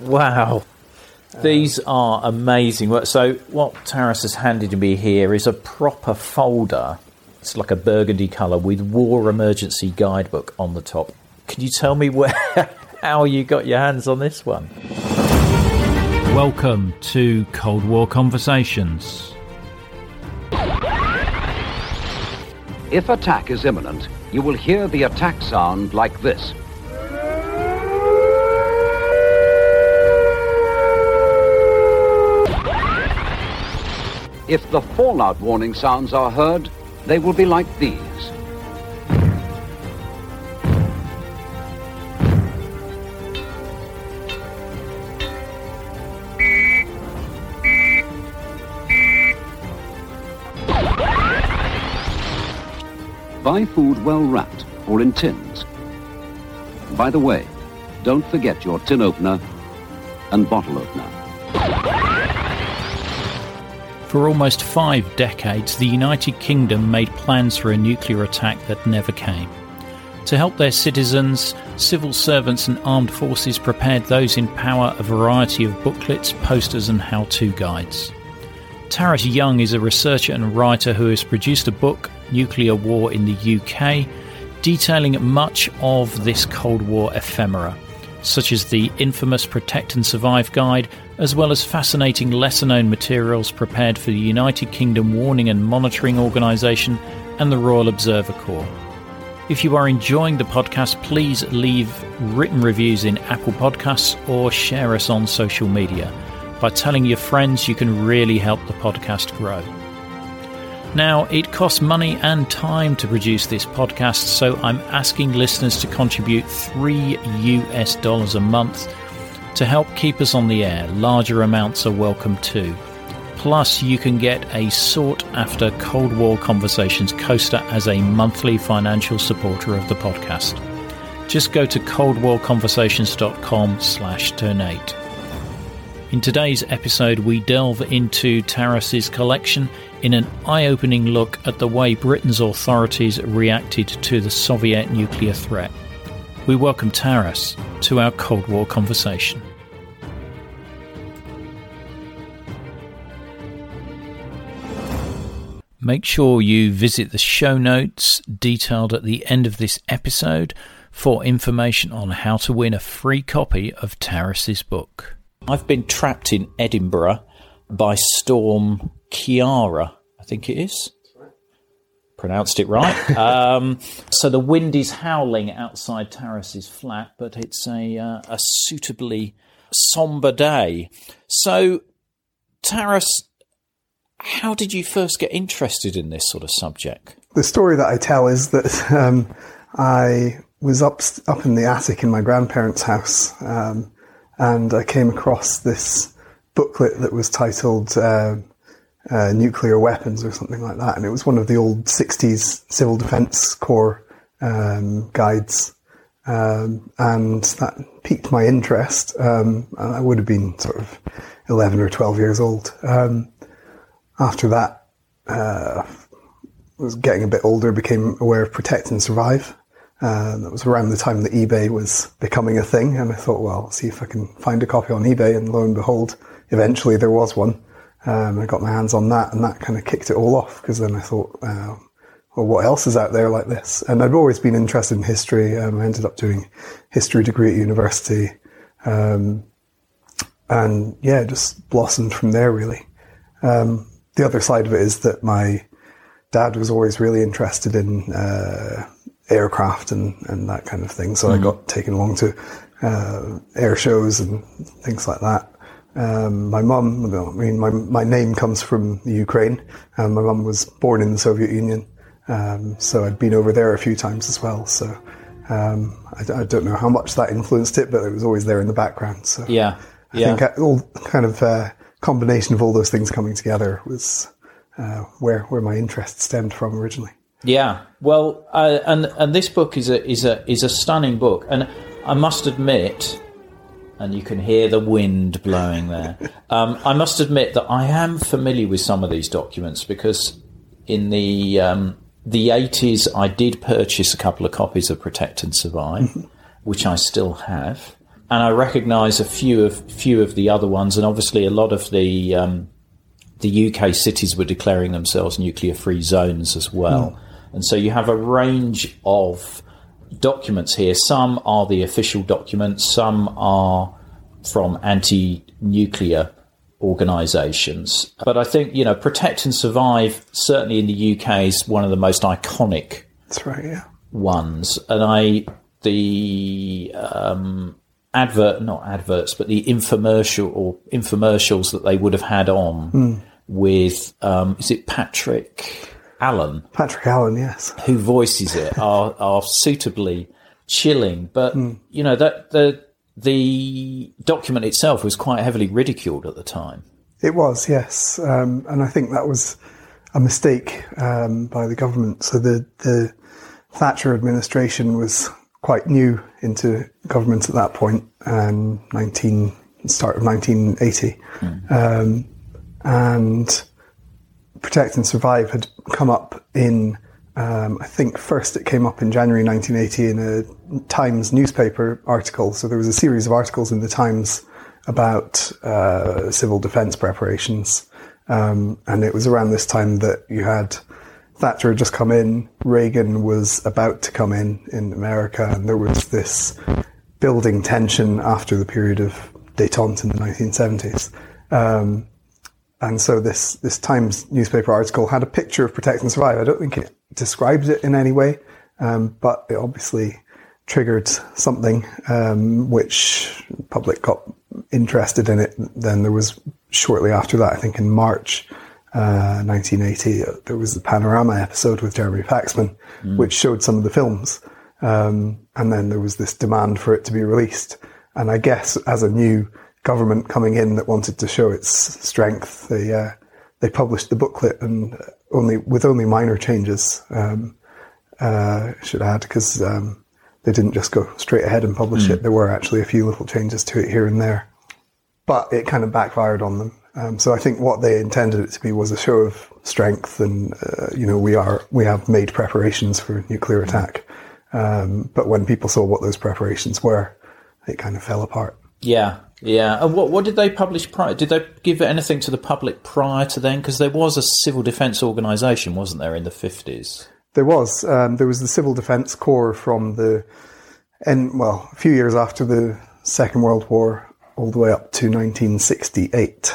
Wow. 0.00 0.62
These 1.42 1.78
are 1.80 2.22
amazing. 2.24 3.04
So, 3.04 3.34
what 3.48 3.74
Taras 3.84 4.22
has 4.22 4.34
handed 4.34 4.70
to 4.70 4.76
me 4.76 4.96
here 4.96 5.34
is 5.34 5.46
a 5.46 5.52
proper 5.52 6.14
folder. 6.14 6.98
It's 7.40 7.56
like 7.56 7.70
a 7.70 7.76
burgundy 7.76 8.26
colour 8.26 8.58
with 8.58 8.80
War 8.80 9.28
Emergency 9.28 9.92
Guidebook 9.94 10.54
on 10.58 10.74
the 10.74 10.82
top. 10.82 11.14
Can 11.46 11.62
you 11.62 11.70
tell 11.70 11.94
me 11.94 12.08
where, 12.08 12.32
how 13.02 13.24
you 13.24 13.44
got 13.44 13.66
your 13.66 13.78
hands 13.78 14.08
on 14.08 14.18
this 14.18 14.44
one? 14.44 14.70
Welcome 16.34 16.94
to 17.12 17.44
Cold 17.52 17.84
War 17.84 18.06
Conversations. 18.06 19.34
If 22.90 23.08
attack 23.08 23.50
is 23.50 23.64
imminent, 23.64 24.08
you 24.32 24.42
will 24.42 24.56
hear 24.56 24.88
the 24.88 25.04
attack 25.04 25.40
sound 25.42 25.94
like 25.94 26.20
this. 26.22 26.54
If 34.50 34.68
the 34.72 34.80
fallout 34.80 35.40
warning 35.40 35.74
sounds 35.74 36.12
are 36.12 36.28
heard, 36.28 36.68
they 37.06 37.20
will 37.20 37.32
be 37.32 37.44
like 37.46 37.68
these. 37.78 38.00
Buy 53.44 53.64
food 53.66 54.04
well 54.04 54.24
wrapped 54.24 54.64
or 54.88 55.00
in 55.00 55.12
tins. 55.12 55.64
By 56.96 57.10
the 57.10 57.20
way, 57.20 57.46
don't 58.02 58.26
forget 58.26 58.64
your 58.64 58.80
tin 58.80 59.00
opener 59.00 59.38
and 60.32 60.50
bottle 60.50 60.78
opener. 60.78 61.99
For 64.10 64.26
almost 64.26 64.64
five 64.64 65.14
decades, 65.14 65.76
the 65.76 65.86
United 65.86 66.40
Kingdom 66.40 66.90
made 66.90 67.08
plans 67.10 67.56
for 67.56 67.70
a 67.70 67.76
nuclear 67.76 68.24
attack 68.24 68.58
that 68.66 68.84
never 68.84 69.12
came. 69.12 69.48
To 70.26 70.36
help 70.36 70.56
their 70.56 70.72
citizens, 70.72 71.54
civil 71.76 72.12
servants 72.12 72.66
and 72.66 72.80
armed 72.80 73.12
forces 73.12 73.56
prepared 73.56 74.02
those 74.06 74.36
in 74.36 74.48
power 74.48 74.96
a 74.98 75.04
variety 75.04 75.62
of 75.62 75.80
booklets, 75.84 76.32
posters, 76.42 76.88
and 76.88 77.00
how 77.00 77.22
to 77.26 77.52
guides. 77.52 78.10
Taras 78.88 79.24
Young 79.24 79.60
is 79.60 79.74
a 79.74 79.78
researcher 79.78 80.32
and 80.32 80.56
writer 80.56 80.92
who 80.92 81.06
has 81.06 81.22
produced 81.22 81.68
a 81.68 81.72
book, 81.72 82.10
Nuclear 82.32 82.74
War 82.74 83.12
in 83.12 83.26
the 83.26 83.60
UK, 83.60 84.08
detailing 84.60 85.24
much 85.24 85.70
of 85.82 86.24
this 86.24 86.46
Cold 86.46 86.82
War 86.82 87.14
ephemera, 87.14 87.76
such 88.22 88.52
as 88.52 88.66
the 88.66 88.90
infamous 88.98 89.46
Protect 89.46 89.94
and 89.94 90.04
Survive 90.04 90.52
guide, 90.52 90.88
as 91.18 91.34
well 91.34 91.50
as 91.50 91.64
fascinating 91.64 92.30
lesser 92.30 92.66
known 92.66 92.90
materials 92.90 93.50
prepared 93.50 93.98
for 93.98 94.10
the 94.10 94.18
United 94.18 94.72
Kingdom 94.72 95.14
Warning 95.14 95.48
and 95.48 95.64
Monitoring 95.64 96.18
Organisation 96.18 96.98
and 97.38 97.50
the 97.50 97.58
Royal 97.58 97.88
Observer 97.88 98.32
Corps. 98.34 98.68
If 99.48 99.64
you 99.64 99.76
are 99.76 99.88
enjoying 99.88 100.36
the 100.36 100.44
podcast, 100.44 101.02
please 101.02 101.42
leave 101.52 101.90
written 102.36 102.60
reviews 102.60 103.04
in 103.04 103.18
Apple 103.18 103.52
Podcasts 103.54 104.16
or 104.28 104.52
share 104.52 104.94
us 104.94 105.10
on 105.10 105.26
social 105.26 105.66
media. 105.66 106.12
By 106.60 106.70
telling 106.70 107.04
your 107.04 107.16
friends, 107.16 107.66
you 107.66 107.74
can 107.74 108.04
really 108.04 108.38
help 108.38 108.64
the 108.66 108.74
podcast 108.74 109.36
grow. 109.38 109.62
Now, 110.94 111.24
it 111.26 111.52
costs 111.52 111.80
money 111.80 112.16
and 112.22 112.50
time 112.50 112.96
to 112.96 113.06
produce 113.06 113.46
this 113.46 113.64
podcast, 113.64 114.16
so 114.16 114.56
I'm 114.56 114.80
asking 114.88 115.34
listeners 115.34 115.80
to 115.82 115.86
contribute 115.86 116.44
3 116.44 117.16
US 117.18 117.94
dollars 117.96 118.34
a 118.34 118.40
month 118.40 118.92
to 119.54 119.64
help 119.64 119.86
keep 119.94 120.20
us 120.20 120.34
on 120.34 120.48
the 120.48 120.64
air. 120.64 120.88
Larger 120.88 121.42
amounts 121.42 121.86
are 121.86 121.92
welcome 121.92 122.36
too. 122.38 122.74
Plus, 123.36 123.82
you 123.82 123.98
can 123.98 124.18
get 124.18 124.44
a 124.54 124.68
sought 124.70 125.24
after 125.28 125.70
Cold 125.78 126.16
War 126.16 126.36
Conversations 126.36 127.12
coaster 127.12 127.62
as 127.70 127.86
a 127.86 128.00
monthly 128.00 128.58
financial 128.58 129.18
supporter 129.18 129.76
of 129.76 129.88
the 129.88 129.94
podcast. 129.94 130.58
Just 131.28 131.52
go 131.52 131.64
to 131.66 131.78
coldwarconversations.com 131.78 133.80
slash 133.80 134.32
donate. 134.32 134.96
In 136.12 136.20
today's 136.20 136.64
episode, 136.64 137.20
we 137.20 137.38
delve 137.38 137.82
into 137.92 138.42
Taras's 138.42 139.08
collection 139.08 139.68
in 140.02 140.12
an 140.12 140.26
eye 140.44 140.66
opening 140.66 141.06
look 141.06 141.38
at 141.46 141.60
the 141.60 141.68
way 141.68 141.94
Britain's 141.94 142.40
authorities 142.40 143.22
reacted 143.22 143.86
to 143.86 144.20
the 144.20 144.28
Soviet 144.28 144.90
nuclear 144.90 145.32
threat. 145.32 145.70
We 146.48 146.56
welcome 146.56 146.90
Taras 146.90 147.56
to 147.82 148.00
our 148.00 148.10
Cold 148.10 148.48
War 148.48 148.66
conversation. 148.66 149.40
Make 155.80 156.04
sure 156.04 156.42
you 156.42 156.72
visit 156.72 157.12
the 157.12 157.18
show 157.18 157.56
notes 157.56 158.20
detailed 158.22 158.92
at 158.92 159.04
the 159.04 159.24
end 159.26 159.46
of 159.46 159.58
this 159.58 159.78
episode 159.88 160.54
for 160.90 161.24
information 161.24 161.92
on 161.92 162.10
how 162.10 162.36
to 162.38 162.52
win 162.52 162.74
a 162.74 162.80
free 162.80 163.22
copy 163.22 163.72
of 163.74 163.96
Taras's 164.00 164.64
book. 164.64 165.14
I've 165.48 165.66
been 165.66 165.86
trapped 165.86 166.32
in 166.32 166.48
Edinburgh 166.58 167.24
by 167.68 167.96
Storm 167.96 168.90
Ciara, 169.10 169.96
I 170.20 170.24
think 170.24 170.48
it 170.48 170.58
is. 170.58 170.92
Pronounced 172.16 172.60
it 172.60 172.68
right. 172.68 173.10
um, 173.16 173.78
so 174.10 174.28
the 174.28 174.38
wind 174.38 174.76
is 174.76 174.90
howling 174.90 175.50
outside 175.50 176.10
Taras's 176.10 176.68
flat, 176.68 177.12
but 177.18 177.36
it's 177.36 177.66
a, 177.66 177.98
uh, 177.98 178.22
a 178.28 178.38
suitably 178.38 179.34
somber 179.72 180.32
day. 180.32 180.90
So, 181.28 181.80
Taras, 182.62 183.28
how 184.18 184.54
did 184.54 184.72
you 184.72 184.84
first 184.84 185.18
get 185.18 185.32
interested 185.32 185.96
in 185.96 186.10
this 186.10 186.24
sort 186.26 186.44
of 186.44 186.50
subject? 186.52 187.16
The 187.34 187.42
story 187.42 187.76
that 187.76 187.86
I 187.86 187.96
tell 187.96 188.28
is 188.28 188.50
that 188.50 188.92
um, 188.92 189.32
I 189.74 190.40
was 190.60 190.82
up 190.82 191.00
up 191.26 191.46
in 191.46 191.54
the 191.54 191.64
attic 191.64 192.02
in 192.02 192.10
my 192.10 192.20
grandparents' 192.20 192.82
house, 192.82 193.32
um, 193.40 193.90
and 194.40 194.72
I 194.72 194.84
came 194.84 195.10
across 195.10 195.58
this 195.60 196.14
booklet 196.54 196.98
that 197.00 197.12
was 197.12 197.28
titled 197.28 197.96
uh, 197.96 198.36
uh, 199.10 199.32
"Nuclear 199.32 199.78
Weapons" 199.78 200.24
or 200.24 200.32
something 200.32 200.62
like 200.62 200.78
that, 200.78 200.96
and 200.96 201.04
it 201.04 201.10
was 201.10 201.26
one 201.26 201.38
of 201.38 201.46
the 201.46 201.56
old 201.56 201.84
'60s 201.84 202.64
Civil 202.72 202.96
Defence 202.96 203.54
Corps 203.54 204.04
um, 204.40 205.10
guides, 205.12 205.74
um, 206.26 206.90
and 206.98 207.44
that 207.44 207.74
piqued 208.02 208.32
my 208.32 208.46
interest. 208.46 209.14
Um, 209.20 209.68
I 209.78 210.00
would 210.00 210.18
have 210.18 210.26
been 210.26 210.58
sort 210.58 210.78
of 210.78 210.98
11 211.50 211.78
or 211.78 211.90
12 211.90 212.16
years 212.16 212.40
old. 212.40 212.72
Um, 212.82 213.30
after 214.18 214.48
that, 214.48 214.86
uh, 215.26 215.82
was 216.78 216.94
getting 216.94 217.24
a 217.24 217.28
bit 217.28 217.42
older, 217.44 217.72
became 217.72 218.16
aware 218.20 218.42
of 218.42 218.52
Protect 218.52 218.90
and 218.90 219.02
Survive. 219.02 219.54
Uh, 220.00 220.38
that 220.38 220.50
was 220.50 220.64
around 220.64 220.88
the 220.88 220.96
time 220.96 221.22
that 221.22 221.32
eBay 221.32 221.68
was 221.68 222.10
becoming 222.20 222.56
a 222.56 222.62
thing, 222.62 222.96
and 222.96 223.12
I 223.12 223.16
thought, 223.16 223.42
well, 223.42 223.64
I'll 223.64 223.70
see 223.70 223.86
if 223.86 224.02
I 224.02 224.06
can 224.06 224.28
find 224.36 224.62
a 224.62 224.66
copy 224.66 224.94
on 224.94 225.04
eBay. 225.04 225.36
And 225.36 225.50
lo 225.50 225.62
and 225.62 225.74
behold, 225.74 226.16
eventually 226.48 226.96
there 226.96 227.10
was 227.10 227.36
one. 227.36 227.62
Um, 228.06 228.38
I 228.38 228.46
got 228.46 228.62
my 228.62 228.70
hands 228.70 228.94
on 228.94 229.10
that, 229.10 229.34
and 229.34 229.44
that 229.44 229.60
kind 229.60 229.78
of 229.78 229.84
kicked 229.84 230.08
it 230.08 230.16
all 230.16 230.36
off. 230.36 230.62
Because 230.62 230.78
then 230.78 230.96
I 230.96 231.00
thought, 231.00 231.38
uh, 231.42 231.76
well, 232.34 232.46
what 232.46 232.64
else 232.64 232.86
is 232.86 232.96
out 232.96 233.12
there 233.12 233.28
like 233.28 233.48
this? 233.48 233.82
And 233.88 234.02
I'd 234.02 234.14
always 234.14 234.38
been 234.38 234.54
interested 234.54 234.96
in 234.96 235.02
history. 235.02 235.58
Um, 235.58 235.80
I 235.80 235.84
ended 235.84 236.06
up 236.06 236.16
doing 236.16 236.48
history 236.90 237.22
degree 237.22 237.52
at 237.52 237.58
university, 237.58 238.30
um, 238.86 239.44
and 240.48 240.96
yeah, 241.02 241.24
just 241.24 241.68
blossomed 241.68 242.14
from 242.14 242.32
there 242.32 242.52
really. 242.52 242.86
Um, 243.42 243.86
the 244.16 244.24
other 244.24 244.40
side 244.40 244.66
of 244.66 244.72
it 244.72 244.80
is 244.80 245.00
that 245.00 245.22
my 245.22 245.66
dad 246.30 246.56
was 246.56 246.70
always 246.70 247.00
really 247.00 247.22
interested 247.22 247.74
in 247.74 248.12
uh, 248.12 248.88
aircraft 249.30 249.92
and, 249.92 250.14
and 250.26 250.48
that 250.48 250.64
kind 250.64 250.82
of 250.84 250.90
thing. 250.90 251.16
So 251.16 251.28
mm. 251.28 251.38
I 251.38 251.42
got 251.42 251.68
taken 251.68 251.94
along 251.94 252.16
to 252.16 252.34
uh, 252.82 253.38
air 253.56 253.76
shows 253.76 254.20
and 254.20 254.44
things 254.84 255.06
like 255.06 255.20
that. 255.20 255.52
Um, 255.96 256.50
my 256.50 256.62
mum, 256.62 257.12
I 257.14 257.32
mean, 257.32 257.58
my, 257.58 257.70
my 257.70 258.04
name 258.04 258.34
comes 258.34 258.62
from 258.62 259.00
the 259.04 259.12
Ukraine. 259.12 259.60
Um, 259.98 260.14
my 260.14 260.22
mum 260.22 260.44
was 260.44 260.64
born 260.64 261.02
in 261.02 261.12
the 261.12 261.18
Soviet 261.18 261.50
Union. 261.50 261.86
Um, 262.28 262.76
so 262.78 263.04
I'd 263.04 263.18
been 263.18 263.34
over 263.34 263.52
there 263.52 263.74
a 263.74 263.78
few 263.78 263.96
times 263.96 264.28
as 264.28 264.40
well. 264.40 264.64
So 264.66 264.86
um, 265.48 265.98
I, 266.14 266.40
I, 266.40 266.44
don't 266.44 266.64
know 266.64 266.76
how 266.76 266.88
much 266.88 267.16
that 267.16 267.30
influenced 267.30 267.76
it, 267.76 267.90
but 267.90 268.04
it 268.04 268.12
was 268.12 268.22
always 268.22 268.44
there 268.44 268.60
in 268.60 268.68
the 268.68 268.72
background. 268.72 269.26
So 269.26 269.44
yeah, 269.48 269.80
yeah. 270.14 270.32
I 270.32 270.36
think 270.36 270.58
all 270.58 270.80
kind 271.06 271.24
of 271.24 271.42
uh, 271.42 271.70
combination 272.00 272.54
of 272.54 272.62
all 272.62 272.72
those 272.72 272.88
things 272.88 273.10
coming 273.10 273.34
together 273.34 273.82
was 273.84 274.32
uh, 274.78 275.00
where 275.18 275.40
where 275.44 275.60
my 275.60 275.74
interest 275.74 276.20
stemmed 276.20 276.54
from 276.54 276.78
originally. 276.78 277.10
Yeah, 277.42 277.82
well, 278.00 278.46
uh, 278.52 278.80
and 278.86 279.06
and 279.18 279.34
this 279.34 279.48
book 279.48 279.76
is 279.76 279.88
a 279.88 280.04
is 280.08 280.24
a 280.24 280.48
is 280.50 280.62
a 280.62 280.68
stunning 280.68 281.18
book, 281.18 281.46
and 281.48 281.66
I 282.04 282.14
must 282.14 282.46
admit, 282.46 283.20
and 283.98 284.14
you 284.14 284.22
can 284.22 284.38
hear 284.38 284.68
the 284.68 284.80
wind 284.80 285.42
blowing 285.42 285.88
there. 285.88 286.18
um, 286.50 286.78
I 286.84 286.92
must 286.92 287.20
admit 287.20 287.54
that 287.54 287.64
I 287.70 287.86
am 287.86 288.18
familiar 288.18 288.68
with 288.68 288.80
some 288.80 289.02
of 289.02 289.10
these 289.10 289.28
documents 289.28 289.84
because 289.84 290.38
in 290.86 291.10
the 291.10 291.60
um, 291.60 291.96
the 292.26 292.50
eighties 292.50 293.08
I 293.14 293.28
did 293.28 293.62
purchase 293.62 294.12
a 294.12 294.18
couple 294.18 294.44
of 294.44 294.52
copies 294.52 294.90
of 294.90 295.00
Protect 295.00 295.42
and 295.42 295.54
Survive, 295.54 296.26
which 296.64 296.84
I 296.84 296.96
still 296.96 297.34
have 297.34 297.96
and 298.30 298.44
I 298.44 298.50
recognise 298.50 299.18
a 299.18 299.24
few 299.24 299.64
of 299.64 299.90
few 299.90 300.22
of 300.22 300.36
the 300.36 300.48
other 300.48 300.68
ones, 300.68 300.96
and 300.96 301.04
obviously 301.04 301.44
a 301.44 301.50
lot 301.50 301.72
of 301.72 301.90
the 301.90 302.36
um, 302.36 302.68
the 303.40 303.74
UK 303.74 303.94
cities 303.94 304.36
were 304.36 304.44
declaring 304.44 304.92
themselves 304.92 305.38
nuclear 305.38 305.74
free 305.74 306.00
zones 306.00 306.56
as 306.56 306.72
well. 306.72 307.10
Mm. 307.10 307.29
And 307.52 307.64
so 307.64 307.76
you 307.76 307.90
have 307.90 308.08
a 308.08 308.16
range 308.16 308.96
of 309.04 309.62
documents 310.18 310.74
here. 310.74 310.94
Some 310.94 311.40
are 311.44 311.66
the 311.66 311.82
official 311.82 312.22
documents, 312.22 312.84
some 312.84 313.28
are 313.36 313.94
from 314.50 314.78
anti 314.82 315.44
nuclear 315.60 316.32
organisations. 316.80 318.12
But 318.24 318.38
I 318.38 318.44
think, 318.44 318.74
you 318.74 318.84
know, 318.84 318.94
Protect 318.94 319.44
and 319.44 319.54
Survive, 319.54 320.24
certainly 320.32 320.78
in 320.78 320.86
the 320.86 321.18
UK, 321.18 321.42
is 321.42 321.68
one 321.68 321.84
of 321.84 321.90
the 321.90 321.96
most 321.96 322.22
iconic 322.22 323.02
That's 323.26 323.44
right, 323.46 323.64
yeah. 323.64 323.84
ones. 324.12 324.78
And 324.88 325.04
I, 325.04 325.44
the 325.82 326.92
um, 326.94 327.76
advert, 328.14 328.62
not 328.62 328.86
adverts, 328.86 329.34
but 329.34 329.48
the 329.48 329.62
infomercial 329.64 330.50
or 330.54 330.78
infomercials 330.92 331.72
that 331.72 331.84
they 331.84 331.96
would 331.96 332.14
have 332.14 332.22
had 332.22 332.48
on 332.48 332.92
mm. 332.92 333.20
with, 333.46 334.14
um, 334.22 334.56
is 334.58 334.70
it 334.70 334.86
Patrick 334.86 335.94
Allen? 336.20 336.62
Patrick 336.72 337.06
Allen, 337.06 337.36
yes. 337.36 337.74
Who 337.86 337.98
voices 337.98 338.54
it 338.54 338.78
are, 338.78 339.14
are 339.18 339.42
suitably 339.42 340.28
chilling. 340.66 341.30
But, 341.32 341.54
mm. 341.54 341.78
you 341.90 342.02
know, 342.02 342.16
that, 342.16 342.50
the, 342.50 342.84
the 343.16 344.12
document 344.24 344.64
itself 344.64 345.04
was 345.04 345.16
quite 345.16 345.42
heavily 345.42 345.66
ridiculed 345.66 346.26
at 346.26 346.36
the 346.36 346.42
time. 346.42 346.84
It 347.22 347.34
was, 347.34 347.68
yes. 347.68 348.18
Um, 348.18 348.64
and 348.68 348.82
I 348.82 348.88
think 348.88 349.10
that 349.10 349.26
was 349.26 349.56
a 350.14 350.20
mistake 350.20 350.84
um, 350.98 351.46
by 351.46 351.66
the 351.66 351.76
government. 351.76 352.22
So 352.22 352.38
the, 352.38 352.66
the 352.78 353.12
Thatcher 353.72 354.14
administration 354.14 354.96
was 354.96 355.28
quite 355.62 355.86
new 355.86 356.22
into 356.42 356.88
government 357.06 357.48
at 357.48 357.54
that 357.54 357.74
point, 357.74 358.04
um, 358.26 358.82
19, 358.92 359.52
start 359.86 360.16
of 360.16 360.24
1980. 360.24 361.20
Mm. 361.40 361.70
Um, 361.70 362.28
and 362.82 363.62
Protect 364.62 364.96
and 364.96 365.06
Survive 365.06 365.50
had 365.50 365.66
come 365.92 366.10
up 366.10 366.44
in, 366.54 366.98
um, 367.36 367.78
I 367.80 367.86
think 367.86 368.18
first 368.18 368.56
it 368.56 368.66
came 368.66 368.86
up 368.86 369.02
in 369.02 369.10
January 369.10 369.44
1980 369.44 370.10
in 370.10 370.18
a 370.18 370.80
Times 370.88 371.32
newspaper 371.32 372.00
article. 372.06 372.52
So 372.52 372.68
there 372.68 372.78
was 372.78 372.88
a 372.88 372.92
series 372.92 373.26
of 373.26 373.32
articles 373.32 373.72
in 373.72 373.80
the 373.80 373.88
Times 373.88 374.44
about 374.86 375.50
uh, 375.62 376.30
civil 376.30 376.58
defence 376.58 376.96
preparations. 376.96 377.88
Um, 378.28 378.78
and 378.86 379.02
it 379.02 379.12
was 379.12 379.26
around 379.26 379.50
this 379.50 379.66
time 379.66 379.96
that 379.98 380.24
you 380.28 380.44
had 380.44 380.76
Thatcher 381.40 381.70
had 381.70 381.78
just 381.78 381.94
come 381.94 382.12
in, 382.12 382.50
Reagan 382.64 383.22
was 383.22 383.64
about 383.64 384.02
to 384.02 384.12
come 384.12 384.32
in 384.32 384.62
in 384.72 384.92
America, 384.92 385.48
and 385.50 385.66
there 385.66 385.78
was 385.78 386.08
this 386.08 386.58
building 387.18 387.62
tension 387.62 388.20
after 388.20 388.56
the 388.56 388.66
period 388.66 389.00
of 389.00 389.14
détente 389.56 390.04
in 390.04 390.10
the 390.10 390.18
1970s. 390.18 391.10
Um, 391.50 392.06
and 392.80 393.00
so 393.00 393.20
this 393.20 393.54
this 393.54 393.78
Times 393.78 394.30
newspaper 394.30 394.72
article 394.72 395.06
had 395.06 395.22
a 395.22 395.26
picture 395.26 395.64
of 395.64 395.74
Protect 395.74 396.02
and 396.02 396.10
Survive. 396.10 396.38
I 396.38 396.44
don't 396.44 396.58
think 396.58 396.78
it 396.78 396.96
describes 397.14 397.68
it 397.68 397.82
in 397.84 397.94
any 397.94 398.12
way, 398.12 398.38
um, 398.78 399.16
but 399.20 399.46
it 399.50 399.56
obviously 399.56 400.20
triggered 400.66 401.08
something 401.08 401.84
um, 402.08 402.70
which 402.70 403.44
public 403.70 404.00
got 404.02 404.22
interested 404.70 405.28
in 405.28 405.40
it. 405.40 405.54
Then 405.76 406.02
there 406.02 406.12
was 406.12 406.38
shortly 406.70 407.10
after 407.10 407.36
that, 407.38 407.52
I 407.52 407.56
think 407.56 407.78
in 407.78 407.90
March 407.90 408.48
uh, 408.94 409.42
1980, 409.44 410.22
uh, 410.22 410.32
there 410.46 410.56
was 410.56 410.74
the 410.74 410.80
Panorama 410.80 411.40
episode 411.40 411.80
with 411.80 411.94
Jeremy 411.94 412.22
Paxman, 412.22 412.74
mm. 413.02 413.16
which 413.16 413.32
showed 413.32 413.62
some 413.62 413.78
of 413.78 413.84
the 413.84 413.90
films. 413.90 414.40
Um, 414.82 415.40
and 415.56 415.72
then 415.72 415.90
there 415.90 416.00
was 416.00 416.16
this 416.16 416.34
demand 416.34 416.78
for 416.78 416.94
it 416.94 417.04
to 417.04 417.12
be 417.12 417.22
released. 417.22 417.76
And 418.14 418.30
I 418.30 418.38
guess 418.38 418.76
as 418.86 419.02
a 419.02 419.10
new 419.10 419.48
government 419.82 420.28
coming 420.28 420.54
in 420.54 420.76
that 420.76 420.88
wanted 420.88 421.18
to 421.18 421.28
show 421.28 421.50
its 421.50 421.68
strength, 422.06 422.68
they 422.68 422.92
uh, 422.92 423.10
they 423.60 423.70
published 423.70 424.10
the 424.10 424.16
booklet 424.16 424.60
and 424.60 424.96
only 425.32 425.56
with 425.58 425.84
only 425.84 426.04
minor 426.04 426.36
changes. 426.36 427.02
Um, 427.10 427.56
uh, 428.20 428.74
should 428.82 429.02
add 429.02 429.22
because 429.22 429.62
um, 429.62 430.04
they 430.42 430.52
didn't 430.52 430.72
just 430.72 430.92
go 430.92 431.10
straight 431.16 431.44
ahead 431.44 431.64
and 431.64 431.76
publish 431.76 432.06
mm. 432.06 432.10
it. 432.10 432.22
There 432.22 432.30
were 432.30 432.50
actually 432.50 432.80
a 432.80 432.84
few 432.84 433.06
little 433.06 433.26
changes 433.26 433.64
to 433.64 433.80
it 433.80 433.88
here 433.88 434.06
and 434.06 434.20
there, 434.20 434.48
but 435.26 435.52
it 435.52 435.66
kind 435.66 435.84
of 435.84 435.92
backfired 435.92 436.42
on 436.42 436.58
them. 436.58 436.76
Um, 436.94 437.18
so 437.18 437.32
I 437.32 437.38
think 437.38 437.60
what 437.60 437.82
they 437.82 438.00
intended 438.00 438.40
it 438.40 438.50
to 438.52 438.60
be 438.60 438.72
was 438.72 438.90
a 438.90 438.96
show 438.96 439.18
of 439.18 439.52
strength, 439.62 440.20
and 440.20 440.52
uh, 440.54 440.88
you 440.96 441.06
know 441.06 441.18
we 441.18 441.34
are 441.34 441.64
we 441.70 441.84
have 441.84 442.08
made 442.08 442.32
preparations 442.32 442.98
for 442.98 443.24
nuclear 443.28 443.62
attack. 443.62 444.04
Um, 444.52 445.08
but 445.14 445.28
when 445.28 445.46
people 445.46 445.68
saw 445.68 445.84
what 445.84 446.02
those 446.02 446.16
preparations 446.16 446.82
were, 446.82 447.16
it 447.68 447.78
kind 447.78 447.96
of 447.96 448.02
fell 448.02 448.22
apart. 448.22 448.58
Yeah, 448.80 449.20
yeah. 449.42 449.82
And 449.84 449.94
what 449.94 450.10
what 450.10 450.24
did 450.24 450.36
they 450.36 450.50
publish 450.50 450.90
prior? 450.90 451.14
Did 451.14 451.28
they 451.28 451.46
give 451.62 451.80
anything 451.80 452.20
to 452.20 452.30
the 452.30 452.38
public 452.38 452.82
prior 452.82 453.26
to 453.26 453.40
then? 453.40 453.60
Because 453.60 453.78
there 453.78 453.90
was 453.90 454.16
a 454.16 454.22
civil 454.22 454.62
defence 454.62 455.02
organisation, 455.02 455.74
wasn't 455.74 456.00
there, 456.00 456.14
in 456.14 456.24
the 456.24 456.30
fifties? 456.30 457.08
There 457.34 457.44
was. 457.44 457.84
Um, 457.84 458.16
there 458.16 458.26
was 458.26 458.40
the 458.40 458.48
Civil 458.48 458.74
Defence 458.74 459.14
Corps 459.14 459.54
from 459.54 459.94
the, 459.94 460.24
and 461.06 461.38
well, 461.38 461.68
a 461.72 461.76
few 461.76 461.92
years 461.92 462.14
after 462.14 462.44
the 462.44 462.80
Second 463.04 463.42
World 463.42 463.68
War, 463.70 464.12
all 464.36 464.50
the 464.50 464.58
way 464.58 464.72
up 464.72 464.92
to 464.92 465.06
1968. 465.06 466.54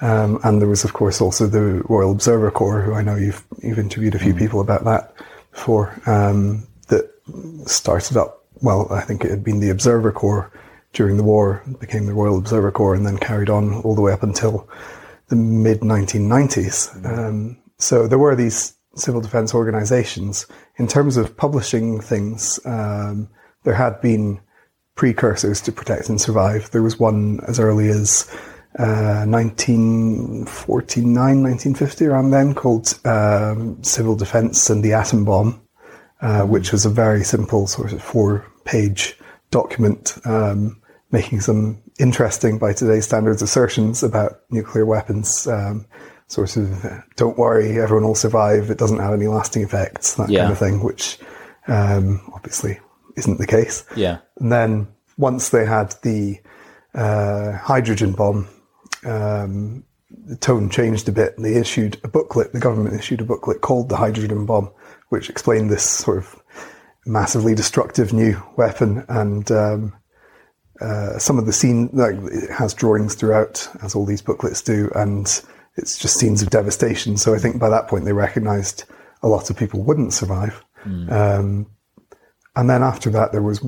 Um, 0.00 0.40
and 0.42 0.60
there 0.60 0.68
was, 0.68 0.84
of 0.84 0.92
course, 0.92 1.20
also 1.20 1.46
the 1.46 1.82
Royal 1.88 2.10
Observer 2.10 2.50
Corps, 2.50 2.80
who 2.80 2.94
I 2.94 3.02
know 3.02 3.16
you've 3.16 3.44
you've 3.62 3.78
interviewed 3.78 4.14
a 4.14 4.18
few 4.18 4.34
mm. 4.34 4.38
people 4.38 4.60
about 4.60 4.84
that 4.84 5.14
before. 5.52 6.00
Um, 6.06 6.66
that 6.88 7.10
started 7.66 8.16
up. 8.16 8.44
Well, 8.62 8.88
I 8.90 9.02
think 9.02 9.24
it 9.24 9.30
had 9.30 9.44
been 9.44 9.60
the 9.60 9.70
Observer 9.70 10.10
Corps 10.10 10.50
during 10.94 11.16
the 11.16 11.22
war, 11.22 11.62
became 11.80 12.06
the 12.06 12.14
Royal 12.14 12.38
Observer 12.38 12.72
Corps, 12.72 12.94
and 12.94 13.04
then 13.04 13.18
carried 13.18 13.50
on 13.50 13.82
all 13.82 13.94
the 13.94 14.00
way 14.00 14.12
up 14.12 14.22
until 14.22 14.68
the 15.28 15.36
mid 15.36 15.80
1990s. 15.80 17.02
Mm. 17.02 17.18
Um, 17.18 17.58
so 17.78 18.06
there 18.06 18.18
were 18.18 18.34
these 18.34 18.74
civil 18.96 19.20
defence 19.20 19.54
organisations. 19.54 20.46
In 20.76 20.86
terms 20.86 21.16
of 21.16 21.36
publishing 21.36 22.00
things, 22.00 22.58
um, 22.64 23.28
there 23.64 23.74
had 23.74 24.00
been 24.00 24.40
precursors 24.94 25.60
to 25.62 25.72
Protect 25.72 26.08
and 26.08 26.20
Survive. 26.20 26.70
There 26.70 26.82
was 26.82 26.98
one 26.98 27.40
as 27.48 27.58
early 27.58 27.88
as 27.88 28.30
uh, 28.78 29.24
1949, 29.26 31.14
1950, 31.14 32.06
around 32.06 32.30
then, 32.30 32.54
called 32.54 32.98
um, 33.04 33.82
Civil 33.82 34.14
Defence 34.16 34.70
and 34.70 34.84
the 34.84 34.92
Atom 34.92 35.24
Bomb, 35.24 35.60
uh, 36.20 36.42
which 36.42 36.70
was 36.72 36.84
a 36.84 36.90
very 36.90 37.24
simple 37.24 37.66
sort 37.66 37.92
of 37.92 38.02
four 38.02 38.46
page 38.64 39.18
document 39.50 40.18
um, 40.24 40.80
making 41.10 41.40
some 41.40 41.82
interesting, 41.98 42.58
by 42.58 42.72
today's 42.72 43.04
standards, 43.04 43.42
assertions 43.42 44.02
about 44.02 44.40
nuclear 44.50 44.86
weapons. 44.86 45.46
Um, 45.46 45.86
sort 46.26 46.56
of, 46.56 47.02
don't 47.16 47.38
worry, 47.38 47.80
everyone 47.80 48.04
will 48.04 48.14
survive. 48.14 48.70
It 48.70 48.78
doesn't 48.78 48.98
have 48.98 49.14
any 49.14 49.26
lasting 49.26 49.62
effects, 49.62 50.14
that 50.14 50.28
yeah. 50.28 50.40
kind 50.40 50.52
of 50.52 50.58
thing, 50.58 50.82
which 50.82 51.18
um, 51.68 52.20
obviously 52.34 52.80
isn't 53.16 53.38
the 53.38 53.46
case. 53.46 53.84
Yeah. 53.96 54.18
And 54.38 54.50
then 54.50 54.88
once 55.16 55.50
they 55.50 55.64
had 55.64 55.94
the 56.02 56.40
uh, 56.94 57.52
hydrogen 57.58 58.12
bomb, 58.12 58.48
um, 59.04 59.84
the 60.26 60.36
tone 60.36 60.70
changed 60.70 61.08
a 61.08 61.12
bit. 61.12 61.34
They 61.36 61.54
issued 61.54 62.00
a 62.04 62.08
booklet. 62.08 62.52
The 62.52 62.60
government 62.60 62.94
issued 62.94 63.20
a 63.20 63.24
booklet 63.24 63.60
called 63.60 63.88
"The 63.88 63.96
Hydrogen 63.96 64.46
Bomb," 64.46 64.70
which 65.08 65.28
explained 65.28 65.70
this 65.70 65.82
sort 65.82 66.18
of 66.18 66.42
massively 67.06 67.54
destructive 67.54 68.12
new 68.12 68.40
weapon 68.56 69.04
and 69.08 69.50
um, 69.50 69.92
uh, 70.80 71.18
some 71.18 71.38
of 71.38 71.46
the 71.46 71.52
scene 71.52 71.88
like 71.92 72.16
it 72.32 72.50
has 72.50 72.74
drawings 72.74 73.14
throughout, 73.14 73.68
as 73.82 73.94
all 73.94 74.04
these 74.04 74.22
booklets 74.22 74.60
do, 74.60 74.90
and 74.94 75.42
it's 75.76 75.98
just 75.98 76.18
scenes 76.18 76.42
of 76.42 76.50
devastation. 76.50 77.16
So 77.16 77.34
I 77.34 77.38
think 77.38 77.58
by 77.58 77.68
that 77.68 77.88
point 77.88 78.04
they 78.04 78.12
recognised 78.12 78.84
a 79.22 79.28
lot 79.28 79.50
of 79.50 79.56
people 79.56 79.82
wouldn't 79.82 80.12
survive. 80.12 80.64
Mm. 80.84 81.10
Um, 81.10 81.66
and 82.56 82.68
then 82.68 82.82
after 82.82 83.10
that, 83.10 83.32
there 83.32 83.42
was 83.42 83.64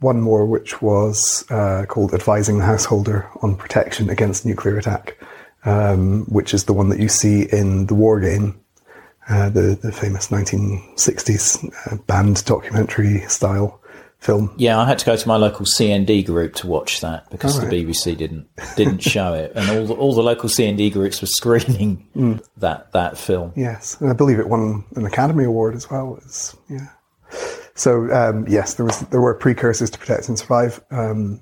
one 0.00 0.20
more, 0.20 0.46
which 0.46 0.80
was 0.80 1.44
uh, 1.50 1.86
called 1.88 2.14
"Advising 2.14 2.58
the 2.58 2.64
Householder 2.64 3.28
on 3.42 3.56
Protection 3.56 4.10
Against 4.10 4.44
Nuclear 4.44 4.78
Attack," 4.78 5.16
um, 5.64 6.24
which 6.26 6.52
is 6.54 6.64
the 6.64 6.72
one 6.72 6.88
that 6.90 7.00
you 7.00 7.08
see 7.08 7.42
in 7.50 7.86
the 7.86 7.94
War 7.94 8.20
Game, 8.20 8.60
uh, 9.28 9.50
the 9.50 9.78
the 9.80 9.92
famous 9.92 10.28
1960s 10.28 11.92
uh, 11.92 11.96
banned 12.06 12.44
documentary 12.44 13.20
style 13.28 13.79
film. 14.20 14.52
Yeah, 14.56 14.78
I 14.78 14.86
had 14.86 14.98
to 15.00 15.06
go 15.06 15.16
to 15.16 15.28
my 15.28 15.36
local 15.36 15.66
CND 15.66 16.24
group 16.24 16.54
to 16.56 16.66
watch 16.66 17.00
that 17.00 17.28
because 17.30 17.58
right. 17.58 17.68
the 17.68 17.84
BBC 17.84 18.16
didn't 18.16 18.48
didn't 18.76 19.00
show 19.02 19.32
it, 19.32 19.52
and 19.54 19.68
all 19.70 19.86
the, 19.86 19.94
all 19.94 20.14
the 20.14 20.22
local 20.22 20.48
CND 20.48 20.92
groups 20.92 21.20
were 21.20 21.26
screening 21.26 22.06
mm. 22.16 22.46
that 22.58 22.92
that 22.92 23.18
film. 23.18 23.52
Yes, 23.56 24.00
and 24.00 24.10
I 24.10 24.12
believe 24.12 24.38
it 24.38 24.48
won 24.48 24.84
an 24.94 25.06
Academy 25.06 25.44
Award 25.44 25.74
as 25.74 25.90
well. 25.90 26.18
It's, 26.22 26.56
yeah. 26.68 26.88
So 27.74 28.12
um, 28.12 28.46
yes, 28.48 28.74
there 28.74 28.86
was 28.86 29.00
there 29.08 29.20
were 29.20 29.34
precursors 29.34 29.90
to 29.90 29.98
Protect 29.98 30.28
and 30.28 30.38
Survive, 30.38 30.82
um, 30.90 31.40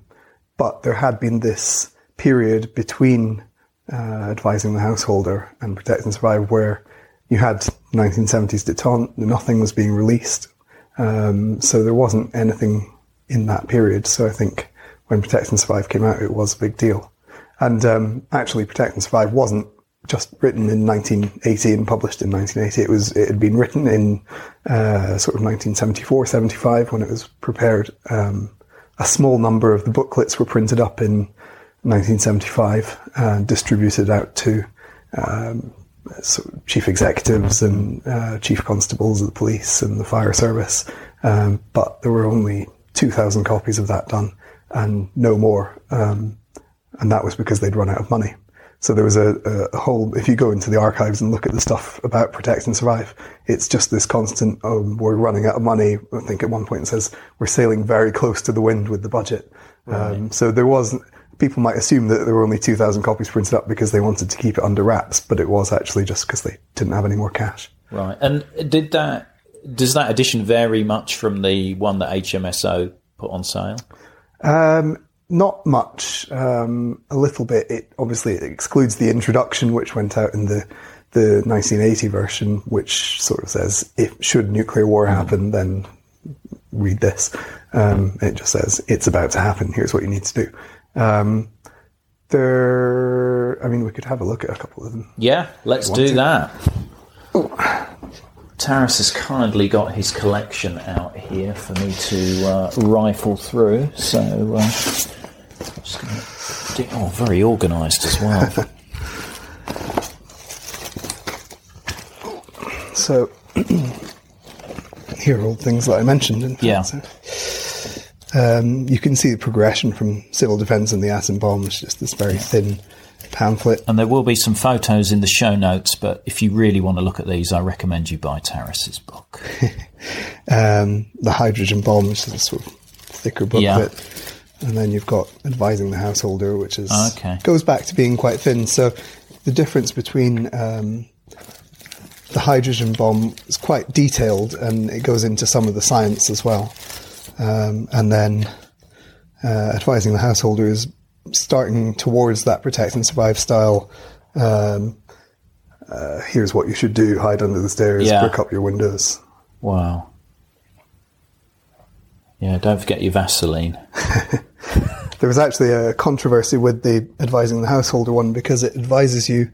but 0.57 0.83
there 0.83 0.95
had 0.95 1.19
been 1.21 1.41
this 1.41 1.95
period 2.17 2.75
between 2.75 3.45
uh, 3.93 4.31
advising 4.31 4.75
the 4.75 4.81
householder 4.81 5.55
and 5.61 5.77
Protect 5.77 6.05
and 6.05 6.15
Survive 6.15 6.51
where 6.51 6.85
you 7.29 7.39
had 7.39 7.57
1970s 7.93 8.65
detente, 8.65 9.17
nothing 9.19 9.61
was 9.61 9.73
being 9.73 9.93
released, 9.93 10.49
um, 10.99 11.61
so 11.61 11.83
there 11.83 11.95
wasn't 11.95 12.35
anything 12.35 12.95
in 13.28 13.47
that 13.47 13.69
period. 13.69 14.07
So 14.07 14.26
I 14.26 14.31
think 14.31 14.69
when 15.07 15.23
Protect 15.23 15.50
and 15.50 15.59
Survive 15.59 15.88
came 15.88 16.05
out, 16.05 16.23
it 16.23 16.35
was 16.35 16.55
a 16.55 16.59
big 16.59 16.76
deal. 16.76 17.12
And 17.61 17.85
um, 17.85 18.26
actually, 18.33 18.67
Protect 18.67 18.95
and 18.95 19.02
Survive 19.02 19.33
wasn't 19.33 19.67
just 20.07 20.33
written 20.40 20.71
in 20.71 20.87
1980 20.87 21.73
and 21.73 21.87
published 21.87 22.23
in 22.23 22.31
1980. 22.31 22.83
It 22.83 22.88
was 22.88 23.12
it 23.12 23.28
had 23.28 23.40
been 23.40 23.57
written 23.57 23.87
in 23.87 24.23
uh, 24.67 25.19
sort 25.19 25.35
of 25.35 25.43
1974, 25.43 26.26
75 26.26 26.93
when 26.93 27.02
it 27.02 27.11
was 27.11 27.28
prepared. 27.40 27.90
Um, 28.11 28.50
a 28.99 29.05
small 29.05 29.38
number 29.38 29.73
of 29.73 29.85
the 29.85 29.90
booklets 29.90 30.38
were 30.38 30.47
printed 30.47 30.81
up 30.81 31.00
in 31.00 31.28
1975 31.83 32.99
and 33.17 33.47
distributed 33.47 34.11
out 34.11 34.35
to 34.37 34.64
um, 35.17 35.73
sort 36.23 36.53
of 36.53 36.67
chief 36.67 36.88
executives 36.88 37.62
and 37.62 38.07
uh, 38.07 38.38
chief 38.38 38.65
constables 38.65 39.21
of 39.21 39.29
the 39.29 39.33
police 39.33 39.83
and 39.83 39.99
the 39.99 40.05
fire 40.05 40.33
service. 40.33 40.91
Um, 41.23 41.62
but 41.73 42.03
there 42.03 42.12
were 42.12 42.27
only 42.27 42.67
2,000 42.95 43.45
copies 43.45 43.79
of 43.79 43.87
that 43.88 44.09
done 44.09 44.33
and 44.71 45.09
no 45.17 45.37
more. 45.37 45.81
Um, 45.91 46.38
and 47.00 47.11
that 47.12 47.25
was 47.25 47.37
because 47.37 47.61
they'd 47.61 47.77
run 47.77 47.88
out 47.88 48.00
of 48.00 48.11
money. 48.11 48.35
So 48.81 48.95
there 48.95 49.05
was 49.05 49.17
a, 49.17 49.35
a, 49.73 49.77
whole, 49.77 50.17
if 50.17 50.29
you 50.29 50.37
go 50.37 50.53
into 50.53 50.71
the 50.71 50.79
archives 50.79 51.21
and 51.21 51.33
look 51.33 51.47
at 51.47 51.53
the 51.53 51.61
stuff 51.61 52.03
about 52.05 52.33
Protect 52.33 52.67
and 52.67 52.77
Survive, 52.77 53.12
it's 53.47 53.67
just 53.67 53.91
this 53.91 54.07
constant, 54.07 54.61
oh, 54.62 54.97
we're 54.99 55.17
running 55.17 55.47
out 55.47 55.57
of 55.57 55.62
money. 55.62 55.97
I 56.12 56.21
think 56.21 56.45
at 56.45 56.50
one 56.50 56.65
point 56.65 56.83
it 56.83 56.87
says 56.87 57.11
we're 57.41 57.49
sailing 57.49 57.85
very 57.85 58.12
close 58.12 58.41
to 58.43 58.53
the 58.53 58.61
wind 58.61 58.88
with 58.88 59.03
the 59.03 59.09
budget. 59.09 59.53
Right. 59.87 60.12
Um, 60.12 60.31
so 60.31 60.53
there 60.53 60.67
was, 60.67 60.95
people 61.38 61.62
might 61.62 61.76
assume 61.76 62.09
that 62.09 62.25
there 62.25 62.35
were 62.35 62.42
only 62.42 62.59
2,000 62.59 63.02
copies 63.02 63.28
printed 63.28 63.54
up 63.54 63.68
because 63.68 63.92
they 63.92 64.00
wanted 64.00 64.30
to 64.30 64.37
keep 64.37 64.59
it 64.59 64.64
under 64.64 64.83
wraps, 64.83 65.21
but 65.21 65.40
it 65.40 65.49
was 65.49 65.73
actually 65.73 66.04
just 66.04 66.26
because 66.26 66.42
they 66.42 66.59
didn't 66.75 66.92
have 66.92 67.04
any 67.04 67.16
more 67.16 67.30
cash. 67.30 67.71
Right. 67.90 68.18
And 68.21 68.45
did 68.68 68.92
that, 68.92 69.35
does 69.75 69.95
that 69.95 70.11
edition 70.11 70.45
vary 70.45 70.85
much 70.85 71.16
from 71.16 71.42
the 71.42 71.75
one 71.75 72.00
that 72.00 72.11
HMSO 72.11 72.92
put 73.18 73.30
on 73.30 73.45
sale? 73.45 73.76
Um, 74.42 75.04
not 75.30 75.64
much, 75.66 76.30
um, 76.30 77.02
a 77.11 77.16
little 77.16 77.45
bit. 77.45 77.71
It 77.71 77.92
obviously 77.99 78.35
it 78.35 78.42
excludes 78.42 78.97
the 78.97 79.11
introduction, 79.11 79.73
which 79.73 79.95
went 79.95 80.16
out 80.16 80.35
in 80.35 80.47
the 80.47 80.66
the 81.12 81.42
1980 81.47 82.09
version, 82.09 82.57
which 82.66 83.21
sort 83.21 83.42
of 83.42 83.49
says 83.49 83.90
if 83.97 84.14
should 84.23 84.50
nuclear 84.50 84.87
war 84.87 85.07
mm-hmm. 85.07 85.14
happen, 85.14 85.50
then 85.50 85.87
read 86.73 87.00
this. 87.00 87.35
Um, 87.73 88.18
it 88.23 88.35
just 88.35 88.52
says 88.52 88.83
it's 88.88 89.07
about 89.07 89.30
to 89.33 89.40
happen. 89.40 89.73
Here's 89.73 89.92
what 89.92 90.02
you 90.02 90.09
need 90.09 90.25
to 90.25 90.45
do. 90.45 90.52
Um, 90.99 91.49
there, 92.28 93.59
I 93.64 93.69
mean, 93.69 93.85
we 93.85 93.93
could 93.93 94.05
have 94.05 94.21
a 94.21 94.25
look 94.25 94.45
at 94.45 94.50
a 94.50 94.55
couple 94.55 94.85
of 94.85 94.93
them. 94.93 95.11
Yeah, 95.17 95.47
let's 95.64 95.88
do 95.88 96.09
to. 96.09 96.14
that. 96.14 96.50
Taras 98.59 98.99
has 98.99 99.11
kindly 99.12 99.69
got 99.69 99.95
his 99.95 100.11
collection 100.11 100.78
out 100.81 101.17
here 101.17 101.55
for 101.55 101.73
me 101.75 101.93
to 101.93 102.45
uh, 102.45 102.73
rifle 102.78 103.37
through. 103.37 103.88
So, 103.95 104.57
uh, 104.57 104.69
oh, 106.93 107.07
very 107.14 107.40
organised 107.43 108.05
as 108.05 108.21
well. 108.21 108.50
so, 112.95 113.31
here 115.19 115.40
are 115.40 115.45
all 115.45 115.55
things 115.55 115.87
that 115.87 116.00
I 116.00 116.02
mentioned. 116.02 116.43
In 116.43 116.59
yeah. 116.61 116.83
Um, 118.35 118.89
you 118.89 118.99
can 118.99 119.17
see 119.17 119.31
the 119.31 119.39
progression 119.39 119.93
from 119.93 120.23
civil 120.33 120.59
defence 120.59 120.93
and 120.93 121.03
the 121.03 121.11
atom 121.11 121.39
bomb. 121.39 121.65
It's 121.65 121.81
just 121.81 122.01
this 122.01 122.15
very 122.15 122.37
thin 122.37 122.79
pamphlet. 123.31 123.83
And 123.87 123.99
there 123.99 124.07
will 124.07 124.23
be 124.23 124.35
some 124.35 124.55
photos 124.55 125.13
in 125.13 125.21
the 125.21 125.27
show 125.27 125.55
notes, 125.55 125.95
but 125.95 126.23
if 126.27 126.43
you 126.43 126.51
really 126.51 126.81
want 126.81 126.99
to 126.99 127.05
look 127.05 127.21
at 127.21 127.27
these, 127.27 127.53
I 127.53 127.61
recommend 127.61 128.11
you 128.11 128.19
buy 128.19 128.41
Taras's 128.41 128.99
book. 128.99 129.43
um, 130.51 131.07
the 131.21 131.33
hydrogen 131.33 131.81
bomb, 131.81 132.09
which 132.09 132.27
is 132.27 132.35
a 132.35 132.39
sort 132.39 132.67
of 132.67 132.73
thicker 132.73 133.47
booklet. 133.47 133.63
Yeah. 133.63 134.69
And 134.69 134.77
then 134.77 134.91
you've 134.91 135.07
got 135.07 135.33
advising 135.45 135.91
the 135.91 135.99
householder, 135.99 136.57
which 136.57 136.79
is 136.79 136.91
okay. 137.17 137.39
goes 137.45 137.63
back 137.63 137.85
to 137.87 137.95
being 137.95 138.17
quite 138.17 138.41
thin. 138.41 138.67
So 138.67 138.93
the 139.45 139.53
difference 139.53 139.93
between 139.93 140.53
um, 140.53 141.07
the 142.33 142.41
hydrogen 142.41 142.93
bomb 142.93 143.35
is 143.47 143.57
quite 143.57 143.93
detailed, 143.93 144.55
and 144.55 144.91
it 144.91 145.05
goes 145.05 145.23
into 145.23 145.47
some 145.47 145.69
of 145.69 145.75
the 145.75 145.81
science 145.81 146.29
as 146.29 146.45
well. 146.45 146.75
Um, 147.38 147.88
and 147.92 148.11
then 148.11 148.49
uh, 149.45 149.73
advising 149.75 150.12
the 150.12 150.18
householder 150.18 150.66
is 150.66 150.88
starting 151.33 151.95
towards 151.95 152.45
that 152.45 152.62
protect 152.62 152.95
and 152.95 153.07
survive 153.07 153.38
style. 153.38 153.90
Um, 154.35 154.99
uh, 155.88 156.21
here's 156.23 156.52
what 156.52 156.68
you 156.68 156.75
should 156.75 156.95
do: 156.95 157.18
hide 157.18 157.42
under 157.42 157.61
the 157.61 157.68
stairs, 157.68 158.07
yeah. 158.07 158.21
brick 158.21 158.38
up 158.38 158.52
your 158.52 158.61
windows. 158.61 159.21
Wow. 159.61 160.11
Yeah, 162.40 162.59
don't 162.59 162.78
forget 162.78 163.02
your 163.02 163.12
Vaseline. 163.12 163.78
there 165.18 165.28
was 165.28 165.38
actually 165.38 165.73
a 165.73 165.95
controversy 165.95 166.57
with 166.57 166.83
the 166.83 167.09
advising 167.18 167.62
the 167.62 167.68
householder 167.68 168.12
one 168.12 168.33
because 168.33 168.62
it 168.62 168.76
advises 168.76 169.28
you 169.28 169.50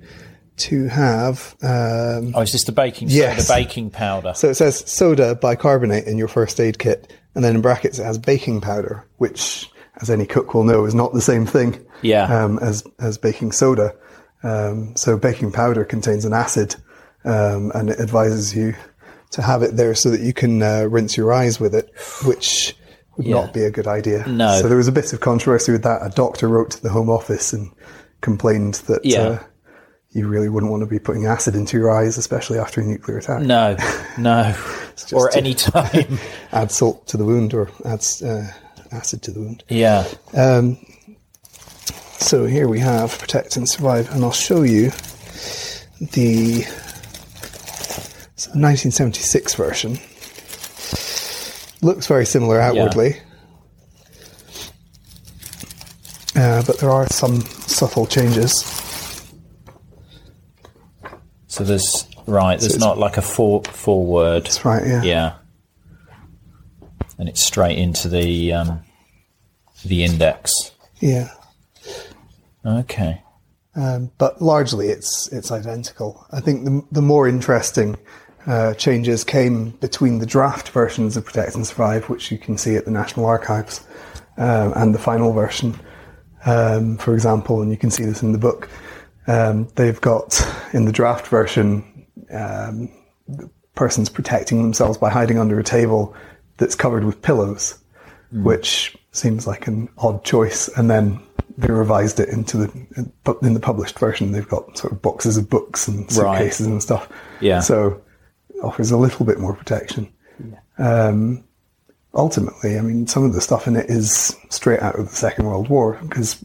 to 0.57 0.89
have. 0.89 1.57
Um, 1.63 2.33
oh, 2.35 2.43
is 2.43 2.53
this 2.53 2.65
the 2.65 2.73
baking 2.73 3.09
soda, 3.09 3.19
yes. 3.19 3.49
the 3.49 3.55
baking 3.55 3.91
powder? 3.91 4.33
So 4.35 4.49
it 4.49 4.55
says 4.55 4.79
soda 4.91 5.35
bicarbonate 5.35 6.07
in 6.07 6.19
your 6.19 6.29
first 6.29 6.61
aid 6.61 6.79
kit, 6.79 7.13
and 7.35 7.45
then 7.45 7.57
in 7.57 7.63
brackets 7.63 7.99
it 7.99 8.05
has 8.05 8.19
baking 8.19 8.61
powder, 8.61 9.07
which 9.19 9.71
as 10.01 10.11
any 10.11 10.27
cook 10.27 10.55
will 10.55 10.65
know, 10.65 10.85
is 10.85 10.95
not 10.95 11.13
the 11.13 11.21
same 11.21 11.47
thing 11.47 11.85
yeah. 12.03 12.25
um, 12.25 12.59
as, 12.59 12.85
as 13.01 13.19
baking 13.19 13.53
soda. 13.53 13.95
Um, 14.43 14.95
so 14.97 15.17
baking 15.17 15.53
powder 15.53 15.85
contains 15.85 16.25
an 16.25 16.33
acid, 16.33 16.77
um, 17.25 17.71
and 17.75 17.91
it 17.91 18.01
advises 18.01 18.55
you 18.55 18.75
to 19.31 19.43
have 19.43 19.63
it 19.63 19.77
there 19.77 19.95
so 19.95 20.11
that 20.11 20.21
you 20.21 20.33
can 20.33 20.63
uh, 20.63 20.87
rinse 20.91 21.17
your 21.17 21.33
eyes 21.33 21.59
with 21.59 21.75
it, 21.75 21.91
which 22.25 22.77
would 23.17 23.27
yeah. 23.27 23.35
not 23.35 23.55
be 23.55 23.63
a 23.63 23.71
good 23.71 23.87
idea. 23.87 24.27
No. 24.27 24.61
So 24.61 24.69
there 24.69 24.77
was 24.77 24.89
a 24.89 24.93
bit 24.93 25.13
of 25.13 25.21
controversy 25.21 25.73
with 25.73 25.83
that. 25.85 26.05
A 26.05 26.11
doctor 26.11 26.49
wrote 26.49 26.73
to 26.73 26.83
the 26.83 26.91
Home 26.91 27.09
Office 27.09 27.53
and 27.53 27.71
complained 28.21 28.75
that 28.87 29.05
yeah. 29.05 29.21
uh, 29.21 29.43
you 30.15 30.29
really 30.29 30.49
wouldn't 30.49 30.71
want 30.71 30.81
to 30.81 30.87
be 30.87 31.01
putting 31.01 31.27
acid 31.27 31.57
into 31.57 31.77
your 31.77 31.91
eyes, 31.91 32.17
especially 32.17 32.57
after 32.59 32.81
a 32.81 32.85
nuclear 32.85 33.19
attack. 33.19 33.43
No, 33.43 33.77
no, 34.17 34.55
or 35.13 35.37
any 35.37 35.55
time. 35.55 36.19
add 36.53 36.71
salt 36.71 37.09
to 37.09 37.17
the 37.17 37.25
wound 37.25 37.53
or 37.53 37.69
add 37.85 38.07
uh, 38.25 38.47
acid 38.93 39.23
to 39.23 39.33
the 39.33 39.41
wound. 39.41 39.65
Yeah. 39.69 40.07
Um, 40.33 40.79
so 42.19 42.47
here 42.47 42.69
we 42.69 42.79
have 42.79 43.19
protect 43.19 43.57
and 43.57 43.69
survive, 43.69 44.09
and 44.13 44.25
I'll 44.25 44.31
show 44.31 44.63
you 44.63 44.91
the 46.13 46.63
1976 48.55 49.55
version. 49.55 49.99
Looks 51.83 52.07
very 52.07 52.25
similar 52.25 52.61
outwardly, 52.61 53.21
yeah. 56.35 56.59
uh, 56.59 56.63
but 56.63 56.79
there 56.79 56.91
are 56.91 57.09
some 57.09 57.41
subtle 57.41 58.07
changes. 58.07 58.84
So 61.55 61.65
there's 61.65 62.09
right. 62.27 62.59
There's 62.59 62.75
so 62.75 62.87
not 62.87 62.99
like 62.99 63.17
a 63.17 63.23
four 63.23 63.63
foreword. 63.65 64.45
That's 64.45 64.65
right. 64.65 64.87
Yeah. 64.87 65.03
Yeah 65.03 65.35
and 67.19 67.29
it's 67.29 67.43
straight 67.43 67.79
into 67.79 68.09
the 68.09 68.53
um, 68.53 68.83
the 69.85 70.05
index. 70.05 70.53
Yeah. 71.01 71.29
Okay. 72.65 73.23
Um, 73.77 74.11
but 74.19 74.41
largely, 74.41 74.89
it's 74.89 75.31
it's 75.33 75.51
identical. 75.51 76.27
I 76.33 76.41
think 76.41 76.65
the 76.65 76.83
the 76.93 77.03
more 77.03 77.29
interesting 77.29 77.97
uh, 78.47 78.75
changes 78.75 79.25
came 79.25 79.71
between 79.71 80.19
the 80.19 80.27
draft 80.27 80.69
versions 80.69 81.17
of 81.17 81.25
Protect 81.25 81.55
and 81.55 81.67
Survive, 81.67 82.09
which 82.09 82.31
you 82.31 82.39
can 82.39 82.59
see 82.59 82.77
at 82.77 82.85
the 82.85 82.91
National 82.91 83.27
Archives, 83.27 83.87
um, 84.37 84.73
and 84.77 84.95
the 84.95 84.99
final 84.99 85.33
version. 85.33 85.79
Um, 86.47 86.99
for 86.99 87.15
example, 87.15 87.63
and 87.63 87.71
you 87.71 87.79
can 87.79 87.91
see 87.91 88.05
this 88.05 88.23
in 88.23 88.33
the 88.33 88.39
book. 88.39 88.69
Um, 89.27 89.69
they've 89.77 90.01
got 90.01 90.41
in 90.73 90.85
the 90.85 90.93
draft 90.93 91.27
version, 91.29 92.07
um, 92.31 92.91
the 93.27 93.49
person's 93.75 94.09
protecting 94.09 94.63
themselves 94.63 94.99
by 94.99 95.11
hiding 95.11 95.39
under 95.39 95.59
a 95.59 95.65
table 95.65 96.15
that's 96.57 96.75
covered 96.75 97.05
with 97.05 97.23
pillows, 97.23 97.79
mm. 98.33 98.43
which 98.43 98.97
seems 99.13 99.47
like 99.47 99.67
an 99.67 99.89
odd 99.99 100.25
choice. 100.25 100.69
And 100.77 100.91
then 100.91 101.21
they 101.57 101.73
revised 101.73 102.21
it 102.21 102.29
into 102.29 102.59
the 102.59 103.13
in 103.43 103.55
the 103.55 103.61
published 103.61 103.99
version. 103.99 104.33
They've 104.33 104.49
got 104.49 104.77
sort 104.77 104.93
of 104.93 105.03
boxes 105.03 105.37
of 105.37 105.49
books 105.49 105.89
and 105.89 106.11
suitcases 106.11 106.67
right. 106.67 106.73
and 106.73 106.83
stuff. 106.83 107.09
Yeah. 107.41 107.61
So 107.61 108.03
offers 108.63 108.91
a 108.91 108.97
little 108.97 109.25
bit 109.25 109.39
more 109.39 109.55
protection. 109.55 110.13
Yeah. 110.79 111.07
Um, 111.07 111.45
ultimately, 112.15 112.79
I 112.79 112.81
mean, 112.81 113.07
some 113.07 113.25
of 113.25 113.33
the 113.33 113.41
stuff 113.41 113.67
in 113.67 113.77
it 113.77 113.89
is 113.89 114.37
straight 114.51 114.81
out 114.81 114.99
of 114.99 115.11
the 115.11 115.17
Second 115.17 115.47
World 115.47 115.69
War 115.69 115.99
because 116.03 116.45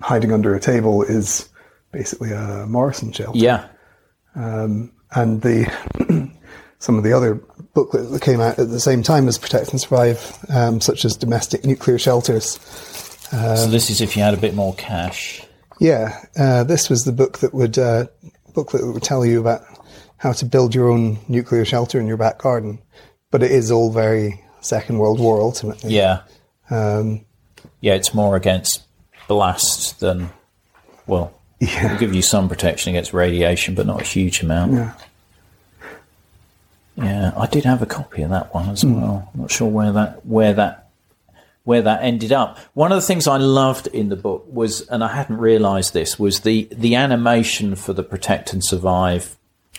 hiding 0.00 0.32
under 0.32 0.54
a 0.54 0.60
table 0.60 1.02
is 1.02 1.48
basically 1.92 2.32
a 2.32 2.66
Morrison 2.66 3.12
shelter. 3.12 3.38
Yeah. 3.38 3.68
Um, 4.34 4.92
and 5.12 5.40
the 5.42 6.30
some 6.78 6.96
of 6.96 7.04
the 7.04 7.12
other 7.12 7.34
booklets 7.74 8.10
that 8.10 8.22
came 8.22 8.40
out 8.40 8.58
at 8.58 8.68
the 8.68 8.80
same 8.80 9.02
time 9.02 9.28
as 9.28 9.38
Protect 9.38 9.70
and 9.70 9.80
Survive, 9.80 10.38
um, 10.48 10.80
such 10.80 11.04
as 11.04 11.16
Domestic 11.16 11.64
Nuclear 11.64 11.98
Shelters. 11.98 12.58
Um, 13.32 13.56
so 13.56 13.66
this 13.66 13.90
is 13.90 14.00
if 14.00 14.16
you 14.16 14.22
had 14.22 14.34
a 14.34 14.38
bit 14.38 14.54
more 14.54 14.74
cash. 14.74 15.42
Yeah, 15.80 16.18
uh, 16.36 16.64
this 16.64 16.88
was 16.88 17.04
the 17.04 17.12
book 17.12 17.38
that 17.38 17.54
would 17.54 17.78
uh, 17.78 18.06
booklet 18.54 18.82
that 18.82 18.92
would 18.92 19.02
tell 19.02 19.24
you 19.24 19.40
about 19.40 19.62
how 20.16 20.32
to 20.32 20.44
build 20.44 20.74
your 20.74 20.88
own 20.88 21.18
nuclear 21.28 21.64
shelter 21.64 22.00
in 22.00 22.06
your 22.06 22.16
back 22.16 22.38
garden. 22.38 22.80
But 23.30 23.42
it 23.42 23.50
is 23.50 23.70
all 23.70 23.92
very 23.92 24.44
Second 24.60 24.98
World 24.98 25.20
War 25.20 25.40
ultimately. 25.40 25.94
Yeah. 25.94 26.22
Um, 26.70 27.24
Yeah, 27.80 27.94
it's 27.94 28.14
more 28.14 28.34
against 28.36 28.82
blast 29.28 30.00
than 30.00 30.30
well. 31.06 31.32
Yeah. 31.60 31.86
It'll 31.86 31.98
give 31.98 32.14
you 32.14 32.22
some 32.22 32.48
protection 32.48 32.90
against 32.90 33.12
radiation, 33.12 33.74
but 33.74 33.86
not 33.86 34.00
a 34.00 34.04
huge 34.04 34.42
amount. 34.42 34.72
Yeah. 34.74 34.92
Yeah, 36.96 37.32
I 37.36 37.46
did 37.46 37.64
have 37.64 37.80
a 37.80 37.86
copy 37.86 38.22
of 38.22 38.30
that 38.30 38.52
one 38.52 38.68
as 38.70 38.84
well. 38.84 39.30
I'm 39.32 39.42
not 39.42 39.52
sure 39.52 39.68
where 39.68 39.92
that 39.92 40.26
where 40.26 40.52
that 40.54 40.88
where 41.62 41.82
that 41.82 42.02
ended 42.02 42.32
up. 42.32 42.58
One 42.74 42.90
of 42.90 42.96
the 42.96 43.06
things 43.06 43.28
I 43.28 43.36
loved 43.36 43.86
in 43.88 44.08
the 44.08 44.16
book 44.16 44.46
was, 44.50 44.80
and 44.88 45.04
I 45.04 45.14
hadn't 45.14 45.38
realised 45.38 45.92
this, 45.92 46.18
was 46.18 46.40
the 46.40 46.66
the 46.72 46.96
animation 46.96 47.76
for 47.76 47.92
the 47.92 48.02
Protect 48.02 48.52
and 48.52 48.64
Survive 48.64 49.36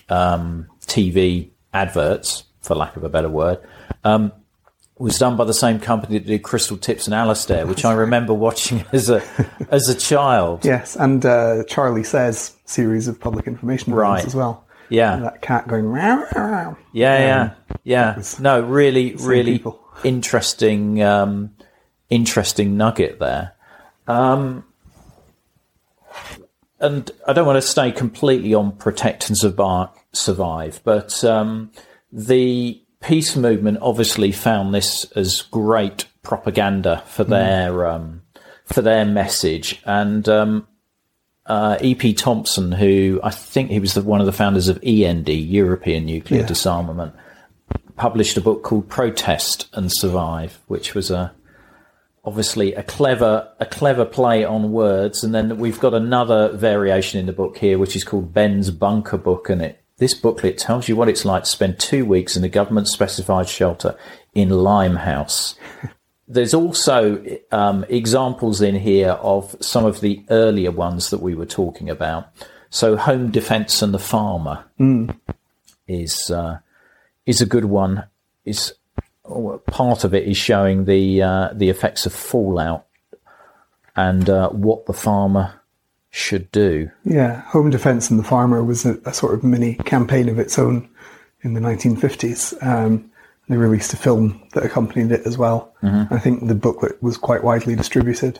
um, 0.07 0.67
TV 0.85 1.49
adverts, 1.73 2.45
for 2.61 2.73
lack 2.73 2.95
of 2.95 3.03
a 3.03 3.09
better 3.09 3.27
word, 3.27 3.59
um, 4.05 4.31
was 4.99 5.17
done 5.17 5.35
by 5.37 5.45
the 5.45 5.53
same 5.53 5.79
company 5.79 6.19
that 6.19 6.27
did 6.27 6.43
Crystal 6.43 6.77
Tips 6.77 7.07
and 7.07 7.13
Alistair, 7.15 7.65
which 7.65 7.85
I 7.85 7.93
remember 7.93 8.33
watching 8.33 8.83
as 8.91 9.09
a 9.09 9.23
as 9.71 9.89
a 9.89 9.95
child. 9.95 10.65
Yes, 10.65 10.95
and 10.95 11.25
uh, 11.25 11.63
Charlie 11.63 12.03
Says 12.03 12.55
series 12.65 13.07
of 13.07 13.19
public 13.19 13.47
information 13.47 13.93
Right. 13.93 14.23
as 14.25 14.35
well. 14.35 14.65
Yeah. 14.89 15.13
And 15.15 15.23
that 15.25 15.41
cat 15.41 15.67
going 15.67 15.91
meow, 15.91 16.25
meow. 16.35 16.77
Yeah, 16.91 17.53
yeah, 17.83 18.15
yeah. 18.15 18.21
No, 18.39 18.61
really, 18.61 19.15
really 19.15 19.53
people. 19.53 19.79
interesting, 20.03 21.01
um, 21.03 21.51
interesting 22.09 22.75
nugget 22.75 23.19
there. 23.19 23.53
Um, 24.07 24.65
and 26.79 27.11
I 27.27 27.33
don't 27.33 27.45
want 27.45 27.57
to 27.57 27.67
stay 27.67 27.91
completely 27.91 28.53
on 28.53 28.71
protect 28.71 29.29
and 29.29 29.37
survive, 29.37 29.89
survive 30.11 30.81
but 30.83 31.23
um, 31.23 31.71
the 32.11 32.81
peace 33.01 33.35
movement 33.35 33.79
obviously 33.81 34.31
found 34.31 34.73
this 34.73 35.05
as 35.15 35.41
great 35.43 36.05
propaganda 36.23 37.03
for 37.07 37.23
their 37.23 37.87
um, 37.87 38.21
for 38.65 38.81
their 38.81 39.05
message, 39.05 39.81
and 39.85 40.27
um, 40.29 40.67
uh, 41.45 41.77
E.P. 41.81 42.13
Thompson, 42.13 42.71
who 42.71 43.19
I 43.23 43.31
think 43.31 43.71
he 43.71 43.79
was 43.79 43.95
the, 43.95 44.03
one 44.03 44.19
of 44.19 44.27
the 44.27 44.31
founders 44.31 44.67
of 44.67 44.79
END, 44.83 45.29
European 45.29 46.05
Nuclear 46.05 46.41
Yeah. 46.41 46.47
Disarmament, 46.47 47.13
published 47.95 48.37
a 48.37 48.41
book 48.41 48.63
called 48.63 48.87
Protest 48.87 49.67
and 49.73 49.91
Survive, 49.91 50.59
which 50.67 50.93
was 50.93 51.09
a 51.09 51.33
obviously 52.23 52.73
a 52.75 52.83
clever 52.83 53.51
a 53.59 53.65
clever 53.65 54.05
play 54.05 54.43
on 54.43 54.71
words. 54.71 55.23
And 55.23 55.33
then 55.33 55.57
we've 55.57 55.79
got 55.79 55.93
another 55.93 56.49
variation 56.49 57.19
in 57.19 57.25
the 57.25 57.33
book 57.33 57.57
here, 57.57 57.79
which 57.79 57.95
is 57.95 58.03
called 58.03 58.33
Ben's 58.33 58.69
Bunker 58.69 59.17
Book, 59.17 59.49
and 59.49 59.61
it 59.61 59.81
this 59.99 60.13
booklet 60.13 60.57
tells 60.57 60.89
you 60.89 60.95
what 60.95 61.09
it's 61.09 61.25
like 61.25 61.43
to 61.43 61.49
spend 61.49 61.77
two 61.77 62.05
weeks 62.05 62.35
in 62.35 62.43
a 62.43 62.49
government 62.49 62.87
specified 62.87 63.47
shelter 63.47 63.97
in 64.33 64.49
Limehouse. 64.49 65.55
There's 66.27 66.53
also 66.53 67.23
um, 67.51 67.85
examples 67.89 68.61
in 68.61 68.75
here 68.75 69.11
of 69.11 69.55
some 69.61 69.85
of 69.85 70.01
the 70.01 70.23
earlier 70.29 70.71
ones 70.71 71.09
that 71.09 71.21
we 71.21 71.35
were 71.35 71.45
talking 71.45 71.89
about. 71.89 72.27
So, 72.69 72.95
home 72.95 73.31
defence 73.31 73.81
and 73.81 73.93
the 73.93 73.99
farmer 73.99 74.63
is 75.87 76.29
uh, 76.29 76.59
is 77.25 77.41
a 77.41 77.47
good 77.47 77.65
one. 77.65 78.05
Is 78.45 78.73
oh, 79.25 79.57
part 79.65 80.03
of 80.03 80.13
it 80.13 80.27
is 80.27 80.37
showing 80.37 80.85
the 80.85 81.23
uh, 81.23 81.49
the 81.53 81.69
effects 81.69 82.05
of 82.05 82.13
fallout 82.13 82.85
and 83.95 84.29
uh, 84.29 84.49
what 84.49 84.85
the 84.85 84.93
farmer 84.93 85.58
should 86.11 86.51
do. 86.51 86.89
Yeah, 87.05 87.41
Home 87.41 87.69
Defence 87.69 88.09
and 88.09 88.19
the 88.19 88.23
Farmer 88.23 88.63
was 88.63 88.85
a, 88.85 88.99
a 89.05 89.13
sort 89.13 89.33
of 89.33 89.43
mini 89.43 89.75
campaign 89.75 90.29
of 90.29 90.39
its 90.39 90.57
own 90.57 90.89
in 91.41 91.53
the 91.53 91.61
1950s. 91.61 92.61
Um, 92.65 93.11
they 93.47 93.57
released 93.57 93.93
a 93.93 93.97
film 93.97 94.41
that 94.53 94.63
accompanied 94.63 95.11
it 95.11 95.25
as 95.25 95.37
well. 95.37 95.73
I 96.11 96.19
think 96.19 96.47
the 96.47 96.55
booklet 96.55 97.01
was 97.01 97.17
quite 97.17 97.43
widely 97.43 97.75
distributed. 97.75 98.39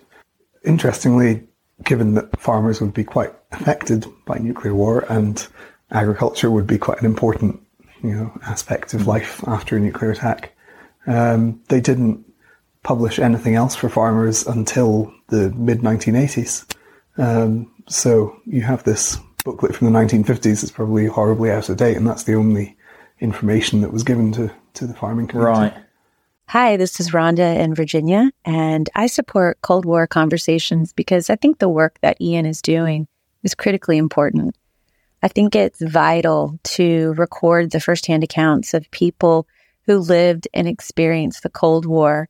Interestingly, 0.64 1.48
given 1.84 2.14
that 2.14 2.40
farmers 2.40 2.80
would 2.80 2.94
be 2.94 3.04
quite 3.04 3.34
affected 3.52 4.06
by 4.26 4.38
nuclear 4.38 4.76
war 4.76 5.06
and 5.10 5.48
agriculture 5.92 6.52
would 6.52 6.68
be 6.68 6.78
quite 6.78 7.00
an 7.00 7.06
important 7.06 7.60
you 8.04 8.12
know, 8.12 8.40
aspect 8.46 8.94
of 8.94 9.08
life 9.08 9.44
after 9.48 9.78
a 9.78 9.80
nuclear 9.80 10.12
attack, 10.12 10.56
um, 11.08 11.60
they 11.70 11.82
didn't 11.82 12.24
publish 12.84 13.18
anything 13.18 13.56
else 13.56 13.76
for 13.76 13.90
farmers 13.90 14.46
until 14.46 15.12
the 15.28 15.50
mid 15.52 15.80
1980s. 15.80 16.72
Um, 17.20 17.72
so 17.88 18.40
you 18.46 18.62
have 18.62 18.84
this 18.84 19.18
booklet 19.44 19.76
from 19.76 19.92
the 19.92 20.00
1950s 20.00 20.62
that's 20.62 20.72
probably 20.72 21.06
horribly 21.06 21.52
out 21.52 21.70
of 21.70 21.78
date, 21.78 21.98
and 21.98 22.08
that's 22.08 22.24
the 22.24 22.36
only 22.36 22.78
information 23.20 23.82
that 23.82 23.92
was 23.92 24.04
given 24.04 24.32
to, 24.34 24.52
to 24.76 24.88
the 24.88 24.94
farming 24.94 25.28
community. 25.28 25.60
Right. 25.60 25.74
Hi, 26.48 26.78
this 26.78 27.00
is 27.00 27.12
Rhonda 27.12 27.58
in 27.58 27.76
Virginia, 27.76 28.32
and 28.44 28.90
I 28.96 29.08
support 29.08 29.62
Cold 29.62 29.86
War 29.86 30.08
conversations 30.08 30.94
because 30.94 31.30
I 31.30 31.36
think 31.36 31.60
the 31.60 31.70
work 31.70 32.00
that 32.02 32.20
Ian 32.20 32.46
is 32.46 32.62
doing 32.62 33.08
is 33.44 33.54
critically 33.54 33.98
important. 33.98 34.56
I 35.22 35.28
think 35.28 35.56
it's 35.56 35.82
vital 35.82 36.58
to 36.64 37.14
record 37.18 37.72
the 37.72 37.80
firsthand 37.80 38.24
accounts 38.24 38.74
of 38.74 38.90
people 38.92 39.46
who 39.86 40.00
lived 40.00 40.48
and 40.54 40.68
experienced 40.68 41.44
the 41.44 41.50
Cold 41.50 41.86
War 41.86 42.30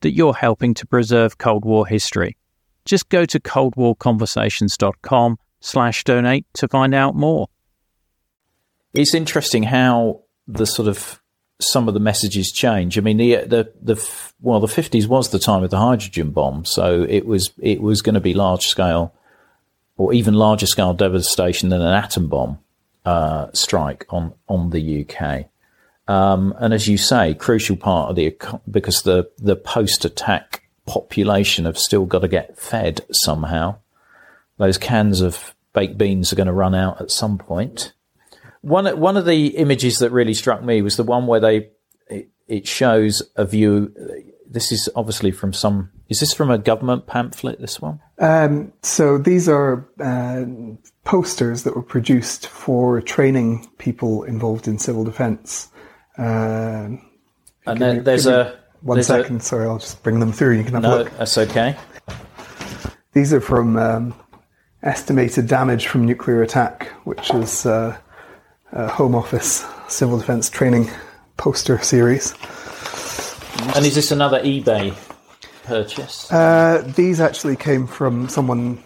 that 0.00 0.12
you're 0.12 0.34
helping 0.34 0.74
to 0.74 0.86
preserve 0.86 1.38
Cold 1.38 1.64
War 1.64 1.86
history. 1.86 2.36
Just 2.84 3.08
go 3.08 3.24
to 3.26 3.38
coldwarconversations.com 3.38 5.38
slash 5.60 6.04
donate 6.04 6.46
to 6.54 6.68
find 6.68 6.94
out 6.94 7.14
more. 7.14 7.48
It's 8.94 9.14
interesting 9.14 9.64
how 9.64 10.22
the 10.46 10.66
sort 10.66 10.88
of 10.88 11.20
some 11.60 11.88
of 11.88 11.94
the 11.94 12.00
messages 12.00 12.50
change. 12.50 12.96
I 12.96 13.00
mean, 13.00 13.16
the 13.16 13.44
the 13.44 13.72
the 13.80 14.10
well, 14.40 14.60
the 14.60 14.68
fifties 14.68 15.06
was 15.06 15.30
the 15.30 15.38
time 15.38 15.62
of 15.62 15.70
the 15.70 15.78
hydrogen 15.78 16.30
bomb, 16.30 16.64
so 16.64 17.04
it 17.08 17.26
was 17.26 17.50
it 17.60 17.80
was 17.80 18.00
going 18.00 18.14
to 18.14 18.20
be 18.20 18.34
large 18.34 18.66
scale, 18.66 19.12
or 19.96 20.12
even 20.12 20.34
larger 20.34 20.66
scale 20.66 20.94
devastation 20.94 21.68
than 21.68 21.82
an 21.82 21.92
atom 21.92 22.28
bomb 22.28 22.58
uh, 23.04 23.48
strike 23.52 24.06
on 24.08 24.34
on 24.48 24.70
the 24.70 25.04
UK. 25.04 25.46
Um, 26.08 26.54
and 26.58 26.72
as 26.72 26.88
you 26.88 26.96
say, 26.96 27.34
crucial 27.34 27.76
part 27.76 28.10
of 28.10 28.16
the 28.16 28.34
because 28.68 29.02
the 29.02 29.30
the 29.36 29.56
post 29.56 30.04
attack 30.06 30.68
population 30.86 31.66
have 31.66 31.78
still 31.78 32.06
got 32.06 32.20
to 32.20 32.28
get 32.28 32.58
fed 32.58 33.02
somehow. 33.12 33.76
Those 34.56 34.78
cans 34.78 35.20
of 35.20 35.54
baked 35.74 35.98
beans 35.98 36.32
are 36.32 36.36
going 36.36 36.46
to 36.46 36.52
run 36.52 36.74
out 36.74 37.00
at 37.00 37.10
some 37.10 37.36
point. 37.36 37.92
One 38.62 38.98
one 38.98 39.18
of 39.18 39.26
the 39.26 39.48
images 39.48 39.98
that 39.98 40.10
really 40.10 40.34
struck 40.34 40.64
me 40.64 40.80
was 40.80 40.96
the 40.96 41.04
one 41.04 41.26
where 41.26 41.40
they 41.40 41.70
it, 42.08 42.30
it 42.48 42.66
shows 42.66 43.22
a 43.36 43.44
view. 43.44 43.94
This 44.50 44.72
is 44.72 44.88
obviously 44.96 45.30
from 45.30 45.52
some. 45.52 45.90
Is 46.08 46.20
this 46.20 46.32
from 46.32 46.50
a 46.50 46.56
government 46.56 47.06
pamphlet? 47.06 47.60
This 47.60 47.80
one. 47.80 48.00
Um, 48.18 48.72
so 48.82 49.18
these 49.18 49.46
are 49.46 49.86
uh, 50.00 50.46
posters 51.04 51.64
that 51.64 51.76
were 51.76 51.82
produced 51.82 52.46
for 52.46 53.02
training 53.02 53.68
people 53.76 54.22
involved 54.22 54.66
in 54.66 54.78
civil 54.78 55.04
defence. 55.04 55.68
Um 56.18 57.00
And 57.66 57.80
there, 57.80 57.94
me- 57.94 58.00
there's 58.00 58.26
a 58.26 58.58
one 58.82 58.96
there's 58.96 59.10
a- 59.10 59.40
Sorry, 59.40 59.66
I'll 59.66 59.78
just 59.78 60.02
bring 60.02 60.20
them 60.20 60.32
through. 60.32 60.56
You 60.58 60.64
can 60.64 60.74
have 60.74 60.84
a 60.84 60.88
no, 60.88 60.96
look. 60.98 61.18
that's 61.18 61.36
okay. 61.38 61.76
These 63.12 63.32
are 63.32 63.40
from 63.40 63.76
um, 63.76 64.14
estimated 64.82 65.48
damage 65.48 65.86
from 65.88 66.04
nuclear 66.06 66.42
attack, 66.42 66.88
which 67.04 67.32
is 67.34 67.66
uh, 67.66 67.96
a 68.72 68.88
Home 68.88 69.14
Office 69.14 69.64
civil 69.88 70.18
defence 70.18 70.48
training 70.50 70.88
poster 71.36 71.78
series. 71.82 72.34
And 73.74 73.84
is 73.84 73.94
this 73.96 74.12
another 74.12 74.40
eBay 74.40 74.94
purchase? 75.64 76.30
Uh, 76.30 76.84
these 76.94 77.20
actually 77.20 77.56
came 77.56 77.86
from 77.86 78.28
someone. 78.28 78.82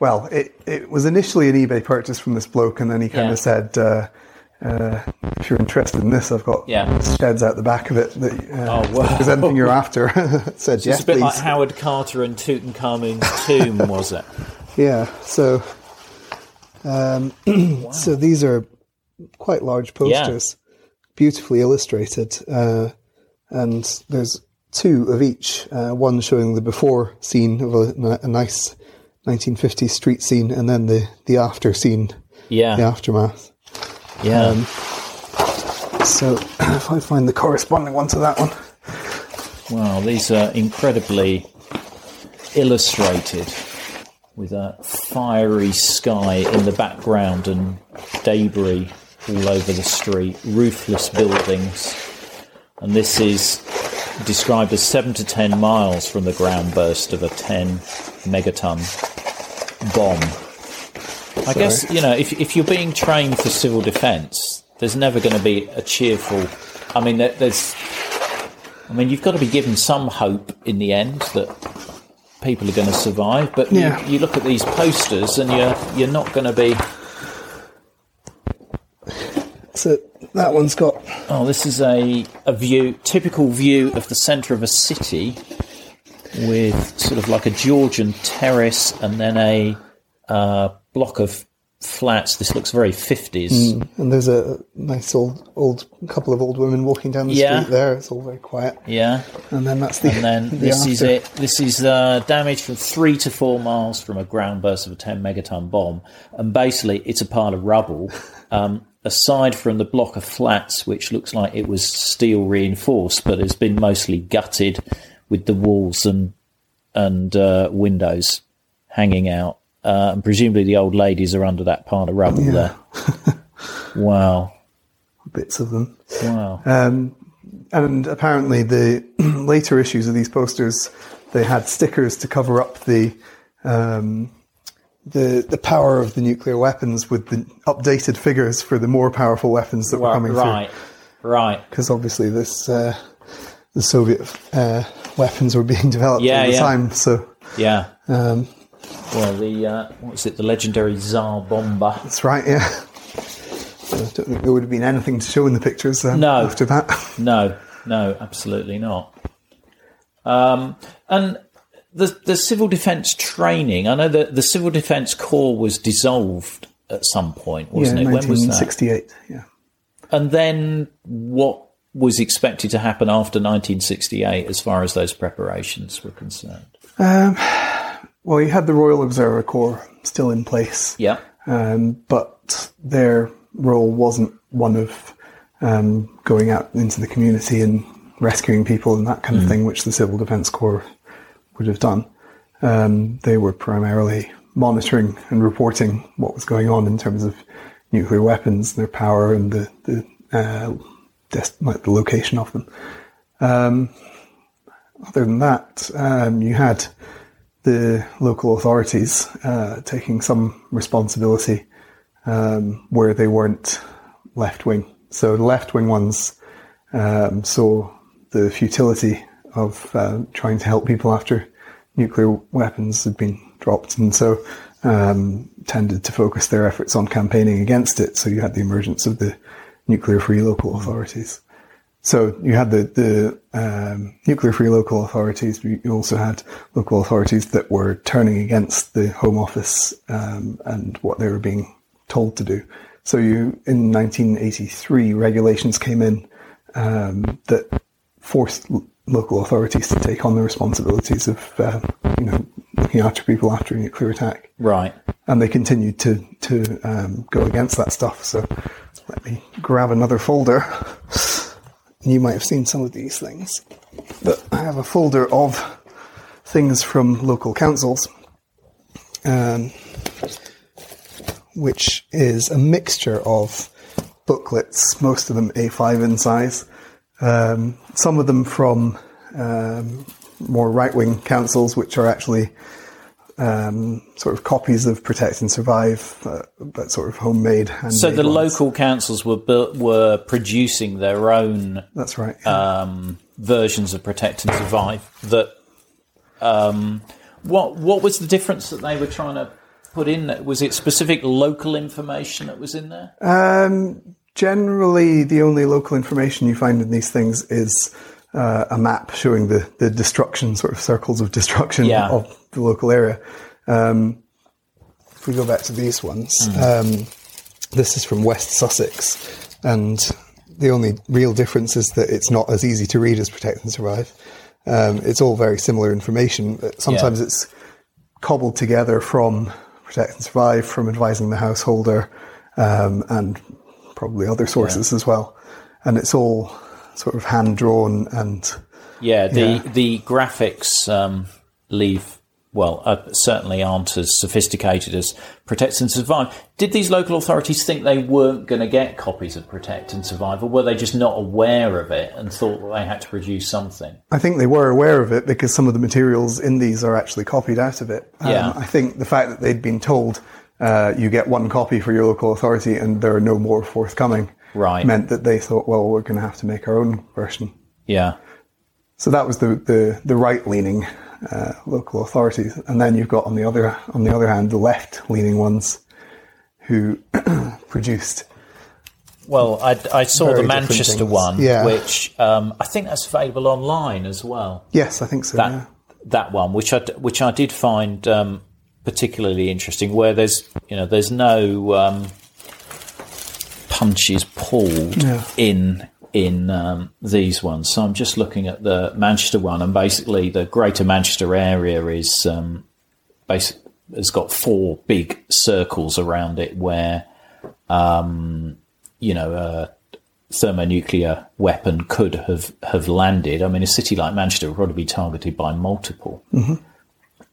Well, 0.00 0.26
it, 0.32 0.58
it 0.66 0.90
was 0.90 1.04
initially 1.04 1.48
an 1.50 1.56
eBay 1.56 1.84
purchase 1.84 2.18
from 2.18 2.34
this 2.34 2.46
bloke, 2.46 2.80
and 2.80 2.90
then 2.90 3.00
he 3.02 3.08
kind 3.08 3.26
Yeah. 3.28 3.32
of 3.32 3.38
said, 3.38 3.76
uh, 3.78 4.08
uh, 4.64 5.00
"If 5.38 5.50
you're 5.50 5.58
interested 5.58 6.00
in 6.02 6.10
this, 6.10 6.32
I've 6.32 6.44
got 6.44 6.68
Yeah. 6.68 6.98
sheds 7.18 7.42
out 7.42 7.56
the 7.56 7.62
back 7.62 7.90
of 7.90 7.96
it. 7.96 8.10
That, 8.20 8.32
uh, 8.32 8.82
Oh, 8.84 8.92
wow. 8.98 9.16
If 9.20 9.28
anything 9.28 9.56
you're 9.56 9.68
after?" 9.68 10.08
said, 10.56 10.84
yes. 10.84 10.96
it's 10.96 11.02
a 11.02 11.06
bit 11.06 11.12
please." 11.16 11.20
like 11.22 11.36
Howard 11.36 11.76
Carter 11.76 12.22
and 12.24 12.36
Tutankhamun's 12.36 13.46
tomb, 13.46 13.78
was 13.88 14.12
it? 14.12 14.24
Yeah. 14.76 15.06
So, 15.22 15.62
um, 16.84 17.32
so 17.92 18.14
these 18.16 18.42
are 18.44 18.66
quite 19.38 19.62
large 19.62 19.94
posters, 19.94 20.56
beautifully 21.16 21.60
illustrated, 21.60 22.36
uh, 22.48 22.90
and 23.50 24.02
there's 24.08 24.40
two 24.72 25.04
of 25.10 25.22
each. 25.22 25.68
Uh, 25.70 25.90
one 25.92 26.20
showing 26.20 26.54
the 26.54 26.60
before 26.60 27.14
scene 27.20 27.60
of 27.60 27.74
a, 27.74 28.18
a, 28.22 28.28
nice 28.28 28.74
1950s 29.26 29.90
street 29.90 30.22
scene, 30.22 30.50
and 30.50 30.68
then 30.68 30.86
the 30.86 31.08
the 31.26 31.36
after 31.38 31.72
scene, 31.72 32.10
Yeah. 32.48 32.76
the 32.76 32.82
aftermath. 32.82 33.52
Yeah. 34.22 34.46
Um, 34.46 34.64
so 36.04 36.34
if 36.60 36.90
I 36.90 37.00
find 37.00 37.28
the 37.28 37.32
corresponding 37.32 37.94
one 37.94 38.08
to 38.08 38.18
that 38.20 38.38
one, 38.38 38.50
Wow, 39.70 40.00
these 40.00 40.30
are 40.30 40.52
incredibly 40.52 41.46
illustrated 42.54 43.52
with 44.36 44.52
a 44.52 44.76
fiery 44.82 45.72
sky 45.72 46.34
in 46.34 46.66
the 46.66 46.72
background 46.72 47.48
and 47.48 47.78
debris 48.24 48.90
all 49.26 49.48
over 49.48 49.72
the 49.72 49.82
street, 49.82 50.38
roofless 50.44 51.08
buildings. 51.08 51.96
And 52.82 52.92
this 52.92 53.18
is 53.18 53.56
described 54.26 54.74
as 54.74 54.82
7 54.82 55.14
to 55.14 55.24
10 55.24 55.58
miles 55.58 56.06
from 56.06 56.24
the 56.24 56.34
ground 56.34 56.74
burst 56.74 57.14
of 57.14 57.22
a 57.22 57.30
10 57.30 57.78
megaton 58.28 58.84
bomb. 59.94 60.43
I 61.48 61.54
guess, 61.54 61.90
you 61.90 62.00
know, 62.00 62.12
if, 62.12 62.32
if 62.40 62.56
you're 62.56 62.64
being 62.64 62.92
trained 62.92 63.38
for 63.38 63.48
civil 63.48 63.80
defence, 63.80 64.62
there's 64.78 64.96
never 64.96 65.20
going 65.20 65.36
to 65.36 65.42
be 65.42 65.68
a 65.76 65.82
cheerful. 65.82 66.46
I 66.94 67.04
mean, 67.04 67.18
there, 67.18 67.32
there's 67.32 67.74
I 68.88 68.92
mean, 68.92 69.08
you've 69.08 69.22
got 69.22 69.32
to 69.32 69.38
be 69.38 69.48
given 69.48 69.76
some 69.76 70.08
hope 70.08 70.52
in 70.66 70.78
the 70.78 70.92
end 70.92 71.20
that 71.34 71.48
people 72.42 72.68
are 72.68 72.72
going 72.72 72.88
to 72.88 72.94
survive. 72.94 73.52
But 73.54 73.72
you- 73.72 73.80
you, 74.06 74.18
look 74.18 74.36
at 74.36 74.44
these 74.44 74.62
posters, 74.64 75.38
and 75.38 75.50
you're 75.50 75.76
you're 75.96 76.12
not 76.12 76.32
going 76.32 76.44
to 76.44 76.52
be. 76.52 76.74
so 79.74 79.98
that 80.34 80.52
one's 80.52 80.74
got 80.74 81.02
Oh, 81.28 81.44
this 81.46 81.66
is 81.66 81.80
a 81.80 82.24
a 82.46 82.52
view, 82.52 82.98
typical 83.04 83.48
view 83.48 83.92
of 83.92 84.08
the 84.08 84.14
centre 84.14 84.54
of 84.54 84.62
a 84.62 84.66
city, 84.66 85.36
with 86.46 86.98
sort 86.98 87.18
of 87.18 87.28
like 87.28 87.46
a 87.46 87.50
Georgian 87.50 88.12
terrace, 88.14 88.92
and 89.00 89.18
then 89.20 89.36
a 89.36 89.76
uh, 90.28 90.68
block 90.94 91.18
of 91.20 91.44
flats. 91.80 92.36
This 92.36 92.54
looks 92.54 92.70
very 92.70 92.92
fifties. 92.92 93.72
and 93.98 94.10
there's 94.10 94.26
a 94.28 94.58
nice 94.74 95.14
old 95.14 95.52
old 95.54 95.84
couple 96.08 96.32
of 96.32 96.40
old 96.40 96.56
women 96.56 96.84
walking 96.86 97.10
down 97.10 97.26
the 97.28 97.34
Yeah. 97.34 97.60
street 97.60 97.72
there. 97.72 97.92
It's 97.94 98.10
all 98.10 98.22
very 98.22 98.38
quiet, 98.38 98.78
Yeah. 98.86 99.20
and 99.50 99.66
then 99.66 99.80
that's 99.80 99.98
the 99.98 100.10
And 100.10 100.24
then 100.24 100.48
the 100.50 100.56
this 100.56 100.86
is 100.86 101.02
it. 101.02 101.24
This 101.34 101.60
is 101.60 101.84
uh, 101.84 102.20
damage 102.26 102.62
from 102.62 102.76
three 102.76 103.18
to 103.18 103.30
four 103.30 103.60
miles 103.60 104.00
from 104.00 104.16
a 104.16 104.24
ground 104.24 104.62
burst 104.62 104.86
of 104.86 104.92
a 104.94 104.96
10 104.96 105.22
megaton 105.22 105.70
bomb. 105.70 106.00
And 106.32 106.54
basically, 106.54 107.02
it's 107.04 107.20
a 107.20 107.26
pile 107.26 107.52
of 107.52 107.62
rubble. 107.64 108.10
Um, 108.50 108.86
aside 109.02 109.52
from 109.56 109.78
the 109.78 109.84
block 109.84 110.14
of 110.14 110.22
flats, 110.22 110.86
which 110.86 111.10
looks 111.10 111.34
like 111.34 111.56
it 111.56 111.66
was 111.66 111.84
steel 111.84 112.44
reinforced, 112.44 113.24
but 113.24 113.40
has 113.40 113.56
been 113.56 113.74
mostly 113.74 114.18
gutted 114.18 114.78
with 115.28 115.46
the 115.46 115.54
walls 115.54 116.06
and 116.06 116.34
and 116.94 117.34
uh, 117.34 117.68
windows 117.72 118.42
hanging 118.86 119.28
out. 119.28 119.58
Uh, 119.84 120.12
and 120.14 120.24
presumably 120.24 120.64
the 120.64 120.76
old 120.76 120.94
ladies 120.94 121.34
are 121.34 121.44
under 121.44 121.64
that 121.64 121.86
pile 121.86 122.08
of 122.08 122.14
rubble 122.14 122.42
there. 122.42 122.74
wow. 123.96 124.52
bits 125.32 125.60
of 125.60 125.70
them. 125.70 125.96
Wow. 126.22 126.62
Um, 126.64 127.14
and 127.72 128.06
apparently, 128.06 128.62
the 128.62 129.04
later 129.18 129.78
issues 129.78 130.08
of 130.08 130.14
these 130.14 130.28
posters 130.28 130.90
they 131.32 131.42
had 131.44 131.68
stickers 131.68 132.16
to 132.18 132.28
cover 132.28 132.60
up 132.62 132.78
the 132.84 133.12
um, 133.64 134.30
the 135.04 135.44
the 135.48 135.58
power 135.58 136.00
of 136.00 136.14
the 136.14 136.20
nuclear 136.20 136.56
weapons 136.56 137.10
with 137.10 137.28
the 137.28 137.38
updated 137.66 138.16
figures 138.16 138.62
for 138.62 138.78
the 138.78 138.86
more 138.88 139.10
powerful 139.10 139.50
weapons 139.50 139.90
that 139.90 139.98
were 139.98 140.08
Right. 140.08 140.14
coming 140.14 140.32
Right. 140.32 140.70
Right. 141.22 141.70
Because 141.70 141.90
obviously, 141.90 142.30
this 142.30 142.68
uh, 142.68 142.96
the 143.74 143.82
Soviet 143.82 144.20
uh, 144.52 144.84
weapons 145.16 145.56
were 145.56 145.64
being 145.64 145.90
developed 145.90 146.22
Yeah, 146.24 146.42
at 146.42 146.46
the 146.46 146.52
yeah. 146.52 146.60
time. 146.60 146.90
So 146.92 147.28
Yeah. 147.58 147.86
um, 148.08 148.46
Well, 149.14 149.36
the 149.36 149.66
uh, 149.66 149.92
what's 150.00 150.26
it? 150.26 150.36
The 150.36 150.42
legendary 150.42 150.96
Tsar 150.96 151.40
Bomba. 151.42 152.00
that's 152.02 152.24
right. 152.24 152.44
Yeah. 152.46 152.58
I 153.92 153.96
don't 153.96 154.26
think 154.26 154.42
there 154.42 154.52
would 154.52 154.62
have 154.62 154.70
been 154.70 154.82
anything 154.82 155.20
to 155.20 155.30
show 155.30 155.46
in 155.46 155.52
the 155.52 155.60
pictures 155.60 156.04
um, 156.04 156.18
No. 156.20 156.46
after 156.46 156.64
that. 156.64 156.90
No, 157.18 157.56
no, 157.86 158.16
absolutely 158.20 158.78
not. 158.78 159.14
Um, 160.24 160.76
and 161.08 161.38
the 161.92 162.18
the 162.24 162.36
civil 162.36 162.66
defence 162.66 163.14
training. 163.14 163.86
I 163.86 163.94
know 163.94 164.08
that 164.08 164.34
the 164.34 164.42
civil 164.42 164.70
defence 164.70 165.14
corps 165.14 165.56
was 165.56 165.78
dissolved 165.78 166.66
at 166.90 167.04
some 167.04 167.34
point, 167.34 167.72
wasn't 167.72 168.00
yeah, 168.00 168.08
it? 168.08 168.12
When 168.12 168.28
was 168.28 168.40
that? 168.46 168.66
1968. 168.66 169.14
Yeah. 169.28 169.44
And 170.10 170.30
then 170.30 170.88
what 171.04 171.64
was 171.94 172.18
expected 172.18 172.70
to 172.72 172.78
happen 172.78 173.08
after 173.08 173.38
1968, 173.38 174.46
as 174.46 174.60
far 174.60 174.82
as 174.82 174.94
those 174.94 175.12
preparations 175.12 176.02
were 176.02 176.10
concerned? 176.10 176.66
Well, 178.24 178.40
you 178.40 178.48
had 178.48 178.66
the 178.66 178.74
Royal 178.74 179.02
Observer 179.02 179.42
Corps 179.42 179.86
still 180.02 180.30
in 180.30 180.44
place. 180.44 180.96
Yeah, 180.98 181.20
um, 181.46 181.92
but 182.08 182.70
their 182.82 183.30
role 183.54 183.90
wasn't 183.90 184.34
one 184.50 184.76
of 184.76 185.14
um, 185.60 186.18
going 186.24 186.50
out 186.50 186.70
into 186.74 187.00
the 187.00 187.06
community 187.06 187.60
and 187.60 187.84
rescuing 188.20 188.64
people 188.64 188.96
and 188.96 189.06
that 189.06 189.22
kind 189.22 189.38
of 189.38 189.48
thing, 189.48 189.64
which 189.64 189.84
the 189.84 189.92
Civil 189.92 190.18
Defence 190.18 190.50
Corps 190.50 190.84
would 191.58 191.66
have 191.66 191.78
done. 191.78 192.06
Um, 192.62 193.18
they 193.18 193.36
were 193.36 193.52
primarily 193.52 194.32
monitoring 194.54 195.18
and 195.30 195.42
reporting 195.42 196.08
what 196.16 196.34
was 196.34 196.44
going 196.44 196.68
on 196.68 196.86
in 196.86 196.96
terms 196.96 197.24
of 197.24 197.36
nuclear 197.92 198.22
weapons, 198.22 198.74
their 198.74 198.88
power, 198.88 199.34
and 199.34 199.52
the 199.52 199.70
the, 199.84 200.06
uh, 200.32 200.74
des- 201.30 201.56
like 201.60 201.82
the 201.82 201.90
location 201.90 202.38
of 202.38 202.52
them. 202.52 202.68
Um, 203.40 203.90
other 205.06 205.24
than 205.24 205.40
that, 205.40 205.90
um, 205.94 206.40
you 206.40 206.54
had 206.54 206.86
the 207.64 208.06
local 208.20 208.56
authorities 208.56 209.26
uh, 209.42 209.80
taking 209.84 210.20
some 210.20 210.62
responsibility 210.70 211.66
um, 212.26 212.86
where 212.90 213.12
they 213.12 213.26
weren't 213.26 213.80
left 214.34 214.64
wing. 214.66 214.94
So 215.10 215.36
the 215.36 215.44
left 215.44 215.74
wing 215.74 215.88
ones 215.88 216.40
um, 216.92 217.42
saw 217.44 217.92
the 218.30 218.50
futility 218.50 219.24
of 219.54 219.94
uh, 219.94 220.22
trying 220.32 220.58
to 220.58 220.66
help 220.66 220.86
people 220.86 221.12
after 221.12 221.48
nuclear 221.96 222.30
weapons 222.52 223.04
had 223.04 223.16
been 223.16 223.40
dropped, 223.60 223.98
and 223.98 224.14
so 224.14 224.44
um, 224.82 225.48
tended 225.66 226.04
to 226.04 226.12
focus 226.12 226.48
their 226.48 226.66
efforts 226.66 226.96
on 226.96 227.06
campaigning 227.08 227.60
against 227.60 228.00
it. 228.00 228.16
So 228.16 228.28
you 228.28 228.40
had 228.40 228.54
the 228.54 228.60
emergence 228.60 229.06
of 229.06 229.18
the 229.18 229.36
nuclear 229.86 230.20
free 230.20 230.42
local 230.42 230.76
authorities. 230.76 231.40
So 232.04 232.38
you 232.42 232.52
had 232.52 232.70
the, 232.70 232.82
the 232.84 233.40
um, 233.54 234.14
nuclear 234.26 234.52
free 234.52 234.68
local 234.68 235.06
authorities. 235.06 235.64
You 235.64 235.80
also 235.90 236.16
had 236.16 236.42
local 236.74 237.00
authorities 237.00 237.50
that 237.52 237.70
were 237.70 237.96
turning 238.04 238.38
against 238.42 238.92
the 238.92 239.08
Home 239.08 239.38
Office 239.38 239.94
um, 240.10 240.60
and 240.66 240.98
what 240.98 241.18
they 241.18 241.28
were 241.28 241.38
being 241.38 241.74
told 242.08 242.36
to 242.36 242.44
do. 242.44 242.62
So 243.04 243.16
you, 243.16 243.58
in 243.66 243.90
1983, 243.90 245.14
regulations 245.14 245.78
came 245.78 246.02
in 246.02 246.28
um, 246.74 247.40
that 247.46 247.82
forced 248.20 248.70
l- 248.70 248.86
local 249.06 249.42
authorities 249.42 249.88
to 249.88 249.98
take 249.98 250.26
on 250.26 250.34
the 250.34 250.42
responsibilities 250.42 251.26
of, 251.26 251.54
uh, 251.58 251.80
you 252.18 252.26
know, 252.26 252.46
looking 252.76 253.00
after 253.00 253.22
people 253.22 253.50
after 253.50 253.76
a 253.76 253.78
nuclear 253.78 254.10
attack 254.10 254.50
right. 254.58 254.94
and 255.26 255.40
they 255.40 255.48
continued 255.48 255.98
to 256.00 256.26
to 256.40 256.80
um, 256.82 257.26
go 257.30 257.44
against 257.44 257.76
that 257.76 257.92
stuff. 257.92 258.24
So 258.24 258.46
let 259.08 259.24
me 259.24 259.42
grab 259.62 259.90
another 259.90 260.18
folder. 260.18 260.66
You 262.04 262.20
might 262.20 262.32
have 262.32 262.44
seen 262.44 262.66
some 262.66 262.82
of 262.82 262.92
these 262.92 263.18
things, 263.18 263.62
but 264.22 264.44
I 264.52 264.56
have 264.56 264.76
a 264.76 264.84
folder 264.84 265.32
of 265.32 265.80
things 266.44 266.82
from 266.82 267.22
local 267.22 267.54
councils, 267.54 268.08
um, 269.24 269.70
which 271.56 272.06
is 272.12 272.50
a 272.50 272.58
mixture 272.58 273.22
of 273.22 273.70
booklets, 274.26 275.00
most 275.00 275.30
of 275.30 275.36
them 275.36 275.50
A5 275.52 276.04
in 276.04 276.18
size, 276.18 276.66
um, 277.22 277.78
some 277.94 278.18
of 278.18 278.26
them 278.26 278.44
from 278.44 278.98
um, 279.34 280.04
more 280.40 280.70
right 280.70 280.94
wing 280.94 281.22
councils, 281.22 281.74
which 281.74 281.96
are 281.96 282.06
actually 282.06 282.50
um, 283.38 284.02
sort 284.16 284.34
of 284.34 284.44
copies 284.44 284.86
of 284.86 285.02
Protect 285.02 285.40
and 285.40 285.50
Survive, 285.50 286.22
uh, 286.24 286.42
but 286.60 286.90
sort 286.90 287.08
of 287.08 287.16
homemade. 287.16 287.70
So 287.90 288.10
the 288.10 288.22
ones. 288.22 288.34
local 288.34 288.72
councils 288.72 289.24
were 289.24 289.36
built, 289.36 289.76
were 289.76 290.18
producing 290.18 290.98
their 290.98 291.32
own 291.32 291.84
That's 291.94 292.18
right. 292.18 292.44
um, 292.46 293.18
versions 293.38 293.94
of 293.94 294.02
Protect 294.02 294.44
and 294.44 294.54
Survive. 294.54 295.08
That 295.24 295.54
um, 296.40 297.02
what 297.42 297.76
what 297.76 298.02
was 298.02 298.18
the 298.18 298.26
difference 298.26 298.70
that 298.70 298.80
they 298.80 298.98
were 298.98 299.06
trying 299.06 299.34
to 299.34 299.50
put 299.92 300.08
in? 300.08 300.28
there? 300.28 300.42
Was 300.42 300.62
it 300.62 300.74
specific 300.74 301.20
local 301.22 301.76
information 301.76 302.46
that 302.46 302.58
was 302.58 302.74
in 302.74 302.88
there? 302.88 303.14
Um, 303.20 304.16
generally, 304.34 305.24
the 305.24 305.42
only 305.42 305.64
local 305.64 305.96
information 305.96 306.46
you 306.48 306.54
find 306.54 306.80
in 306.80 306.90
these 306.90 307.10
things 307.10 307.44
is 307.50 307.94
uh, 308.34 308.64
a 308.70 308.78
map 308.78 309.12
showing 309.14 309.48
the, 309.48 309.70
the 309.78 309.90
destruction, 309.90 310.56
sort 310.56 310.72
of 310.72 310.80
circles 310.80 311.20
of 311.20 311.30
destruction 311.32 311.84
Yeah. 311.84 312.08
of 312.10 312.36
the 312.52 312.60
local 312.60 312.90
area. 312.90 313.20
Um, 313.66 314.22
if 315.16 315.26
we 315.26 315.34
go 315.34 315.46
back 315.46 315.62
to 315.62 315.72
these 315.72 316.02
ones, 316.02 316.34
um, 316.62 317.06
this 317.72 317.96
is 317.96 318.04
from 318.04 318.24
West 318.24 318.50
Sussex, 318.50 319.56
and 319.64 319.98
the 320.58 320.70
only 320.70 320.94
real 321.08 321.32
difference 321.32 321.76
is 321.76 321.88
that 321.90 322.10
it's 322.10 322.30
not 322.30 322.50
as 322.50 322.64
easy 322.64 322.86
to 322.86 322.98
read 323.00 323.18
as 323.18 323.30
Protect 323.30 323.62
and 323.62 323.72
Survive. 323.72 324.12
Um, 324.66 324.98
it's 325.04 325.20
all 325.20 325.36
very 325.36 325.58
similar 325.58 325.92
information. 325.92 326.56
but 326.56 326.80
Sometimes 326.80 327.18
Yeah. 327.20 327.26
it's 327.26 327.46
cobbled 328.20 328.56
together 328.56 329.00
from 329.00 329.52
Protect 329.84 330.14
and 330.14 330.24
Survive, 330.24 330.66
from 330.66 330.88
advising 330.88 331.30
the 331.30 331.36
householder, 331.36 332.08
um, 332.56 333.02
and 333.08 333.40
probably 333.94 334.26
other 334.26 334.46
sources 334.46 334.92
as 334.92 335.06
well. 335.06 335.36
And 335.84 335.96
it's 335.98 336.14
all 336.14 336.50
sort 336.94 337.14
of 337.14 337.24
hand 337.24 337.56
drawn 337.56 338.06
and 338.12 338.50
Yeah, 339.00 339.26
the 339.28 339.40
Yeah. 339.40 339.62
the 339.72 339.98
graphics 340.00 340.88
um, 340.92 341.26
leave 341.68 342.18
well 342.52 342.82
uh, 342.84 342.98
certainly 343.12 343.64
aren't 343.64 343.96
as 343.96 344.16
sophisticated 344.16 344.94
as 344.94 345.12
Protect 345.44 345.80
and 345.80 345.90
Survive. 345.90 346.32
Did 346.56 346.72
these 346.72 346.88
local 346.88 347.16
authorities 347.16 347.64
think 347.64 347.82
they 347.82 347.98
weren't 347.98 348.46
going 348.46 348.60
to 348.60 348.68
get 348.68 348.96
copies 348.96 349.34
of 349.36 349.48
Protect 349.48 349.92
and 349.92 350.06
Survive, 350.06 350.40
or 350.42 350.48
were 350.48 350.62
they 350.62 350.76
just 350.76 350.94
not 350.94 351.18
aware 351.18 351.80
of 351.80 351.90
it 351.90 352.12
and 352.14 352.32
thought 352.32 352.60
that 352.60 352.72
they 352.78 352.86
had 352.86 353.00
to 353.00 353.08
produce 353.08 353.48
something? 353.50 353.96
I 354.12 354.18
think 354.20 354.38
they 354.38 354.46
were 354.46 354.70
aware 354.70 355.00
of 355.02 355.10
it 355.10 355.26
because 355.26 355.52
some 355.52 355.66
of 355.66 355.74
the 355.74 355.80
materials 355.80 356.38
in 356.38 356.58
these 356.58 356.84
are 356.84 356.96
actually 356.96 357.24
copied 357.24 357.58
out 357.58 357.80
of 357.80 357.90
it. 357.90 358.14
Um, 358.20 358.30
Yeah. 358.30 358.52
I 358.54 358.64
think 358.64 359.00
the 359.00 359.04
fact 359.04 359.30
that 359.30 359.40
they'd 359.40 359.60
been 359.60 359.80
told 359.80 360.20
uh, 360.60 360.94
you 360.96 361.10
get 361.10 361.26
one 361.26 361.48
copy 361.48 361.80
for 361.80 361.92
your 361.92 362.06
local 362.06 362.32
authority 362.32 362.76
and 362.76 363.02
there 363.02 363.14
are 363.16 363.20
no 363.20 363.36
more 363.40 363.64
forthcoming 363.64 364.30
Right. 364.54 364.86
meant 364.86 365.08
that 365.08 365.24
they 365.24 365.38
thought, 365.38 365.68
well, 365.68 365.84
we're 365.88 366.02
going 366.02 366.16
to 366.16 366.20
have 366.22 366.36
to 366.38 366.46
make 366.46 366.68
our 366.68 366.78
own 366.78 367.04
version. 367.14 367.52
Yeah, 367.86 368.14
So 368.96 369.10
that 369.10 369.26
was 369.26 369.38
the 369.38 369.56
the, 369.56 370.00
the 370.04 370.16
right 370.16 370.46
leaning 370.46 370.86
uh, 371.30 371.52
local 371.66 372.02
authorities, 372.02 372.56
and 372.66 372.80
then 372.80 372.96
you've 372.96 373.08
got 373.08 373.26
on 373.26 373.34
the 373.34 373.44
other 373.44 373.76
on 373.92 374.04
the 374.04 374.14
other 374.14 374.28
hand 374.28 374.50
the 374.50 374.56
left 374.56 375.08
leaning 375.10 375.36
ones 375.38 375.80
who 376.60 376.98
produced. 377.68 378.24
Well, 379.26 379.58
I, 379.62 379.78
I 379.92 380.04
saw 380.04 380.34
the 380.34 380.42
Manchester 380.42 381.04
one, 381.06 381.40
Yeah. 381.40 381.64
which 381.64 382.14
um, 382.18 382.54
I 382.60 382.66
think 382.66 382.86
that's 382.88 383.06
available 383.06 383.48
online 383.48 384.04
as 384.06 384.22
well. 384.22 384.66
Yes, 384.72 385.00
I 385.02 385.06
think 385.06 385.24
so. 385.24 385.36
That 385.38 385.52
yeah. 385.52 385.64
that 386.06 386.32
one, 386.32 386.52
which 386.52 386.72
I 386.72 386.80
which 386.98 387.22
I 387.22 387.30
did 387.30 387.50
find 387.52 388.06
um, 388.06 388.42
particularly 388.84 389.50
interesting, 389.50 389.92
where 389.92 390.12
there's 390.14 390.42
you 390.68 390.76
know 390.76 390.84
there's 390.86 391.10
no 391.10 391.72
um, 391.74 392.06
punches 393.74 394.24
pulled 394.24 395.02
Yeah. 395.02 395.24
in 395.36 395.88
in 396.12 396.48
um, 396.48 396.90
these 397.02 397.42
ones. 397.42 397.68
So 397.68 397.82
I'm 397.82 397.92
just 397.92 398.16
looking 398.16 398.46
at 398.46 398.62
the 398.62 398.92
Manchester 398.96 399.40
one, 399.40 399.60
and 399.62 399.74
basically 399.74 400.30
the 400.30 400.44
Greater 400.46 400.84
Manchester 400.84 401.34
area 401.34 401.84
is 401.88 402.24
um, 402.24 402.64
basic 403.26 403.56
has 403.94 404.10
got 404.10 404.32
four 404.32 404.78
big 404.86 405.18
circles 405.28 405.98
around 405.98 406.38
it 406.38 406.56
where 406.56 407.04
um, 407.68 408.56
you 409.00 409.12
know 409.12 409.32
a 409.34 409.70
thermonuclear 410.32 411.26
weapon 411.38 411.84
could 411.88 412.14
have 412.14 412.52
have 412.62 412.86
landed. 412.88 413.42
I 413.42 413.48
mean, 413.48 413.62
a 413.64 413.66
city 413.66 413.96
like 413.96 414.14
Manchester 414.14 414.46
would 414.48 414.56
probably 414.56 414.74
be 414.74 414.84
targeted 414.84 415.36
by 415.36 415.52
multiple. 415.52 416.22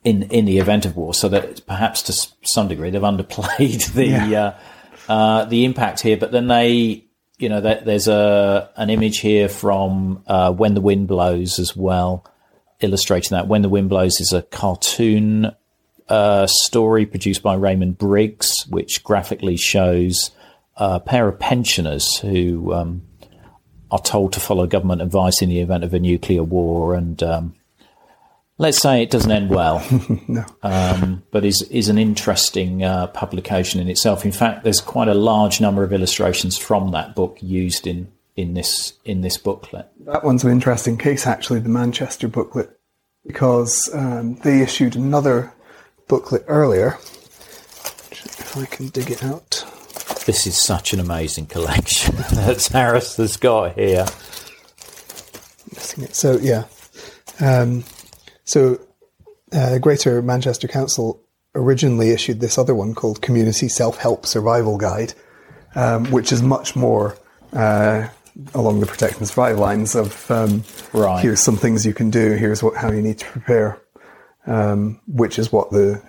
In, 0.04 0.24
in 0.32 0.46
the 0.46 0.58
event 0.58 0.88
of 0.88 0.98
war, 0.98 1.14
so 1.14 1.30
that 1.30 1.64
perhaps 1.68 2.02
to 2.04 2.14
some 2.44 2.68
degree 2.68 2.90
they've 2.90 3.02
underplayed 3.04 3.94
the 3.94 4.08
Yeah. 4.08 4.42
uh, 4.46 4.54
uh, 5.08 5.46
the 5.46 5.66
impact 5.66 6.02
here, 6.02 6.18
but 6.18 6.32
then 6.32 6.48
they, 6.48 7.06
you 7.38 7.50
know, 7.50 7.62
there, 7.62 7.82
there's 7.84 8.08
a 8.08 8.70
an 8.76 8.90
image 8.90 9.20
here 9.20 9.50
from 9.50 10.24
uh, 10.28 10.52
When 10.52 10.74
the 10.74 10.82
Wind 10.82 11.08
Blows 11.08 11.60
as 11.60 11.76
well, 11.76 12.26
illustrating 12.80 13.36
that. 13.36 13.48
When 13.48 13.62
the 13.62 13.70
Wind 13.70 13.90
Blows 13.90 14.20
is 14.20 14.34
a 14.34 14.42
cartoon 14.42 15.52
uh, 16.08 16.48
story 16.48 17.06
produced 17.06 17.42
by 17.42 17.56
Raymond 17.56 17.98
Briggs, 17.98 18.66
which 18.68 19.04
graphically 19.04 19.58
shows 19.58 20.32
a 20.76 21.00
pair 21.00 21.28
of 21.28 21.40
pensioners 21.40 22.18
who 22.18 22.74
um, 22.74 23.04
are 23.90 24.00
told 24.00 24.34
to 24.34 24.40
follow 24.40 24.68
government 24.68 25.02
advice 25.02 25.42
in 25.42 25.50
the 25.50 25.60
event 25.60 25.84
of 25.84 25.94
a 25.94 26.00
nuclear 26.00 26.44
war, 26.44 26.96
and 26.96 27.22
um, 27.24 27.56
let's 28.62 28.78
say 28.80 29.02
it 29.02 29.10
doesn't 29.10 29.32
end 29.32 29.50
well 29.50 29.84
No. 30.28 30.46
um, 30.62 31.24
but 31.32 31.44
is 31.44 31.64
is 31.64 31.90
an 31.90 31.98
interesting 31.98 32.84
uh, 32.84 33.08
publication 33.08 33.82
in 33.82 33.90
itself. 33.90 34.24
In 34.24 34.32
fact, 34.32 34.64
there's 34.64 34.80
quite 34.80 35.08
a 35.08 35.14
large 35.14 35.60
number 35.60 35.84
of 35.84 35.92
illustrations 35.92 36.58
from 36.58 36.92
that 36.92 37.16
book 37.16 37.38
used 37.42 37.88
in 37.88 38.08
in 38.36 38.54
this 38.54 38.94
in 39.04 39.22
this 39.22 39.38
booklet. 39.38 39.88
That 40.06 40.24
one's 40.24 40.44
an 40.44 40.52
interesting 40.52 40.98
case, 40.98 41.28
actually, 41.28 41.60
the 41.60 41.70
Manchester 41.70 42.28
booklet, 42.28 42.80
because 43.26 43.90
um, 43.94 44.36
they 44.36 44.62
issued 44.62 44.96
another 44.96 45.52
booklet 46.08 46.46
earlier. 46.48 46.98
If 48.12 48.58
I 48.58 48.66
can 48.66 48.88
dig 48.90 49.10
it 49.10 49.24
out. 49.24 49.66
This 50.26 50.46
is 50.46 50.56
such 50.56 50.94
an 50.94 51.00
amazing 51.00 51.48
collection 51.48 52.16
that 52.34 52.60
Taras 52.60 53.18
has 53.18 53.38
got 53.38 53.74
here. 53.74 54.06
So, 56.12 56.38
yeah. 56.38 56.66
Um, 57.40 57.84
so, 58.52 58.80
uh, 59.54 59.78
Greater 59.80 60.22
Manchester 60.22 60.68
Council 60.68 61.22
originally 61.56 62.10
issued 62.12 62.40
this 62.40 62.58
other 62.58 62.76
one 62.76 62.94
called 62.94 63.22
Community 63.22 63.68
Self 63.70 63.98
Help 63.98 64.26
Survival 64.26 64.78
Guide, 64.78 65.14
um, 65.76 66.06
which 66.12 66.32
is 66.32 66.42
much 66.42 66.76
more 66.76 67.18
uh, 67.54 68.08
along 68.54 68.80
the 68.80 68.86
protect 68.86 69.18
and 69.20 69.28
survive 69.28 69.58
lines 69.58 69.96
of 69.96 70.30
um, 70.32 70.64
Right. 70.94 71.22
here's 71.22 71.42
some 71.42 71.58
things 71.58 71.86
you 71.86 71.94
can 71.94 72.10
do, 72.10 72.34
here's 72.36 72.62
what 72.64 72.76
how 72.76 72.92
you 72.92 73.02
need 73.02 73.20
to 73.20 73.26
prepare, 73.26 73.82
um, 74.48 75.00
which 75.08 75.38
is 75.40 75.52
what 75.52 75.72
the 75.72 76.02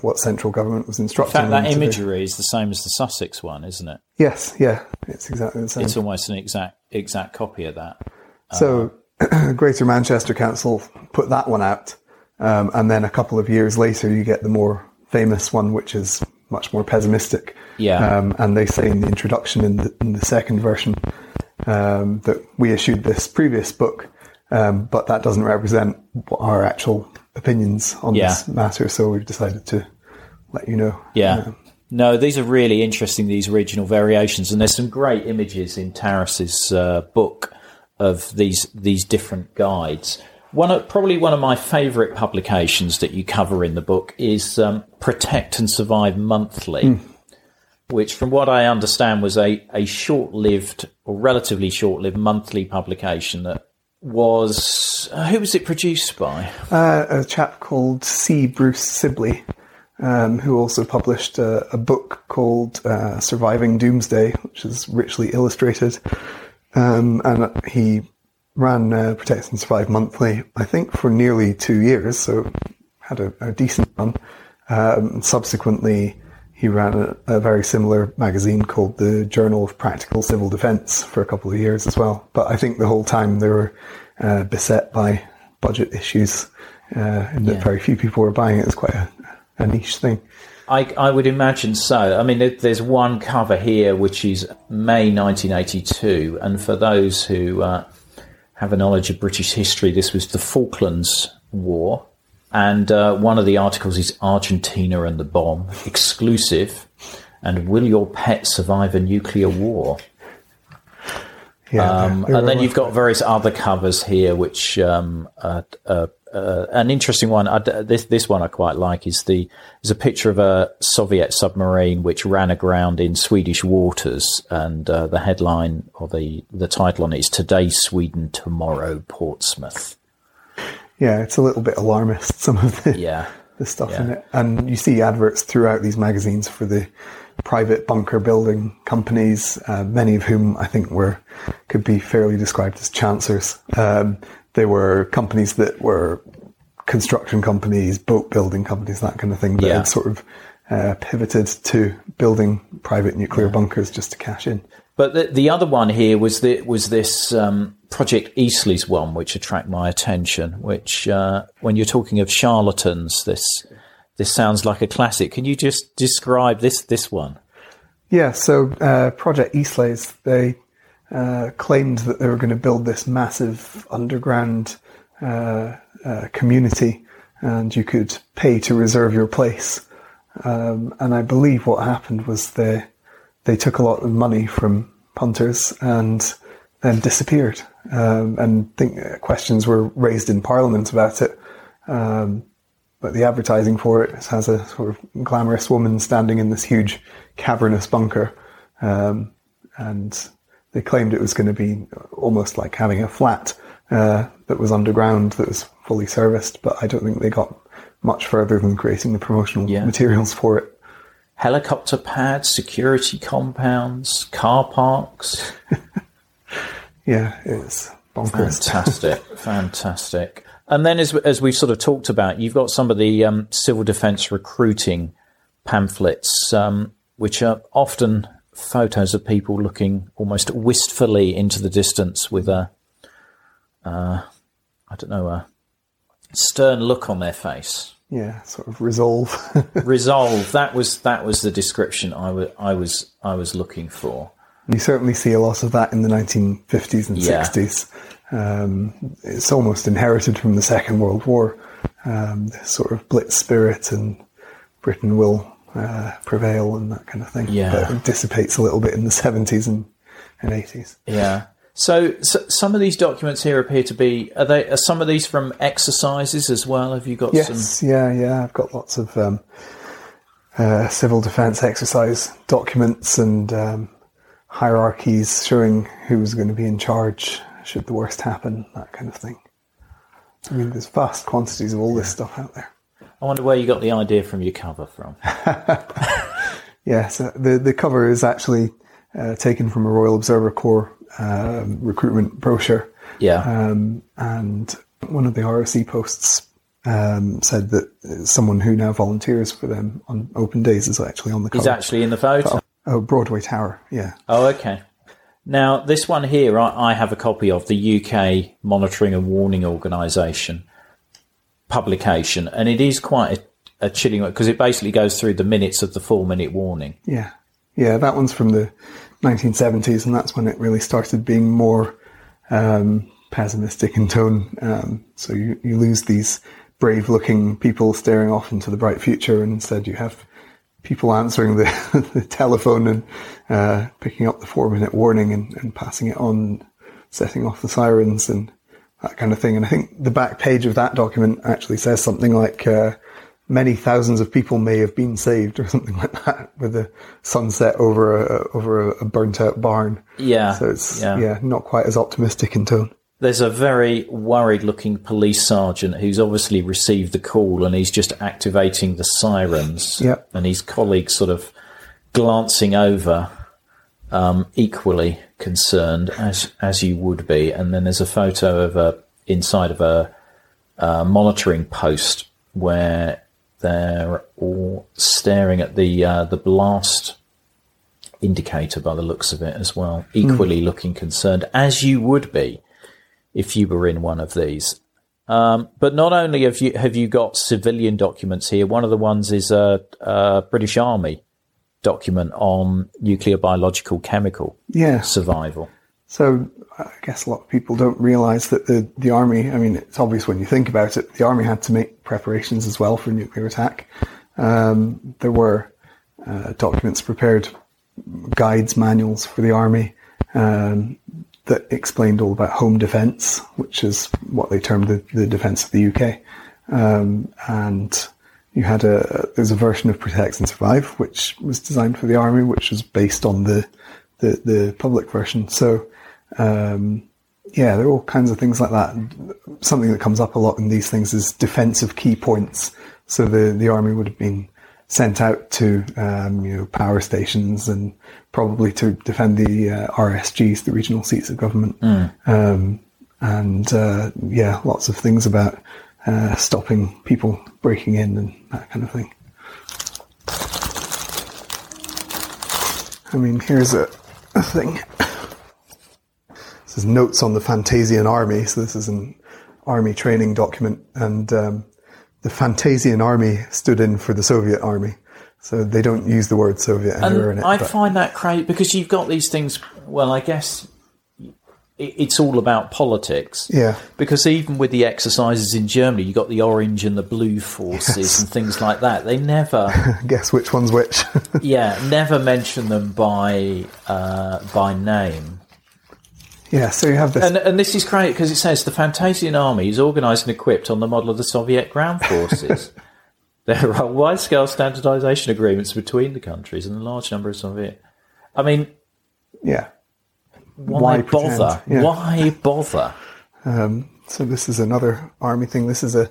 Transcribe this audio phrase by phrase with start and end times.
[0.00, 1.40] what central government was instructing.
[1.40, 1.82] In fact, that to do.
[1.82, 4.00] imagery is the same as the Sussex one, isn't it?
[4.16, 5.84] Yes, yeah, it's exactly the same.
[5.84, 7.96] It's almost an exact exact copy of that.
[8.52, 8.92] So,
[9.56, 11.94] Greater Manchester Council put that one out,
[12.38, 15.94] um, and then a couple of years later, you get the more famous one, which
[15.94, 17.56] is much more pessimistic.
[17.78, 18.18] Yeah.
[18.18, 20.94] Um, and they say in the introduction in the, in the second version
[21.66, 24.08] um, that we issued this previous book,
[24.50, 25.96] um, but that doesn't represent
[26.28, 28.28] what our actual opinions on Yeah.
[28.28, 28.88] this matter.
[28.88, 29.86] So we've decided to
[30.52, 30.98] let you know.
[31.14, 31.52] Yeah.
[31.90, 34.52] No, these are really interesting, these regional variations.
[34.52, 37.52] And there's some great images in Taras's uh, book
[37.98, 40.22] of these these different guides.
[40.52, 44.58] One of, probably one of my favourite publications that you cover in the book is
[44.58, 46.98] um, Protect and Survive Monthly,
[47.90, 52.64] which, from what I understand, was a, a short lived or relatively short lived monthly
[52.64, 53.68] publication that
[54.00, 55.10] was.
[55.12, 56.50] Uh, who was it produced by?
[56.70, 58.46] uh, a chap called C.
[58.46, 59.44] Bruce Sibley,
[60.00, 65.98] um, who also published a, a book called uh, Surviving Doomsday, which is richly illustrated.
[66.78, 68.02] Um, and he
[68.54, 72.50] ran uh, Protect and Survive monthly, I think, for nearly two years, so
[73.00, 74.14] had a, a decent run.
[74.68, 76.20] Um, subsequently,
[76.52, 81.20] he ran a, a very similar magazine called the Journal of Practical Civil Defence for
[81.20, 82.28] a couple of years as well.
[82.32, 83.74] But I think the whole time they were
[84.20, 85.22] uh, beset by
[85.60, 86.46] budget issues,
[86.94, 88.62] uh, and that very few people were buying it.
[88.62, 89.08] It was quite a,
[89.58, 90.20] a niche thing.
[90.68, 92.18] I, I would imagine so.
[92.18, 97.84] I mean, there's one cover here which is May 1982, and for those who uh,
[98.54, 102.06] have a knowledge of British history, this was the Falklands War,
[102.52, 106.86] and uh, one of the articles is Argentina and the bomb, exclusive,
[107.42, 109.98] and will your pet survive a nuclear war?
[111.70, 116.66] Yeah, Um, and then you've got various other covers here, which um, uh, uh, uh,
[116.72, 117.48] an interesting one.
[117.48, 119.48] I, this this one I quite like is the
[119.82, 125.06] is a picture of a Soviet submarine which ran aground in Swedish waters, and uh,
[125.06, 129.96] the headline or the the title on it is "Today Sweden, Tomorrow Portsmouth."
[130.98, 132.38] yeah, it's a little bit alarmist.
[132.40, 133.26] Some of the Yeah.
[133.58, 134.02] the stuff Yeah.
[134.02, 136.86] in it, and you see adverts throughout these magazines for the
[137.44, 141.18] private bunker building companies, uh, many of whom I think were
[141.68, 143.58] could be fairly described as chancers.
[143.76, 144.18] Um,
[144.54, 146.22] they were companies that were
[146.86, 149.74] construction companies, boat building companies, that kind of thing, that Yeah.
[149.78, 150.24] had sort of
[150.70, 154.60] uh, pivoted to building private nuclear bunkers just to cash in.
[154.96, 159.36] But the, the other one here was the, was this um, Project Eastleigh's one, which
[159.36, 160.60] attracted my attention.
[160.60, 163.44] Which, uh, when you're talking of charlatans, this
[164.16, 165.30] this sounds like a classic.
[165.30, 167.38] Can you just describe this this one?
[168.10, 170.56] Yeah, so uh, Project Eastleigh's, they
[171.10, 174.76] uh, claimed that they were going to build this massive underground
[175.22, 177.04] uh, uh, community
[177.40, 179.86] and you could pay to reserve your place.
[180.44, 182.84] Um, and I believe what happened was they,
[183.44, 186.34] they took a lot of money from punters and
[186.80, 187.60] then disappeared.
[187.90, 191.38] Um, and think uh, questions were raised in Parliament about it.
[191.86, 192.44] Um,
[193.00, 197.00] but the advertising for it has a sort of glamorous woman standing in this huge
[197.36, 198.34] cavernous bunker,
[198.82, 199.32] um,
[199.76, 200.28] and
[200.72, 203.54] they claimed it was going to be almost like having a flat
[203.90, 206.60] uh, that was underground that was fully serviced.
[206.62, 207.56] But I don't think they got
[208.02, 209.84] much further than creating the promotional Yeah.
[209.84, 210.80] materials for it.
[211.34, 215.52] Helicopter pads, security compounds, car parks.
[217.06, 218.62] Yeah, it's bonkers.
[218.64, 220.44] Fantastic, fantastic.
[220.66, 223.48] And then, as as we've sort of talked about, you've got some of the um,
[223.50, 225.14] civil defence recruiting
[225.64, 232.48] pamphlets, um, which are often photos of people looking almost wistfully into the distance with
[232.48, 232.70] a,
[233.84, 234.22] uh,
[234.88, 235.46] I don't know, a
[236.32, 237.94] stern look on their face.
[238.10, 239.30] Yeah, sort of resolve.
[239.74, 240.50] Resolve.
[240.52, 244.30] That was that was the description I wa- I was I was looking for.
[244.72, 247.42] You certainly see a lot of that in the 1950s and Yeah.
[247.44, 247.90] 60s.
[248.32, 251.58] Um, it's almost inherited from the Second World War.
[252.06, 254.22] Um, this sort of blitz spirit and
[254.80, 257.48] Britain will uh, prevail and that kind of thing.
[257.48, 257.72] Yeah.
[257.72, 259.84] But it dissipates a little bit in the 70s and,
[260.40, 260.96] and 80s.
[261.06, 261.46] Yeah.
[261.74, 265.06] So, so some of these documents here appear to be are they are some of
[265.06, 266.92] these from exercises as well?
[266.92, 267.36] Have you got some?
[267.36, 268.42] Yes, yeah, yeah.
[268.42, 269.38] I've got lots of um,
[270.58, 273.88] uh, civil defence exercise documents and um,
[274.48, 279.14] hierarchies showing who's going to be in charge should the worst happen, that kind of
[279.14, 279.38] thing.
[280.50, 282.70] I mean, there's vast quantities of all this stuff out there.
[283.20, 285.16] I wonder where you got the idea from your cover from.
[286.88, 288.70] Yeah, so the, the cover is actually
[289.14, 292.88] uh, taken from a Royal Observer Corps um, recruitment brochure.
[293.18, 293.42] Yeah.
[293.42, 294.74] Um, and
[295.06, 296.46] one of the ROC posts
[296.86, 297.90] um, said that
[298.24, 301.60] someone who now volunteers for them on open days is actually on the cover.
[301.60, 302.58] He's actually in the photo.
[302.86, 303.82] Oh, Broadway Tower.
[303.90, 304.14] Yeah.
[304.26, 304.80] Oh, okay.
[305.44, 309.66] Now, this one here, I, I have a copy of the UK Monitoring and Warning
[309.66, 310.64] Organisation
[311.68, 315.44] publication, and it is quite a, a chilling one because it basically goes through the
[315.44, 316.94] minutes of the four minute warning.
[317.04, 317.30] Yeah.
[317.76, 317.98] Yeah.
[317.98, 318.72] That one's from the
[319.22, 321.94] 1970s, and that's when it really started being more
[322.50, 324.56] um, pessimistic in tone.
[324.62, 326.40] Um, so you, you lose these
[326.78, 330.24] brave looking people staring off into the bright future, and instead you have
[330.82, 333.02] people answering the, the telephone and
[333.48, 336.64] uh, picking up the four minute warning and, and passing it on,
[337.10, 338.52] setting off the sirens and
[339.02, 339.56] that kind of thing.
[339.56, 342.96] And I think the back page of that document actually says something like, uh,
[343.48, 346.90] many thousands of people may have been saved or something like that with a
[347.22, 350.02] sunset over a, over a, burnt out barn.
[350.18, 350.54] Yeah.
[350.54, 351.18] So it's, yeah.
[351.18, 352.94] yeah, not quite as optimistic in tone.
[353.20, 358.12] There's a very worried looking police sergeant who's obviously received the call and he's just
[358.20, 360.00] activating the sirens.
[360.00, 360.28] Yep.
[360.34, 361.52] And his colleagues sort of
[362.12, 363.28] glancing over,
[364.12, 367.52] um, equally concerned as, as you would be.
[367.52, 370.14] And then there's a photo of a, inside of a,
[370.78, 373.22] uh, monitoring post where
[373.60, 377.16] they're all staring at the, uh, the blast
[378.20, 382.60] indicator by the looks of it as well, equally looking concerned as you would be
[383.34, 384.80] if you were in one of these.
[385.28, 388.66] Um, but not only have you have you got civilian documents here.
[388.66, 391.22] One of the ones is a, a British Army
[391.82, 395.00] document on nuclear, biological, chemical Yeah.
[395.00, 395.68] survival.
[396.06, 396.48] So
[396.78, 400.00] I guess a lot of people don't realize that the, the army, I mean, it's
[400.00, 403.10] obvious when you think about it, the army had to make preparations as well for
[403.10, 403.88] nuclear attack.
[404.38, 405.72] Um, there were
[406.26, 407.48] uh, documents prepared,
[408.30, 409.94] guides, manuals for the army
[410.34, 410.96] um,
[411.46, 415.70] that explained all about home defence, which is what they termed the, the defence of
[415.72, 416.20] the UK.
[416.70, 418.08] Um, and
[418.58, 422.16] you had a there's a version of Protect and Survive, which was designed for the
[422.16, 423.64] army, which was based on the
[424.18, 425.46] the, the public version.
[425.48, 425.86] So
[426.38, 427.08] um,
[427.54, 428.94] yeah, there are all kinds of things like that.
[429.60, 432.72] Something that comes up a lot in these things is defensive key points.
[433.06, 434.48] So the, the army would have been
[434.88, 437.94] sent out to um, you know power stations and
[438.32, 442.12] probably to defend the uh, RSGs, the regional seats of government, Mm.
[442.26, 442.80] um,
[443.20, 445.58] and uh, yeah, lots of things about
[446.06, 449.14] uh, stopping people breaking in and that kind of thing.
[453.12, 453.84] I mean, here's a,
[454.34, 454.78] a thing.
[456.64, 458.44] This is notes on the Fantasian army.
[458.44, 459.14] So this is an
[459.66, 461.64] army training document, and um,
[462.22, 464.94] the Fantasian army stood in for the Soviet army.
[465.40, 467.44] So they don't use the word Soviet anywhere in it.
[467.44, 469.60] I find that crazy because you've got these things.
[469.86, 470.68] Well, I guess
[471.78, 473.48] it's all about politics.
[473.54, 473.76] Yeah.
[473.96, 477.96] Because even with the exercises in Germany, you got the orange and the blue forces
[477.96, 478.20] Yes.
[478.20, 479.04] and things like that.
[479.04, 479.72] They never,
[480.06, 481.02] guess which one's which.
[481.42, 485.40] yeah, never mention them by uh, by name.
[486.50, 487.22] yeah, so you have this.
[487.24, 490.70] And, and this is great because it says the Fantasian army is organised and equipped
[490.70, 492.72] on the model of the Soviet ground forces.
[493.44, 497.80] there are wide scale standardisation agreements between the countries and a large number of Soviet.
[498.34, 498.66] I mean,
[499.44, 499.68] yeah.
[500.58, 501.62] Why, Why bother?
[501.68, 501.82] Yeah.
[501.82, 502.94] Why bother?
[504.08, 505.66] So this is another army thing.
[505.66, 506.10] This is a,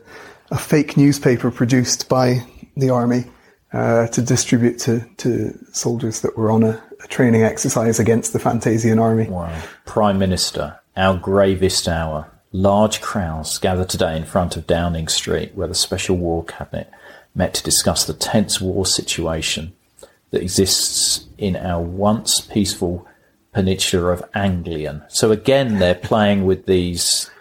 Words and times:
a 0.52 0.58
fake 0.58 0.98
newspaper 0.98 1.52
produced 1.52 2.08
by 2.08 2.45
the 2.76 2.89
army 2.89 3.26
uh, 3.74 4.08
to 4.08 4.22
distribute 4.22 4.80
to, 4.80 5.06
to 5.18 5.58
soldiers 5.74 6.22
that 6.22 6.38
were 6.38 6.52
on 6.52 6.64
a, 6.64 6.82
a 7.04 7.08
training 7.08 7.43
exercise 7.43 8.00
against 8.00 8.34
the 8.34 8.39
Fantasian 8.39 9.00
army. 9.00 9.28
Wow. 9.28 9.62
Prime 9.86 10.20
Minister, 10.20 10.80
our 10.95 11.18
gravest 11.18 11.88
hour. 11.88 12.32
Large 12.52 13.02
crowds 13.02 13.58
gather 13.58 13.84
today 13.84 14.16
in 14.16 14.26
front 14.26 14.56
of 14.56 14.68
Downing 14.68 15.10
Street, 15.10 15.54
where 15.54 15.68
the 15.68 15.76
Special 15.76 16.16
War 16.16 16.45
Cabinet 16.45 16.89
met 17.36 17.54
to 17.56 17.64
discuss 17.64 18.06
the 18.06 18.14
tense 18.14 18.62
war 18.62 18.86
situation 18.86 19.74
that 20.32 20.41
exists 20.41 21.26
in 21.38 21.56
our 21.56 21.82
once 21.82 22.41
peaceful 22.41 23.07
peninsula 23.58 24.12
of 24.12 24.24
Anglian. 24.36 25.01
So 25.08 25.32
again, 25.32 25.80
they're 25.80 25.95
playing 25.95 26.45
with 26.45 26.68
these, 26.68 27.32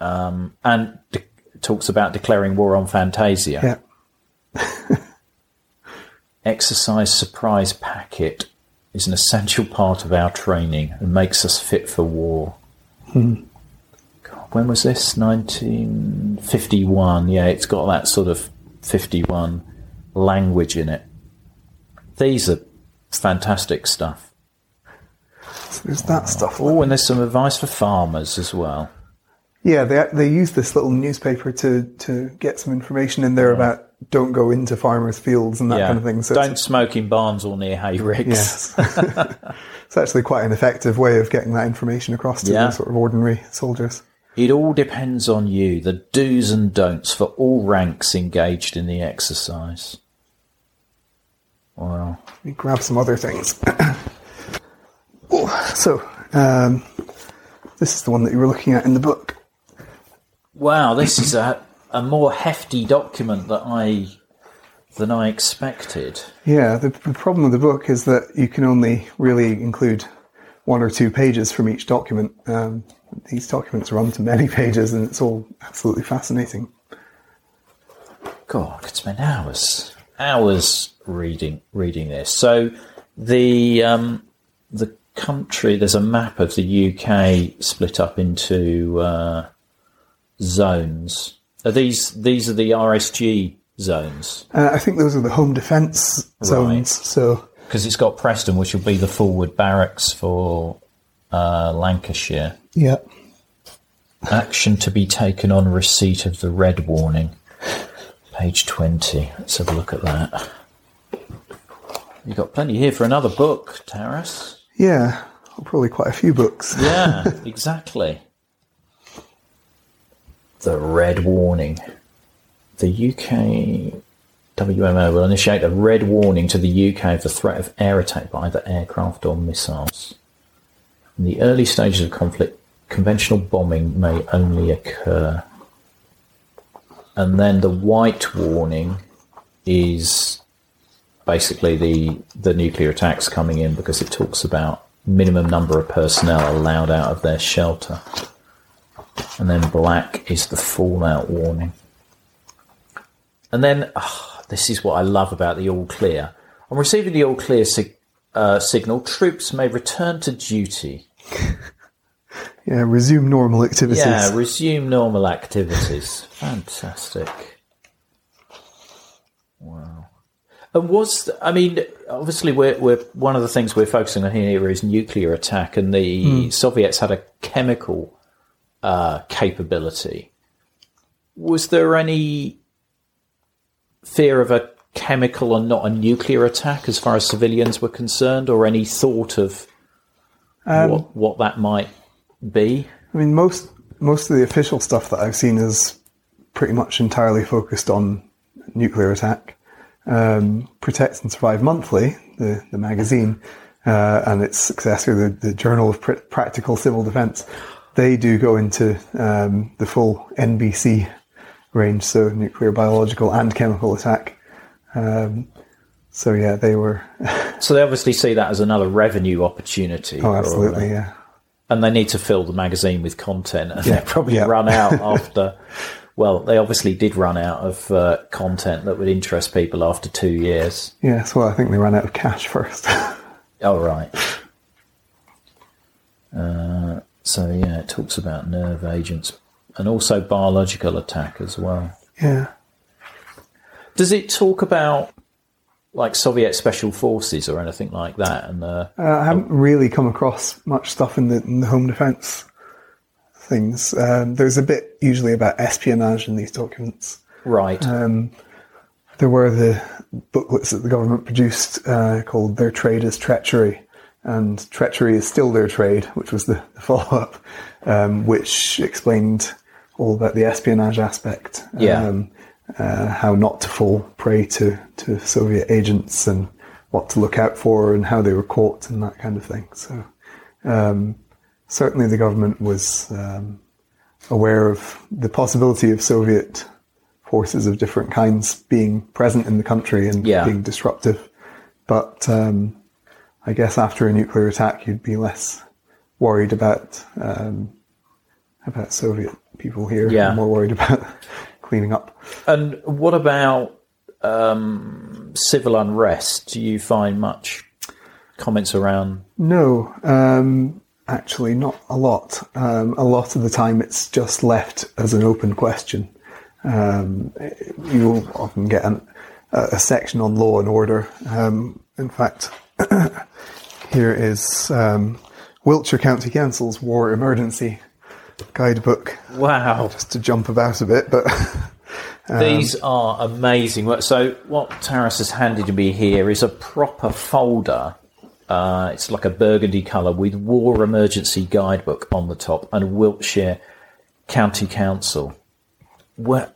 um, 0.00 0.52
and 0.62 0.98
de- 1.12 1.24
talks 1.62 1.88
about 1.88 2.12
declaring 2.12 2.56
war 2.56 2.76
on 2.76 2.86
Fantasia. 2.86 3.80
Yeah. 4.54 4.62
Exercise 6.44 7.18
surprise 7.18 7.72
packet 7.72 8.50
is 8.92 9.06
an 9.06 9.14
essential 9.14 9.64
part 9.64 10.04
of 10.04 10.12
our 10.12 10.30
training 10.30 10.92
and 11.00 11.14
makes 11.14 11.42
us 11.42 11.58
fit 11.58 11.88
for 11.88 12.02
war. 12.02 12.56
God, 13.14 14.52
when 14.52 14.66
was 14.66 14.82
this? 14.82 15.16
1951. 15.16 17.30
Yeah, 17.30 17.46
it's 17.46 17.64
got 17.64 17.86
that 17.86 18.08
sort 18.08 18.28
of 18.28 18.50
51 18.82 19.64
language 20.12 20.76
in 20.76 20.90
it. 20.90 21.02
These 22.18 22.50
are 22.50 22.60
fantastic 23.10 23.86
stuff. 23.86 24.34
So 25.70 25.82
there's 25.84 26.02
that 26.02 26.28
stuff. 26.28 26.60
Oh, 26.60 26.82
and 26.82 26.90
there's 26.90 27.06
some 27.06 27.20
advice 27.20 27.58
for 27.58 27.66
farmers 27.66 28.38
as 28.38 28.54
well. 28.54 28.90
Yeah, 29.62 29.84
they 29.84 30.06
they 30.12 30.28
use 30.30 30.52
this 30.52 30.76
little 30.76 30.90
newspaper 30.90 31.50
to 31.52 31.82
to 31.98 32.30
get 32.38 32.60
some 32.60 32.72
information 32.72 33.24
in 33.24 33.34
there 33.34 33.52
about 33.52 33.86
don't 34.10 34.32
go 34.32 34.50
into 34.50 34.76
farmers' 34.76 35.18
fields 35.18 35.60
and 35.60 35.72
that 35.72 35.78
yeah. 35.78 35.86
kind 35.86 35.98
of 35.98 36.04
thing. 36.04 36.22
So 36.22 36.34
Don't 36.34 36.58
smoke 36.58 36.96
in 36.96 37.08
barns 37.08 37.44
or 37.44 37.56
near 37.56 37.76
hay 37.76 37.98
rigs. 37.98 38.28
yes, 38.28 38.74
it's 39.86 39.96
actually 39.96 40.22
quite 40.22 40.44
an 40.44 40.52
effective 40.52 40.98
way 40.98 41.18
of 41.18 41.30
getting 41.30 41.54
that 41.54 41.66
information 41.66 42.14
across 42.14 42.42
to 42.44 42.52
Yeah. 42.52 42.66
the 42.66 42.70
sort 42.72 42.88
of 42.88 42.96
ordinary 42.96 43.42
soldiers. 43.50 44.02
It 44.36 44.50
all 44.50 44.74
depends 44.74 45.28
on 45.30 45.46
you, 45.46 45.80
the 45.80 45.94
do's 45.94 46.50
and 46.50 46.72
don'ts 46.72 47.12
for 47.14 47.28
all 47.38 47.64
ranks 47.64 48.14
engaged 48.14 48.76
in 48.76 48.86
the 48.86 49.00
exercise. 49.00 49.96
Well, 51.74 52.20
Let 52.26 52.44
me 52.44 52.52
grab 52.52 52.82
some 52.82 52.98
other 52.98 53.16
things. 53.16 53.58
Oh, 55.30 55.72
so, 55.74 56.08
um, 56.32 56.82
this 57.78 57.94
is 57.94 58.02
the 58.02 58.10
one 58.10 58.24
that 58.24 58.32
you 58.32 58.38
were 58.38 58.46
looking 58.46 58.72
at 58.72 58.84
in 58.84 58.94
the 58.94 59.00
book. 59.00 59.36
wow, 60.54 60.94
this 60.94 61.18
is 61.18 61.34
a, 61.34 61.64
a 61.90 62.02
more 62.02 62.32
hefty 62.32 62.84
document 62.84 63.48
that 63.48 63.62
I 63.64 64.08
than 64.96 65.10
I 65.10 65.28
expected. 65.28 66.22
Yeah, 66.44 66.78
the, 66.78 66.88
the 66.88 67.12
problem 67.12 67.44
with 67.44 67.52
the 67.52 67.58
book 67.58 67.90
is 67.90 68.04
that 68.06 68.30
you 68.34 68.48
can 68.48 68.64
only 68.64 69.06
really 69.18 69.52
include 69.52 70.04
one 70.64 70.82
or 70.82 70.90
two 70.90 71.10
pages 71.10 71.52
from 71.52 71.68
each 71.68 71.86
document. 71.86 72.32
Um, 72.46 72.82
these 73.30 73.46
documents 73.46 73.92
run 73.92 74.10
to 74.12 74.22
many 74.22 74.48
pages, 74.60 74.92
and 74.92 75.04
it's 75.04 75.20
all 75.20 75.46
absolutely 75.62 76.02
fascinating. 76.02 76.68
God, 78.46 78.78
I 78.78 78.86
could 78.86 78.96
spend 78.96 79.18
hours, 79.18 79.94
hours 80.18 80.94
reading 81.04 81.60
reading 81.72 82.08
this. 82.08 82.30
So 82.30 82.70
the 83.16 83.82
um, 83.82 84.22
the 84.70 84.94
country 85.16 85.76
there's 85.76 85.94
a 85.94 86.00
map 86.00 86.38
of 86.38 86.54
the 86.54 86.88
UK 86.94 87.52
split 87.62 87.98
up 87.98 88.18
into 88.18 89.00
uh, 89.00 89.48
zones. 90.40 91.38
Are 91.64 91.72
these 91.72 92.10
these 92.12 92.48
are 92.48 92.52
the 92.52 92.70
RSG 92.70 93.56
zones 93.80 94.46
Uh, 94.54 94.70
I 94.72 94.78
think 94.78 94.98
those 94.98 95.14
are 95.16 95.20
the 95.20 95.30
home 95.30 95.52
defence 95.52 96.30
zones. 96.44 96.90
So, 96.90 97.48
because 97.66 97.84
it's 97.84 97.96
got 97.96 98.16
Preston, 98.16 98.56
which 98.56 98.72
will 98.74 98.82
be 98.82 98.96
the 98.96 99.08
forward 99.08 99.56
barracks 99.56 100.12
for 100.12 100.78
uh, 101.32 101.72
Lancashire. 101.72 102.56
yeah, 102.74 102.96
Action 104.30 104.76
to 104.78 104.90
be 104.90 105.06
taken 105.06 105.50
on 105.52 105.68
receipt 105.70 106.26
of 106.26 106.40
the 106.40 106.50
red 106.50 106.86
warning. 106.86 107.30
Page 108.32 108.66
20. 108.66 109.30
Let's 109.38 109.56
have 109.58 109.68
a 109.68 109.72
look 109.72 109.92
at 109.92 110.02
that. 110.02 110.50
You've 112.24 112.36
got 112.36 112.52
plenty 112.54 112.76
here 112.76 112.92
for 112.92 113.04
another 113.04 113.28
book, 113.28 113.82
Taras. 113.86 114.55
Yeah, 114.76 115.24
probably 115.64 115.88
quite 115.88 116.08
a 116.08 116.12
few 116.12 116.34
books. 116.34 116.76
Yeah, 116.78 117.24
exactly. 117.44 118.20
The 120.60 120.78
red 120.78 121.24
warning. 121.24 121.78
The 122.78 123.10
UK 123.10 124.02
WMO 124.56 125.12
will 125.12 125.24
initiate 125.24 125.62
a 125.62 125.68
red 125.68 126.02
warning 126.04 126.48
to 126.48 126.58
the 126.58 126.94
UK 126.94 127.04
of 127.16 127.22
the 127.22 127.28
threat 127.28 127.60
of 127.60 127.74
air 127.78 128.00
attack 128.00 128.30
by 128.30 128.46
either 128.46 128.62
aircraft 128.66 129.26
or 129.26 129.36
missiles. 129.36 130.14
In 131.18 131.24
the 131.24 131.40
early 131.42 131.66
stages 131.66 132.02
of 132.02 132.10
conflict, 132.10 132.58
conventional 132.88 133.38
bombing 133.38 134.00
may 134.00 134.24
only 134.32 134.70
occur. 134.70 135.44
And 137.16 137.38
then 137.38 137.60
the 137.60 137.70
white 137.70 138.34
warning 138.34 138.96
is 139.66 140.40
basically 141.26 141.76
the 141.76 142.18
the 142.34 142.54
nuclear 142.54 142.90
attacks 142.90 143.28
coming 143.28 143.58
in 143.58 143.74
because 143.74 144.00
it 144.00 144.10
talks 144.10 144.44
about 144.44 144.86
minimum 145.04 145.46
number 145.46 145.78
of 145.78 145.88
personnel 145.88 146.56
allowed 146.56 146.90
out 146.90 147.10
of 147.10 147.22
their 147.22 147.38
shelter. 147.38 148.00
And 149.38 149.50
then 149.50 149.68
black 149.70 150.30
is 150.30 150.46
the 150.46 150.56
fallout 150.56 151.28
warning. 151.28 151.72
And 153.52 153.62
then 153.62 153.92
ah, 153.96 154.42
this 154.48 154.70
is 154.70 154.82
what 154.82 154.94
I 154.94 155.02
love 155.02 155.32
about 155.32 155.58
the 155.58 155.68
all 155.68 155.86
clear. 155.86 156.34
On 156.70 156.78
receiving 156.78 157.12
the 157.12 157.24
all 157.24 157.36
clear 157.36 157.64
sig- 157.64 157.96
uh, 158.34 158.58
signal, 158.58 159.00
troops 159.00 159.52
may 159.52 159.68
return 159.68 160.20
to 160.20 160.32
duty. 160.32 161.06
Yeah, 162.66 162.82
resume 162.84 163.28
normal 163.28 163.64
activities. 163.64 164.04
Yeah, 164.04 164.34
resume 164.34 164.88
normal 164.88 165.28
activities. 165.28 166.22
Fantastic. 166.30 167.60
Wow. 169.60 169.95
And 170.76 170.90
was 170.90 171.30
I 171.40 171.52
mean, 171.52 171.78
obviously, 172.10 172.52
we're, 172.52 172.78
we're 172.78 172.98
one 173.14 173.34
of 173.34 173.40
the 173.40 173.48
things 173.48 173.74
we're 173.74 173.86
focusing 173.86 174.24
on 174.24 174.32
here 174.32 174.68
is 174.68 174.82
nuclear 174.82 175.32
attack, 175.32 175.78
and 175.78 175.94
the 175.94 176.50
Soviets 176.50 176.98
had 176.98 177.10
a 177.10 177.22
chemical 177.40 178.18
uh, 178.82 179.20
capability. 179.30 180.32
Was 181.34 181.68
there 181.68 181.96
any 181.96 182.58
fear 184.04 184.42
of 184.42 184.50
a 184.50 184.70
chemical 184.92 185.56
and 185.56 185.66
not 185.66 185.86
a 185.86 185.90
nuclear 185.90 186.44
attack 186.44 186.88
as 186.88 186.98
far 186.98 187.16
as 187.16 187.26
civilians 187.26 187.80
were 187.80 187.88
concerned, 187.88 188.50
or 188.50 188.66
any 188.66 188.84
thought 188.84 189.38
of 189.38 189.66
what 190.64 191.16
what 191.16 191.38
that 191.38 191.58
might 191.58 191.88
be? 192.52 192.86
I 193.14 193.18
mean, 193.18 193.32
most 193.32 193.70
most 193.98 194.28
of 194.28 194.36
the 194.36 194.42
official 194.42 194.80
stuff 194.80 195.08
that 195.08 195.20
I've 195.20 195.36
seen 195.36 195.56
is 195.56 195.98
pretty 196.52 196.74
much 196.74 197.00
entirely 197.00 197.46
focused 197.46 197.88
on 197.88 198.22
nuclear 198.74 199.10
attack. 199.10 199.56
Um, 200.06 200.68
Protect 200.80 201.22
and 201.22 201.32
Survive 201.32 201.62
Monthly, 201.62 202.16
the 202.38 202.64
the 202.70 202.78
magazine, 202.78 203.40
uh, 203.86 204.22
and 204.26 204.42
its 204.42 204.58
successor, 204.58 205.14
the, 205.14 205.28
the 205.48 205.54
Journal 205.54 205.90
of 205.90 206.00
Pr- 206.00 206.14
Practical 206.14 206.76
Civil 206.76 207.04
Defense, 207.04 207.46
they 207.94 208.16
do 208.16 208.38
go 208.38 208.56
into 208.56 208.98
um, 209.18 209.74
the 209.78 209.86
full 209.86 210.28
NBC 210.38 211.10
range, 211.72 212.02
so 212.02 212.28
nuclear, 212.28 212.72
biological, 212.72 213.32
and 213.32 213.54
chemical 213.54 213.94
attack. 213.94 214.38
Um, 214.94 215.48
so 216.10 216.32
yeah, 216.32 216.56
they 216.56 216.76
were. 216.76 217.02
so 217.60 217.74
they 217.74 217.82
obviously 217.82 218.12
see 218.12 218.34
that 218.34 218.50
as 218.50 218.60
another 218.60 218.88
revenue 218.88 219.44
opportunity. 219.44 220.20
Oh, 220.20 220.34
absolutely, 220.34 220.88
yeah. 220.88 221.14
And 221.68 221.82
they 221.82 221.90
need 221.90 222.08
to 222.10 222.18
fill 222.18 222.44
the 222.44 222.52
magazine 222.52 223.02
with 223.02 223.16
content, 223.16 223.72
and 223.72 223.84
yeah. 223.84 224.00
they 224.00 224.06
probably 224.06 224.34
yeah. 224.34 224.44
run 224.44 224.68
out 224.68 224.92
after. 225.00 225.58
Well, 226.16 226.40
they 226.40 226.56
obviously 226.56 226.94
did 226.94 227.14
run 227.14 227.36
out 227.36 227.60
of 227.60 227.90
uh, 227.90 228.18
content 228.30 228.86
that 228.86 228.98
would 228.98 229.08
interest 229.08 229.52
people 229.52 229.84
after 229.84 230.08
two 230.08 230.30
years. 230.30 230.94
Yes, 231.02 231.34
well, 231.34 231.46
I 231.46 231.52
think 231.52 231.70
they 231.70 231.76
ran 231.76 231.94
out 231.94 232.04
of 232.04 232.14
cash 232.14 232.48
first. 232.48 232.86
oh, 233.60 233.78
right. 233.78 234.10
Uh, 236.34 237.00
so, 237.22 237.50
yeah, 237.50 237.80
it 237.80 237.88
talks 237.88 238.16
about 238.16 238.48
nerve 238.48 238.82
agents 238.82 239.38
and 239.76 239.86
also 239.86 240.22
biological 240.22 240.96
attack 240.96 241.38
as 241.40 241.58
well. 241.58 241.94
Yeah. 242.20 242.48
Does 243.94 244.10
it 244.10 244.30
talk 244.30 244.62
about 244.62 245.12
like 245.92 246.14
Soviet 246.14 246.54
special 246.54 246.92
forces 246.92 247.46
or 247.46 247.60
anything 247.60 247.90
like 247.90 248.16
that? 248.16 248.48
And 248.48 248.64
uh, 248.64 248.88
uh, 248.98 249.02
I 249.02 249.24
haven't 249.24 249.50
really 249.50 249.90
come 249.90 250.06
across 250.06 250.64
much 250.66 250.90
stuff 250.90 251.18
in 251.18 251.28
the, 251.28 251.42
in 251.42 251.60
the 251.60 251.66
home 251.66 251.86
defense 251.86 252.46
things. 253.46 253.94
Um, 253.94 254.34
there's 254.34 254.58
a 254.58 254.62
bit 254.62 254.96
usually 255.00 255.32
about 255.32 255.60
espionage 255.60 256.28
in 256.28 256.36
these 256.36 256.50
documents. 256.50 257.20
Right. 257.44 257.84
Um, 257.86 258.30
there 259.18 259.30
were 259.30 259.50
the 259.50 259.82
booklets 260.32 260.70
that 260.70 260.82
the 260.82 260.88
government 260.88 261.24
produced 261.24 261.86
uh, 261.86 262.22
called 262.22 262.56
"Their 262.56 262.70
Trade 262.70 263.04
is 263.04 263.16
Treachery," 263.16 263.80
and 264.24 264.68
treachery 264.70 265.16
is 265.16 265.26
still 265.26 265.52
their 265.52 265.68
trade, 265.68 266.04
which 266.14 266.32
was 266.32 266.44
the, 266.44 266.62
the 266.74 266.80
follow-up, 266.80 267.36
um, 267.84 268.26
which 268.26 268.80
explained 268.80 269.52
all 269.98 270.14
about 270.14 270.34
the 270.34 270.44
espionage 270.44 270.98
aspect. 270.98 271.64
Yeah. 271.78 272.06
Um, 272.06 272.30
uh, 272.78 273.06
how 273.06 273.34
not 273.34 273.60
to 273.60 273.68
fall 273.68 274.00
prey 274.16 274.44
to, 274.44 274.78
to 274.96 275.20
Soviet 275.20 275.70
agents 275.70 276.26
and 276.26 276.48
what 276.90 277.08
to 277.10 277.20
look 277.20 277.38
out 277.38 277.56
for 277.56 277.94
and 277.94 278.04
how 278.04 278.22
they 278.22 278.32
were 278.32 278.42
caught 278.42 278.90
and 278.90 279.02
that 279.02 279.18
kind 279.18 279.36
of 279.36 279.44
thing. 279.44 279.68
So 279.72 280.04
um, 280.64 281.14
certainly 281.68 282.06
the 282.06 282.16
government 282.16 282.60
was 282.60 283.10
um, 283.12 283.60
aware 284.30 284.68
of 284.68 285.04
the 285.10 285.28
possibility 285.28 285.90
of 285.90 286.02
Soviet 286.02 286.64
forces 287.24 287.66
of 287.66 287.78
different 287.78 288.10
kinds 288.10 288.62
being 288.64 289.02
present 289.08 289.46
in 289.46 289.58
the 289.58 289.64
country 289.64 290.08
and 290.08 290.26
yeah. 290.26 290.44
being 290.44 290.62
disruptive. 290.62 291.28
But 291.86 292.28
um, 292.28 292.76
I 293.44 293.52
guess 293.52 293.78
after 293.78 294.08
a 294.08 294.12
nuclear 294.12 294.48
attack, 294.48 294.86
you'd 294.86 295.02
be 295.02 295.16
less 295.16 295.62
worried 296.18 296.52
about 296.52 297.04
um, 297.20 297.72
about 298.66 298.92
Soviet 298.92 299.30
people 299.58 299.86
here. 299.86 300.10
Yeah. 300.10 300.34
More 300.34 300.48
worried 300.48 300.72
about 300.72 301.06
cleaning 301.62 301.92
up. 301.92 302.20
And 302.46 302.80
what 302.84 303.14
about 303.14 303.80
um, 304.22 305.32
civil 305.34 305.76
unrest? 305.76 306.52
Do 306.52 306.60
you 306.60 306.78
find 306.78 307.20
much 307.20 307.64
comments 308.36 308.74
around? 308.74 309.24
No, 309.38 309.94
um, 310.02 310.80
actually, 311.08 311.54
not 311.54 311.80
a 311.88 311.96
lot. 311.96 312.48
Um, 312.54 312.94
a 312.98 313.04
lot 313.04 313.36
of 313.36 313.42
the 313.42 313.50
time, 313.50 313.80
it's 313.80 314.08
just 314.08 314.42
left 314.42 314.86
as 314.96 315.14
an 315.14 315.22
open 315.22 315.54
question. 315.54 316.08
Um, 316.64 317.32
you'll 317.84 318.28
often 318.34 318.66
get 318.66 318.84
an, 318.84 319.06
a, 319.52 319.78
section 319.78 320.20
on 320.20 320.34
law 320.34 320.58
and 320.58 320.68
order. 320.68 321.08
Um, 321.28 321.80
in 321.96 322.08
fact, 322.08 322.50
here 323.92 324.12
is 324.12 324.70
um, 324.70 325.18
Wiltshire 325.64 325.98
County 325.98 326.30
Council's 326.30 326.82
War 326.82 327.12
Emergency 327.12 327.78
guidebook. 328.54 329.16
Wow. 329.34 329.88
Just 329.88 330.12
to 330.12 330.18
jump 330.18 330.48
about 330.48 330.80
a 330.80 330.86
bit, 330.86 331.10
but. 331.10 331.26
Um, 332.28 332.40
These 332.40 332.74
are 332.82 333.18
amazing. 333.20 334.00
So, 334.00 334.32
what 334.48 334.70
Taras 334.82 335.18
has 335.18 335.30
handed 335.30 335.66
to 335.66 335.72
me 335.72 335.92
here 335.92 336.28
is 336.28 336.42
a 336.42 336.48
proper 336.48 337.10
folder. 337.10 337.94
Uh, 338.48 338.90
it's 338.92 339.10
like 339.10 339.24
a 339.24 339.30
burgundy 339.30 339.82
colour 339.82 340.12
with 340.12 340.34
War 340.34 340.82
Emergency 340.82 341.46
Guidebook 341.46 342.08
on 342.12 342.28
the 342.28 342.36
top 342.36 342.68
and 342.72 342.94
Wiltshire 342.94 343.60
County 344.28 344.66
Council. 344.66 345.36
Where, 346.16 346.52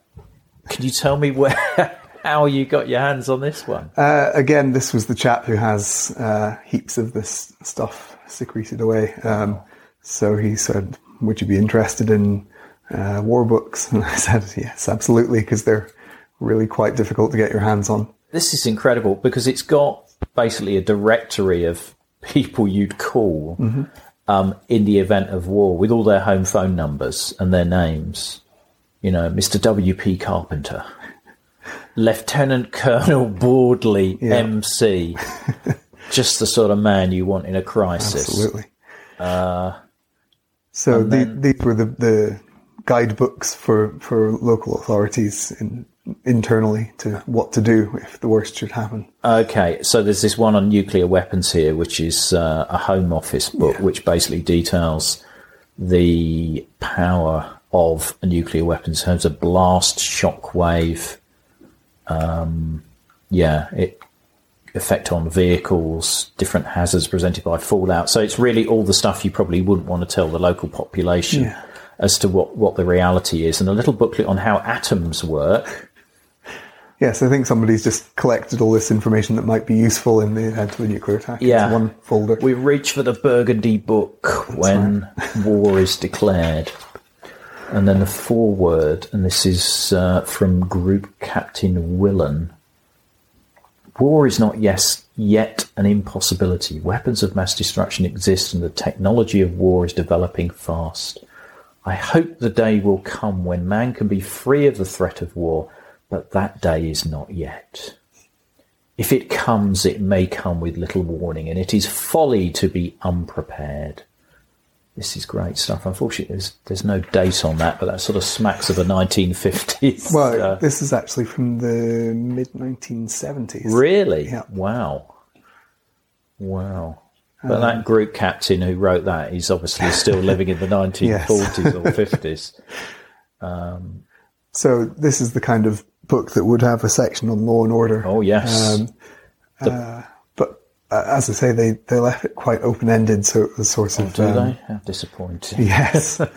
can 0.68 0.84
you 0.84 0.90
tell 0.90 1.16
me 1.16 1.30
where, 1.30 1.98
how 2.22 2.46
you 2.46 2.64
got 2.64 2.88
your 2.88 3.00
hands 3.00 3.28
on 3.28 3.40
this 3.40 3.66
one? 3.66 3.90
Uh, 3.96 4.30
again, 4.34 4.72
this 4.72 4.92
was 4.92 5.06
the 5.06 5.14
chap 5.14 5.44
who 5.44 5.54
has 5.54 6.14
uh, 6.16 6.58
heaps 6.64 6.98
of 6.98 7.12
this 7.12 7.54
stuff 7.62 8.16
secreted 8.26 8.80
away. 8.80 9.14
Um, 9.24 9.60
so 10.02 10.36
he 10.36 10.56
said, 10.56 10.96
would 11.20 11.40
you 11.40 11.46
be 11.46 11.56
interested 11.56 12.10
in 12.10 12.46
uh, 12.90 13.20
war 13.24 13.44
books? 13.44 13.92
And 13.92 14.04
I 14.04 14.14
said, 14.16 14.44
yes, 14.56 14.88
absolutely, 14.88 15.40
because 15.40 15.64
they're 15.64 15.90
really 16.38 16.66
quite 16.66 16.96
difficult 16.96 17.32
to 17.32 17.36
get 17.36 17.50
your 17.50 17.60
hands 17.60 17.90
on. 17.90 18.12
This 18.32 18.54
is 18.54 18.64
incredible 18.64 19.16
because 19.16 19.46
it's 19.46 19.62
got 19.62 20.09
basically 20.34 20.76
a 20.76 20.80
directory 20.80 21.64
of 21.64 21.94
people 22.22 22.68
you'd 22.68 22.98
call 22.98 23.56
mm-hmm. 23.58 23.84
um, 24.28 24.54
in 24.68 24.84
the 24.84 24.98
event 24.98 25.30
of 25.30 25.46
war 25.46 25.76
with 25.76 25.90
all 25.90 26.04
their 26.04 26.20
home 26.20 26.44
phone 26.44 26.76
numbers 26.76 27.34
and 27.38 27.52
their 27.52 27.64
names. 27.64 28.40
You 29.02 29.10
know, 29.10 29.30
Mr. 29.30 29.60
W.P. 29.60 30.18
Carpenter, 30.18 30.84
Lieutenant 31.96 32.72
Colonel 32.72 33.28
Boardley, 33.28 34.18
yeah. 34.20 34.36
MC. 34.36 35.16
Just 36.10 36.40
the 36.40 36.46
sort 36.46 36.70
of 36.70 36.78
man 36.78 37.12
you 37.12 37.24
want 37.24 37.46
in 37.46 37.56
a 37.56 37.62
crisis. 37.62 38.28
Absolutely. 38.28 38.64
Uh, 39.18 39.78
so 40.72 41.02
the, 41.02 41.08
then, 41.08 41.40
these 41.40 41.58
were 41.60 41.74
the, 41.74 41.84
the 41.84 42.40
guidebooks 42.84 43.54
for, 43.54 43.98
for 44.00 44.32
local 44.32 44.74
authorities 44.76 45.52
in, 45.60 45.86
internally 46.24 46.92
to 46.98 47.22
what 47.26 47.52
to 47.52 47.60
do 47.60 47.98
if 48.02 48.20
the 48.20 48.28
worst 48.28 48.56
should 48.56 48.72
happen. 48.72 49.06
Okay, 49.24 49.82
so 49.82 50.02
there's 50.02 50.22
this 50.22 50.36
one 50.38 50.54
on 50.54 50.68
nuclear 50.68 51.06
weapons 51.06 51.52
here, 51.52 51.74
which 51.74 52.00
is 52.00 52.32
uh, 52.32 52.66
a 52.68 52.78
Home 52.78 53.12
Office 53.12 53.48
book, 53.50 53.76
yeah. 53.76 53.82
which 53.82 54.04
basically 54.04 54.42
details 54.42 55.24
the 55.78 56.66
power 56.80 57.58
of 57.72 58.16
a 58.22 58.26
nuclear 58.26 58.64
weapon 58.64 58.90
in 58.90 58.96
terms 58.96 59.24
of 59.24 59.40
blast, 59.40 59.98
shockwave, 59.98 61.18
um, 62.08 62.82
yeah, 63.30 63.68
it 63.74 64.00
effect 64.74 65.10
on 65.12 65.28
vehicles, 65.28 66.30
different 66.36 66.66
hazards 66.66 67.08
presented 67.08 67.42
by 67.44 67.58
fallout. 67.58 68.08
So 68.08 68.20
it's 68.20 68.38
really 68.38 68.66
all 68.66 68.84
the 68.84 68.94
stuff 68.94 69.24
you 69.24 69.30
probably 69.30 69.60
wouldn't 69.60 69.88
want 69.88 70.08
to 70.08 70.14
tell 70.14 70.28
the 70.28 70.38
local 70.38 70.68
population 70.68 71.44
yeah. 71.44 71.62
as 71.98 72.18
to 72.20 72.28
what, 72.28 72.56
what 72.56 72.76
the 72.76 72.84
reality 72.84 73.46
is. 73.46 73.60
And 73.60 73.68
a 73.68 73.72
little 73.72 73.92
booklet 73.92 74.26
on 74.26 74.36
how 74.36 74.58
atoms 74.58 75.24
work. 75.24 75.89
Yes, 77.00 77.22
I 77.22 77.28
think 77.28 77.46
somebody's 77.46 77.82
just 77.82 78.14
collected 78.16 78.60
all 78.60 78.72
this 78.72 78.90
information 78.90 79.36
that 79.36 79.46
might 79.46 79.66
be 79.66 79.74
useful 79.74 80.20
in 80.20 80.34
the 80.34 80.48
event 80.48 80.74
of 80.74 80.80
a 80.80 80.88
nuclear 80.88 81.16
attack. 81.16 81.40
Yeah. 81.40 81.72
one 81.72 81.90
folder. 82.02 82.38
We 82.42 82.52
reach 82.52 82.92
for 82.92 83.02
the 83.02 83.14
burgundy 83.14 83.78
book 83.78 84.22
That's 84.22 84.56
when 84.56 85.08
war 85.44 85.80
is 85.80 85.96
declared. 85.96 86.70
And 87.70 87.88
then 87.88 88.00
the 88.00 88.06
foreword, 88.06 89.06
and 89.12 89.24
this 89.24 89.46
is 89.46 89.92
uh, 89.92 90.22
from 90.22 90.60
Group 90.60 91.18
Captain 91.20 91.98
Willen 91.98 92.52
War 94.00 94.26
is 94.26 94.40
not 94.40 94.58
yes, 94.58 95.04
yet 95.14 95.68
an 95.76 95.84
impossibility. 95.84 96.80
Weapons 96.80 97.22
of 97.22 97.36
mass 97.36 97.54
destruction 97.54 98.06
exist 98.06 98.54
and 98.54 98.62
the 98.62 98.70
technology 98.70 99.42
of 99.42 99.58
war 99.58 99.84
is 99.84 99.92
developing 99.92 100.48
fast. 100.48 101.18
I 101.84 101.94
hope 101.96 102.38
the 102.38 102.48
day 102.48 102.80
will 102.80 103.00
come 103.00 103.44
when 103.44 103.68
man 103.68 103.92
can 103.92 104.08
be 104.08 104.20
free 104.20 104.66
of 104.66 104.78
the 104.78 104.86
threat 104.86 105.20
of 105.20 105.36
war, 105.36 105.70
but 106.10 106.32
that 106.32 106.60
day 106.60 106.90
is 106.90 107.06
not 107.06 107.30
yet. 107.30 107.96
If 108.98 109.12
it 109.12 109.30
comes, 109.30 109.86
it 109.86 110.00
may 110.00 110.26
come 110.26 110.60
with 110.60 110.76
little 110.76 111.02
warning, 111.02 111.48
and 111.48 111.58
it 111.58 111.72
is 111.72 111.86
folly 111.86 112.50
to 112.50 112.68
be 112.68 112.96
unprepared. 113.00 114.02
This 114.96 115.16
is 115.16 115.24
great 115.24 115.56
stuff. 115.56 115.86
Unfortunately, 115.86 116.34
there's, 116.34 116.52
there's 116.66 116.84
no 116.84 117.00
date 117.00 117.42
on 117.44 117.56
that, 117.56 117.80
but 117.80 117.86
that 117.86 118.02
sort 118.02 118.16
of 118.16 118.24
smacks 118.24 118.68
of 118.68 118.76
the 118.76 118.84
1950s. 118.84 120.12
Well, 120.12 120.42
uh, 120.42 120.54
this 120.56 120.82
is 120.82 120.92
actually 120.92 121.24
from 121.24 121.60
the 121.60 122.12
mid 122.12 122.52
1970s. 122.52 123.62
Really? 123.64 124.26
Yeah. 124.26 124.42
Wow. 124.50 125.14
Wow. 126.38 127.00
But 127.42 127.52
um, 127.52 127.60
that 127.62 127.84
group 127.84 128.12
captain 128.12 128.60
who 128.60 128.76
wrote 128.76 129.06
that 129.06 129.32
is 129.32 129.50
obviously 129.50 129.90
still 129.92 130.18
living 130.18 130.48
in 130.48 130.58
the 130.58 130.66
1940s 130.66 131.74
or 131.74 131.90
50s. 131.90 132.60
Um, 133.42 134.04
so 134.52 134.84
this 134.84 135.22
is 135.22 135.32
the 135.32 135.40
kind 135.40 135.64
of 135.64 135.82
book 136.10 136.32
that 136.32 136.44
would 136.44 136.60
have 136.60 136.84
a 136.84 136.88
section 136.88 137.30
on 137.30 137.46
law 137.46 137.64
and 137.64 137.72
order. 137.72 138.02
Oh 138.06 138.20
yes. 138.20 138.80
Um, 138.80 138.88
the, 139.60 139.70
uh, 139.70 140.02
but 140.36 140.62
uh, 140.90 141.04
as 141.06 141.30
I 141.30 141.32
say, 141.32 141.52
they, 141.52 141.72
they 141.86 141.98
left 141.98 142.24
it 142.24 142.34
quite 142.34 142.60
open 142.62 142.90
ended, 142.90 143.24
so 143.24 143.44
it 143.44 143.56
was 143.56 143.70
sort 143.70 143.98
of. 143.98 144.12
Do 144.12 144.24
um, 144.24 144.34
they? 144.34 144.60
How 144.68 144.80
disappointing. 144.84 145.62
Yes. 145.66 146.20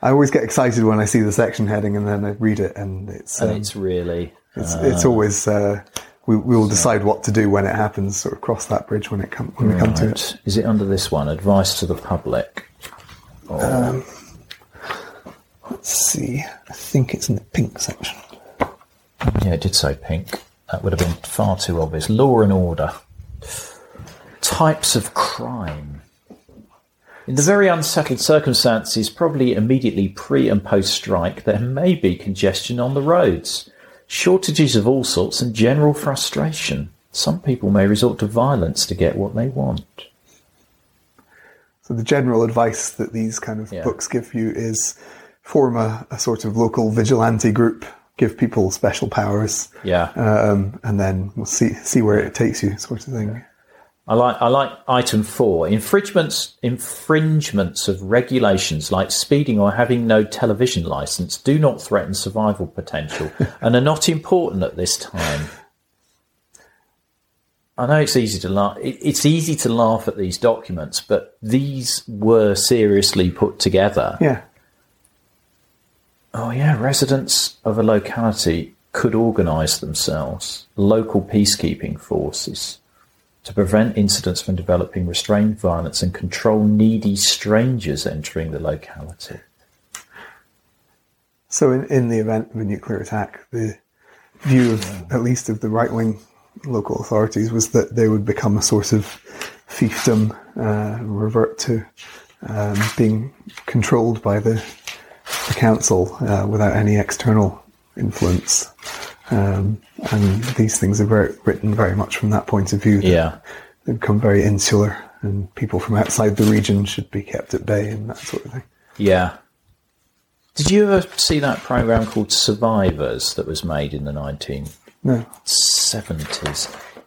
I 0.00 0.10
always 0.10 0.30
get 0.30 0.44
excited 0.44 0.84
when 0.84 1.00
I 1.00 1.06
see 1.06 1.22
the 1.22 1.32
section 1.32 1.66
heading 1.66 1.96
and 1.96 2.06
then 2.06 2.24
I 2.24 2.30
read 2.30 2.60
it, 2.60 2.76
and 2.76 3.10
it's 3.10 3.40
And 3.40 3.50
um, 3.50 3.56
it's 3.56 3.74
really. 3.74 4.32
it's, 4.54 4.74
it's 4.74 5.04
always 5.04 5.48
uh, 5.48 5.82
we 6.26 6.36
we 6.36 6.56
will 6.56 6.68
decide 6.68 7.02
what 7.02 7.24
to 7.24 7.32
do 7.32 7.50
when 7.50 7.66
it 7.66 7.74
happens. 7.74 8.16
Sort 8.16 8.34
of 8.34 8.40
cross 8.40 8.66
that 8.66 8.86
bridge 8.86 9.10
when 9.10 9.20
it 9.20 9.32
come 9.32 9.48
when 9.56 9.74
we 9.74 9.80
come 9.80 9.94
to 9.94 10.04
it. 10.04 10.08
Right. 10.10 10.40
Is 10.44 10.56
it 10.56 10.66
under 10.66 10.84
this 10.84 11.10
one? 11.10 11.26
Advice 11.28 11.80
to 11.80 11.86
the 11.86 11.96
public. 11.96 12.70
Let's 15.70 15.88
see. 15.88 16.44
I 16.68 16.72
think 16.72 17.14
it's 17.14 17.28
in 17.28 17.34
the 17.34 17.40
pink 17.40 17.78
section. 17.78 18.16
Yeah, 19.44 19.54
it 19.54 19.60
did 19.60 19.74
say 19.74 19.96
pink. 20.00 20.28
That 20.70 20.82
would 20.84 20.92
have 20.92 21.00
been 21.00 21.22
far 21.22 21.56
too 21.56 21.80
obvious. 21.80 22.08
Law 22.10 22.40
and 22.40 22.52
order. 22.52 22.92
Types 24.40 24.96
of 24.96 25.14
crime. 25.14 26.02
In 27.26 27.34
the 27.34 27.42
very 27.42 27.68
unsettled 27.68 28.20
circumstances, 28.20 29.10
probably 29.10 29.52
immediately 29.52 30.08
pre 30.08 30.48
and 30.48 30.64
post 30.64 30.94
strike, 30.94 31.44
there 31.44 31.58
may 31.58 31.94
be 31.94 32.16
congestion 32.16 32.80
on 32.80 32.94
the 32.94 33.02
roads, 33.02 33.68
shortages 34.06 34.76
of 34.76 34.86
all 34.88 35.04
sorts, 35.04 35.42
and 35.42 35.54
general 35.54 35.92
frustration. 35.92 36.90
Some 37.12 37.40
people 37.40 37.70
may 37.70 37.86
resort 37.86 38.18
to 38.20 38.26
violence 38.26 38.86
to 38.86 38.94
get 38.94 39.16
what 39.16 39.34
they 39.34 39.48
want. 39.48 40.06
So 41.82 41.94
the 41.94 42.02
general 42.02 42.42
advice 42.42 42.90
that 42.90 43.12
these 43.12 43.38
kind 43.38 43.60
of 43.60 43.72
Yeah. 43.72 43.82
books 43.82 44.06
give 44.06 44.32
you 44.34 44.50
is 44.50 44.98
form 45.42 45.76
a, 45.76 46.06
a 46.10 46.18
sort 46.18 46.44
of 46.44 46.56
local 46.56 46.90
vigilante 46.90 47.50
group, 47.52 47.84
give 48.18 48.36
people 48.36 48.70
special 48.70 49.08
powers, 49.08 49.70
Yeah. 49.82 50.10
um, 50.16 50.78
and 50.84 51.00
then 51.00 51.32
we'll 51.36 51.46
see 51.46 51.72
see 51.74 52.02
where 52.02 52.18
it 52.18 52.34
takes 52.34 52.62
you, 52.62 52.76
sort 52.76 53.06
of 53.06 53.14
thing. 53.14 53.42
I 54.06 54.14
like 54.14 54.36
I 54.40 54.48
like 54.48 54.70
item 54.88 55.22
four. 55.22 55.68
Infringements 55.68 56.56
infringements 56.62 57.88
of 57.88 58.00
regulations 58.02 58.90
like 58.90 59.10
speeding 59.10 59.58
or 59.60 59.70
having 59.72 60.06
no 60.06 60.24
television 60.24 60.84
license 60.84 61.36
do 61.36 61.58
not 61.58 61.80
threaten 61.80 62.14
survival 62.14 62.66
potential 62.66 63.30
and 63.60 63.76
are 63.76 63.80
not 63.82 64.08
important 64.08 64.62
at 64.62 64.76
this 64.76 64.96
time. 64.96 65.48
I 67.76 67.86
know 67.86 68.00
it's 68.00 68.16
easy 68.16 68.40
to 68.40 68.48
laugh. 68.48 68.76
It's 68.80 69.24
easy 69.24 69.54
to 69.56 69.68
laugh 69.68 70.08
at 70.08 70.16
these 70.16 70.36
documents, 70.36 71.00
but 71.00 71.38
these 71.40 72.02
were 72.08 72.56
seriously 72.56 73.30
put 73.30 73.60
together. 73.60 74.18
Yeah. 74.20 74.42
Oh 76.34 76.50
yeah, 76.50 76.78
residents 76.78 77.56
of 77.64 77.78
a 77.78 77.82
locality 77.82 78.74
could 78.92 79.14
organise 79.14 79.78
themselves, 79.78 80.66
local 80.76 81.22
peacekeeping 81.22 81.98
forces, 81.98 82.78
to 83.44 83.52
prevent 83.52 83.96
incidents 83.96 84.40
from 84.40 84.56
developing 84.56 85.06
restrained 85.06 85.58
violence 85.58 86.02
and 86.02 86.12
control 86.12 86.64
needy 86.64 87.16
strangers 87.16 88.06
entering 88.06 88.50
the 88.50 88.60
locality. 88.60 89.40
So 91.48 91.72
in, 91.72 91.84
in 91.86 92.08
the 92.08 92.18
event 92.18 92.50
of 92.54 92.60
a 92.60 92.64
nuclear 92.64 92.98
attack, 92.98 93.46
the 93.50 93.78
view 94.40 94.72
of 94.72 95.12
at 95.12 95.22
least 95.22 95.48
of 95.48 95.60
the 95.60 95.68
right 95.68 95.92
wing 95.92 96.20
local 96.66 96.96
authorities 96.96 97.50
was 97.50 97.70
that 97.70 97.94
they 97.94 98.08
would 98.08 98.24
become 98.24 98.58
a 98.58 98.62
sort 98.62 98.92
of 98.92 99.04
fiefdom, 99.68 100.36
uh, 100.56 101.02
revert 101.02 101.58
to 101.58 101.84
um, 102.48 102.76
being 102.96 103.32
controlled 103.66 104.22
by 104.22 104.40
the, 104.40 104.62
the 105.48 105.54
council 105.54 106.16
uh, 106.20 106.46
without 106.46 106.76
any 106.76 106.96
external 106.96 107.62
influence. 107.96 108.72
Um, 109.30 109.80
and 110.12 110.42
these 110.44 110.78
things 110.78 111.00
are 111.00 111.04
very, 111.04 111.34
written 111.44 111.74
very 111.74 111.94
much 111.94 112.16
from 112.16 112.30
that 112.30 112.46
point 112.46 112.72
of 112.72 112.82
view. 112.82 113.00
Yeah. 113.00 113.38
They 113.84 113.92
become 113.92 114.20
very 114.20 114.42
insular, 114.42 114.96
and 115.22 115.54
people 115.54 115.80
from 115.80 115.96
outside 115.96 116.36
the 116.36 116.44
region 116.44 116.84
should 116.84 117.10
be 117.10 117.22
kept 117.22 117.54
at 117.54 117.66
bay 117.66 117.90
and 117.90 118.08
that 118.10 118.18
sort 118.18 118.44
of 118.44 118.52
thing. 118.52 118.62
Yeah. 118.96 119.36
Did 120.54 120.70
you 120.70 120.90
ever 120.90 121.06
see 121.16 121.38
that 121.40 121.58
program 121.58 122.06
called 122.06 122.32
Survivors 122.32 123.34
that 123.34 123.46
was 123.46 123.64
made 123.64 123.94
in 123.94 124.04
the 124.04 124.12
1970s? 124.12 124.74
No. 125.04 125.24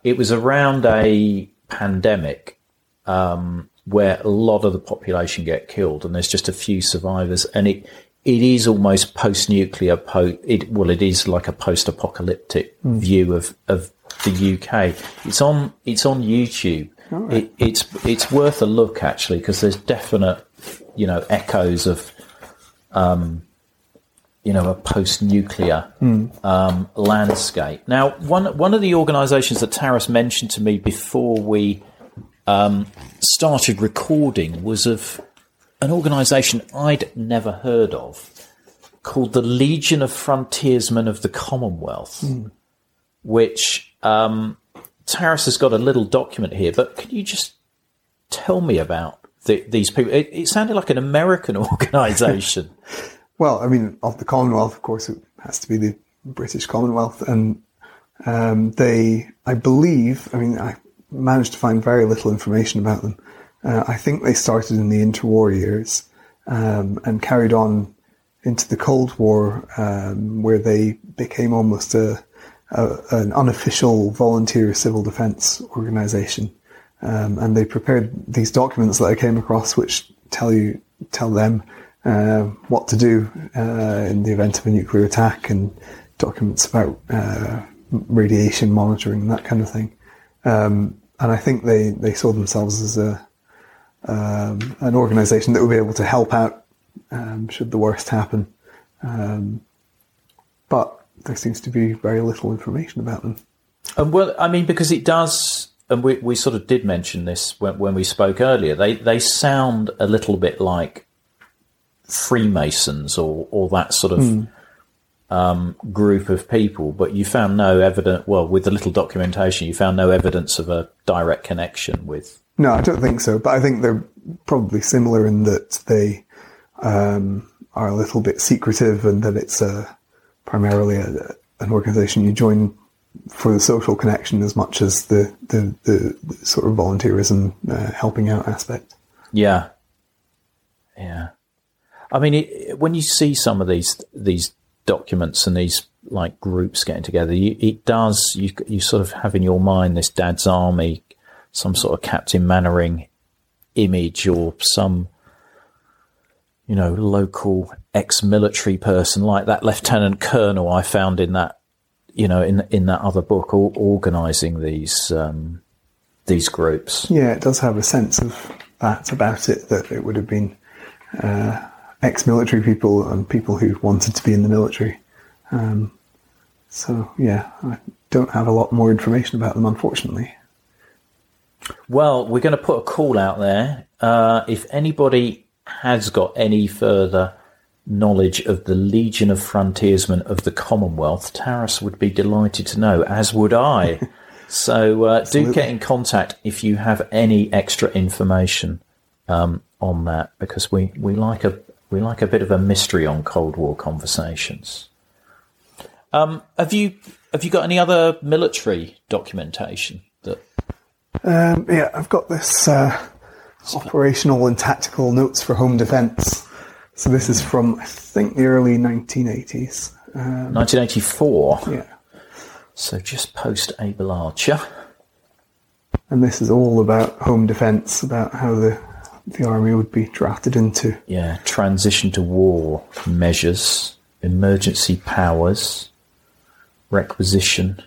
It 0.04 0.18
was 0.18 0.32
around 0.32 0.86
a 0.86 1.50
pandemic 1.68 2.58
um, 3.06 3.70
where 3.86 4.22
a 4.24 4.30
lot 4.30 4.64
of 4.64 4.74
the 4.74 4.80
population 4.80 5.44
get 5.44 5.68
killed, 5.68 6.06
and 6.06 6.16
there's 6.16 6.28
just 6.30 6.48
a 6.48 6.54
few 6.54 6.82
survivors, 6.82 7.46
and 7.46 7.68
it 7.68 7.86
it 8.24 8.42
is 8.42 8.68
almost 8.68 9.16
post-nuclear. 9.16 9.98
Po- 9.98 10.38
it 10.44 10.70
well, 10.72 10.90
it 10.90 11.02
is 11.02 11.28
like 11.28 11.48
a 11.48 11.54
post-apocalyptic 11.54 12.78
view 12.84 13.34
of 13.34 13.56
of 13.68 13.92
the 14.24 14.54
UK. 14.56 14.96
It's 15.26 15.42
on 15.42 15.74
it's 15.86 16.06
on 16.06 16.22
YouTube. 16.22 16.90
It, 17.32 17.54
it's 17.58 18.06
it's 18.06 18.32
worth 18.32 18.62
a 18.62 18.66
look 18.66 19.04
actually 19.04 19.40
because 19.40 19.62
there's 19.62 19.76
definite 19.76 20.46
you 20.96 21.08
know 21.08 21.26
echoes 21.30 21.88
of 21.88 22.12
um, 22.92 23.42
you 24.44 24.54
know 24.54 24.70
a 24.70 24.76
post-nuclear 24.76 25.92
um, 26.44 26.90
landscape. 26.96 27.88
Now, 27.88 28.12
one 28.20 28.58
one 28.58 28.74
of 28.74 28.82
the 28.82 28.96
organisations 28.96 29.60
that 29.62 29.72
Taras 29.72 30.10
mentioned 30.10 30.52
to 30.52 30.62
me 30.62 30.78
before 30.78 31.38
we 31.38 31.84
um, 32.48 32.86
started 33.20 33.82
recording 33.82 34.64
was 34.64 34.86
of 34.86 35.20
an 35.82 35.92
organisation 35.92 36.62
I'd 36.76 37.16
never 37.16 37.52
heard 37.52 37.94
of 37.94 38.30
called 39.04 39.34
the 39.34 39.42
Legion 39.42 40.02
of 40.02 40.12
Frontiersmen 40.12 41.08
of 41.08 41.22
the 41.22 41.30
Commonwealth, 41.30 42.24
which 43.24 43.96
um, 44.04 44.58
Taras 45.06 45.46
has 45.46 45.58
got 45.58 45.74
a 45.74 45.78
little 45.78 46.06
document 46.06 46.54
here. 46.54 46.72
But 46.72 46.98
can 46.98 47.10
you 47.10 47.24
just 47.24 47.54
tell 48.30 48.62
me 48.62 48.78
about 48.78 49.20
the, 49.46 49.62
these 49.68 49.90
people? 49.90 50.14
It, 50.14 50.30
it 50.32 50.48
sounded 50.48 50.76
like 50.76 50.90
an 50.90 50.98
American 50.98 51.58
organisation. 51.72 52.70
Well, 53.38 53.60
I 53.60 53.66
mean, 53.66 53.98
of 54.04 54.20
the 54.20 54.26
Commonwealth, 54.26 54.76
of 54.76 54.84
course, 54.84 55.10
it 55.10 55.18
has 55.40 55.58
to 55.62 55.68
be 55.68 55.78
the 55.78 55.98
British 56.24 56.68
Commonwealth, 56.68 57.24
and 57.24 57.60
um, 58.28 58.70
they, 58.74 59.30
I 59.48 59.56
believe, 59.56 60.30
I 60.32 60.38
mean, 60.38 60.60
I 60.60 60.76
managed 61.10 61.54
to 61.54 61.58
find 61.58 61.84
very 61.84 62.06
little 62.06 62.30
information 62.30 62.80
about 62.80 63.02
them. 63.02 63.18
Uh, 63.64 63.84
I 63.88 63.96
think 63.96 64.24
they 64.24 64.34
started 64.34 64.78
in 64.78 64.90
the 64.90 65.02
interwar 65.02 65.56
years 65.56 66.10
um, 66.48 67.00
and 67.06 67.22
carried 67.22 67.54
on 67.54 67.94
into 68.44 68.68
the 68.68 68.78
Cold 68.78 69.18
War, 69.20 69.68
um, 69.78 70.42
where 70.42 70.58
they 70.58 70.94
became 71.16 71.54
almost 71.54 71.94
a, 71.94 72.24
a 72.72 72.98
an 73.12 73.34
unofficial 73.34 74.12
volunteer 74.12 74.74
civil 74.74 75.04
defense 75.04 75.62
organization. 75.78 76.52
Um, 77.04 77.38
and 77.40 77.56
they 77.58 77.66
prepared 77.66 78.12
these 78.28 78.52
documents 78.52 79.00
that 79.00 79.06
I 79.06 79.16
came 79.16 79.38
across, 79.38 79.78
which 79.78 80.12
tell 80.30 80.54
you 80.54 80.82
tell 81.12 81.30
them 81.30 81.64
uh, 82.06 82.44
what 82.68 82.88
to 82.90 82.98
do 82.98 83.32
uh, 83.56 84.08
in 84.10 84.24
the 84.24 84.34
event 84.34 84.60
of 84.60 84.66
a 84.66 84.70
nuclear 84.70 85.06
attack, 85.06 85.50
and 85.50 85.76
documents 86.18 86.66
about 86.66 87.00
uh, 87.10 87.62
radiation 87.92 88.72
monitoring 88.72 89.22
and 89.22 89.32
that 89.32 89.44
kind 89.44 89.62
of 89.62 89.70
thing. 89.70 89.96
Um, 90.46 91.00
and 91.20 91.32
I 91.32 91.38
think 91.38 91.64
they, 91.64 91.90
they 91.90 92.14
saw 92.14 92.32
themselves 92.32 92.82
as 92.82 92.98
a 92.98 93.28
um, 94.06 94.76
an 94.80 94.96
organisation 94.96 95.54
that 95.54 95.62
would 95.62 95.70
be 95.70 95.78
able 95.78 95.94
to 95.94 96.06
help 96.06 96.34
out 96.34 96.66
um, 97.12 97.48
should 97.48 97.72
the 97.72 97.78
worst 97.78 98.10
happen. 98.10 98.52
Um, 99.04 99.62
but 100.70 101.06
there 101.26 101.36
seems 101.36 101.60
to 101.62 101.70
be 101.70 101.94
very 101.94 102.22
little 102.22 102.52
information 102.52 103.02
about 103.02 103.22
them. 103.22 103.36
And 103.98 104.14
well, 104.14 104.36
I 104.40 104.48
mean, 104.48 104.66
because 104.66 104.92
it 104.92 105.04
does, 105.04 105.70
and 105.90 106.04
we, 106.04 106.16
we 106.20 106.36
sort 106.36 106.56
of 106.56 106.68
did 106.68 106.86
mention 106.86 107.26
this 107.26 107.60
when, 107.60 107.78
when 107.78 107.94
we 107.94 108.04
spoke 108.04 108.40
earlier. 108.40 108.76
They 108.76 108.96
they 108.96 109.20
sound 109.20 109.90
a 110.00 110.08
little 110.08 110.38
bit 110.38 110.62
like 110.62 111.06
Freemasons 112.06 113.18
or 113.18 113.48
or 113.52 113.70
that 113.70 113.94
sort 113.94 114.14
of 114.14 114.48
um, 115.32 115.78
group 115.94 116.28
of 116.28 116.50
people, 116.50 116.92
but 116.92 117.14
you 117.14 117.24
found 117.24 117.56
no 117.56 117.80
evidence. 117.80 118.28
Well, 118.28 118.48
with 118.48 118.66
the 118.66 118.72
little 118.72 118.92
documentation, 118.92 119.66
you 119.66 119.74
found 119.74 119.96
no 119.96 120.12
evidence 120.12 120.60
of 120.60 120.70
a 120.70 120.90
direct 121.06 121.46
connection 121.46 122.06
with. 122.06 122.42
No, 122.58 122.74
I 122.74 122.82
don't 122.82 123.00
think 123.00 123.22
so. 123.22 123.40
But 123.40 123.56
I 123.56 123.62
think 123.62 123.82
they're 123.82 124.04
probably 124.46 124.82
similar 124.82 125.26
in 125.26 125.44
that 125.44 125.84
they 125.88 126.26
um, 126.84 127.50
are 127.74 127.88
a 127.88 127.96
little 127.96 128.20
bit 128.20 128.42
secretive, 128.42 129.06
and 129.06 129.24
that 129.24 129.38
it's 129.38 129.62
a, 129.62 129.98
primarily 130.46 130.98
a, 130.98 131.08
an 131.62 131.72
organisation 131.72 132.26
you 132.26 132.34
join 132.34 132.78
for 133.30 133.54
the 133.54 133.60
social 133.60 133.96
connection 133.96 134.42
as 134.44 134.58
much 134.58 134.82
as 134.82 135.06
the 135.06 135.34
the, 135.48 135.74
the, 135.84 136.46
sort 136.46 136.70
of 136.70 136.76
volunteerism, 136.76 137.54
uh, 137.70 137.92
helping 137.94 138.30
out 138.30 138.50
aspect. 138.50 138.96
Yeah, 139.32 139.70
yeah. 140.98 141.30
I 142.12 142.20
mean, 142.20 142.34
it, 142.34 142.78
when 142.78 142.96
you 142.96 143.02
see 143.02 143.34
some 143.34 143.62
of 143.62 143.70
these 143.70 144.04
these 144.14 144.52
documents 144.92 145.48
and 145.48 145.56
these 145.56 145.88
like 146.10 146.40
groups 146.42 146.84
getting 146.84 147.04
together, 147.04 147.34
you, 147.34 147.56
it 147.60 147.86
does 147.86 148.20
you 148.36 148.52
you 148.68 148.82
sort 148.82 149.02
of 149.02 149.12
have 149.12 149.36
in 149.36 149.44
your 149.44 149.60
mind 149.60 149.96
this 149.96 150.10
Dad's 150.10 150.46
Army, 150.46 151.04
some 151.54 151.76
sort 151.76 151.94
of 151.94 152.02
Captain 152.02 152.46
Mainwaring 152.46 153.08
image 153.76 154.28
or 154.28 154.54
some 154.60 155.08
you 156.68 156.76
know 156.76 156.94
local 156.94 157.74
ex-military 157.94 158.78
person 158.78 159.24
like 159.24 159.46
that 159.46 159.64
Lieutenant 159.64 160.20
Colonel 160.20 160.70
I 160.70 160.82
found 160.82 161.22
in 161.22 161.32
that 161.34 161.60
you 162.14 162.28
know 162.28 162.42
in 162.42 162.68
in 162.70 162.88
that 162.88 163.02
other 163.02 163.22
book, 163.22 163.54
or 163.54 163.72
organising 163.76 164.60
these 164.60 165.12
um, 165.12 165.62
these 166.26 166.50
groups. 166.50 167.10
Yeah, 167.10 167.32
it 167.32 167.42
does 167.42 167.60
have 167.60 167.78
a 167.78 167.84
sense 167.84 168.20
of 168.20 168.52
that 168.80 169.12
about 169.14 169.48
it, 169.48 169.70
that 169.70 169.92
it 169.92 170.04
would 170.04 170.18
have 170.18 170.28
been 170.28 170.58
uh, 171.24 171.71
ex 172.02 172.26
military 172.26 172.62
people 172.62 173.08
and 173.08 173.28
people 173.28 173.58
who 173.58 173.78
wanted 173.82 174.16
to 174.16 174.24
be 174.24 174.34
in 174.34 174.44
the 174.44 174.50
military. 174.50 175.00
Um, 175.52 175.92
so, 176.70 177.12
yeah, 177.18 177.52
I 177.64 177.78
don't 178.10 178.30
have 178.32 178.48
a 178.48 178.52
lot 178.52 178.72
more 178.72 178.92
information 178.92 179.42
about 179.42 179.56
them, 179.56 179.66
unfortunately. 179.66 180.34
Well, 181.90 182.28
we're 182.28 182.40
going 182.40 182.58
to 182.58 182.64
put 182.64 182.80
a 182.80 182.84
call 182.84 183.18
out 183.18 183.40
there. 183.40 183.88
Uh, 184.00 184.44
if 184.48 184.66
anybody 184.72 185.46
has 185.66 186.10
got 186.10 186.34
any 186.36 186.68
further 186.68 187.34
knowledge 187.86 188.42
of 188.42 188.66
the 188.66 188.76
Legion 188.76 189.30
of 189.30 189.42
Frontiersmen 189.42 190.22
of 190.22 190.44
the 190.44 190.52
Commonwealth, 190.52 191.34
Taras 191.34 191.82
would 191.82 192.00
be 192.00 192.10
delighted 192.10 192.68
to 192.68 192.80
know, 192.80 193.04
as 193.04 193.34
would 193.34 193.54
I. 193.54 194.00
so 194.48 195.04
uh, 195.04 195.26
do 195.26 195.54
get 195.54 195.70
in 195.70 195.80
contact 195.80 196.36
if 196.44 196.64
you 196.64 196.78
have 196.78 197.08
any 197.12 197.52
extra 197.52 197.90
information 197.92 198.82
um, 199.28 199.62
on 199.80 200.06
that, 200.06 200.32
because 200.40 200.72
we, 200.72 200.92
we 200.98 201.16
like 201.16 201.44
a 201.44 201.60
we 201.92 202.00
like 202.00 202.22
a 202.22 202.28
bit 202.28 202.42
of 202.42 202.50
a 202.50 202.58
mystery 202.58 203.06
on 203.06 203.22
Cold 203.22 203.58
War 203.58 203.76
conversations. 203.76 204.90
Um, 206.14 206.42
have 206.58 206.74
you 206.74 206.96
have 207.32 207.44
you 207.44 207.52
got 207.52 207.64
any 207.64 207.78
other 207.78 208.18
military 208.22 208.98
documentation 209.10 210.02
that? 210.24 210.40
Um, 211.24 211.66
yeah, 211.70 211.90
I've 211.94 212.10
got 212.10 212.30
this 212.30 212.68
uh, 212.68 213.08
operational 213.76 214.48
and 214.48 214.58
tactical 214.58 215.12
notes 215.12 215.44
for 215.44 215.54
home 215.54 215.78
defence. 215.78 216.48
So 216.96 217.10
this 217.10 217.30
is 217.30 217.42
from 217.42 217.80
I 217.80 217.86
think 217.86 218.36
the 218.36 218.46
early 218.46 218.78
1980s. 218.78 219.94
Um, 220.16 220.54
1984. 220.54 221.60
Yeah. 221.68 221.84
So 222.74 223.00
just 223.00 223.34
post 223.34 223.74
Able 223.80 224.12
Archer. 224.12 224.60
And 226.10 226.22
this 226.22 226.42
is 226.42 226.50
all 226.50 226.82
about 226.82 227.18
home 227.20 227.48
defence, 227.48 228.04
about 228.04 228.34
how 228.34 228.56
the 228.56 228.78
the 229.28 229.48
army 229.48 229.74
would 229.74 229.92
be 229.92 230.06
drafted 230.06 230.56
into. 230.56 230.98
Yeah, 231.08 231.38
transition 231.46 232.12
to 232.12 232.22
war 232.22 232.84
measures, 233.06 233.98
emergency 234.22 235.02
powers, 235.06 235.90
requisition, 236.90 237.82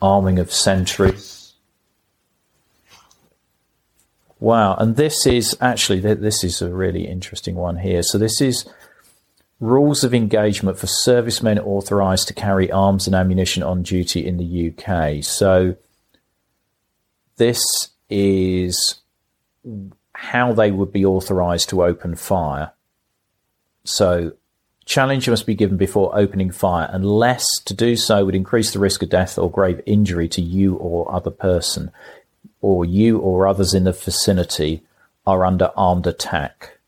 arming 0.00 0.38
of 0.38 0.52
sentries. 0.52 1.54
Wow, 4.38 4.76
and 4.76 4.96
this 4.96 5.26
is 5.26 5.56
actually 5.60 6.00
this 6.00 6.44
is 6.44 6.60
a 6.60 6.68
really 6.68 7.06
interesting 7.06 7.54
one 7.54 7.78
here. 7.78 8.02
So 8.02 8.18
this 8.18 8.40
is 8.40 8.68
rules 9.60 10.04
of 10.04 10.12
engagement 10.12 10.78
for 10.78 10.86
servicemen 10.86 11.58
authorised 11.58 12.28
to 12.28 12.34
carry 12.34 12.70
arms 12.70 13.06
and 13.06 13.16
ammunition 13.16 13.62
on 13.62 13.82
duty 13.82 14.26
in 14.26 14.36
the 14.36 14.70
UK. 14.70 15.24
So 15.24 15.76
this 17.38 17.62
is 18.10 18.96
how 20.16 20.52
they 20.52 20.70
would 20.70 20.92
be 20.92 21.04
authorised 21.04 21.68
to 21.68 21.84
open 21.84 22.14
fire. 22.14 22.72
So 23.84 24.32
challenge 24.86 25.28
must 25.28 25.44
be 25.44 25.54
given 25.54 25.76
before 25.76 26.16
opening 26.16 26.50
fire, 26.50 26.88
unless 26.90 27.44
to 27.66 27.74
do 27.74 27.96
so 27.96 28.24
would 28.24 28.34
increase 28.34 28.72
the 28.72 28.78
risk 28.78 29.02
of 29.02 29.10
death 29.10 29.38
or 29.38 29.50
grave 29.50 29.82
injury 29.84 30.28
to 30.30 30.40
you 30.40 30.76
or 30.76 31.12
other 31.12 31.30
person, 31.30 31.90
or 32.62 32.84
you 32.84 33.18
or 33.18 33.46
others 33.46 33.74
in 33.74 33.84
the 33.84 33.92
vicinity 33.92 34.82
are 35.26 35.44
under 35.44 35.70
armed 35.76 36.06
attack. 36.06 36.78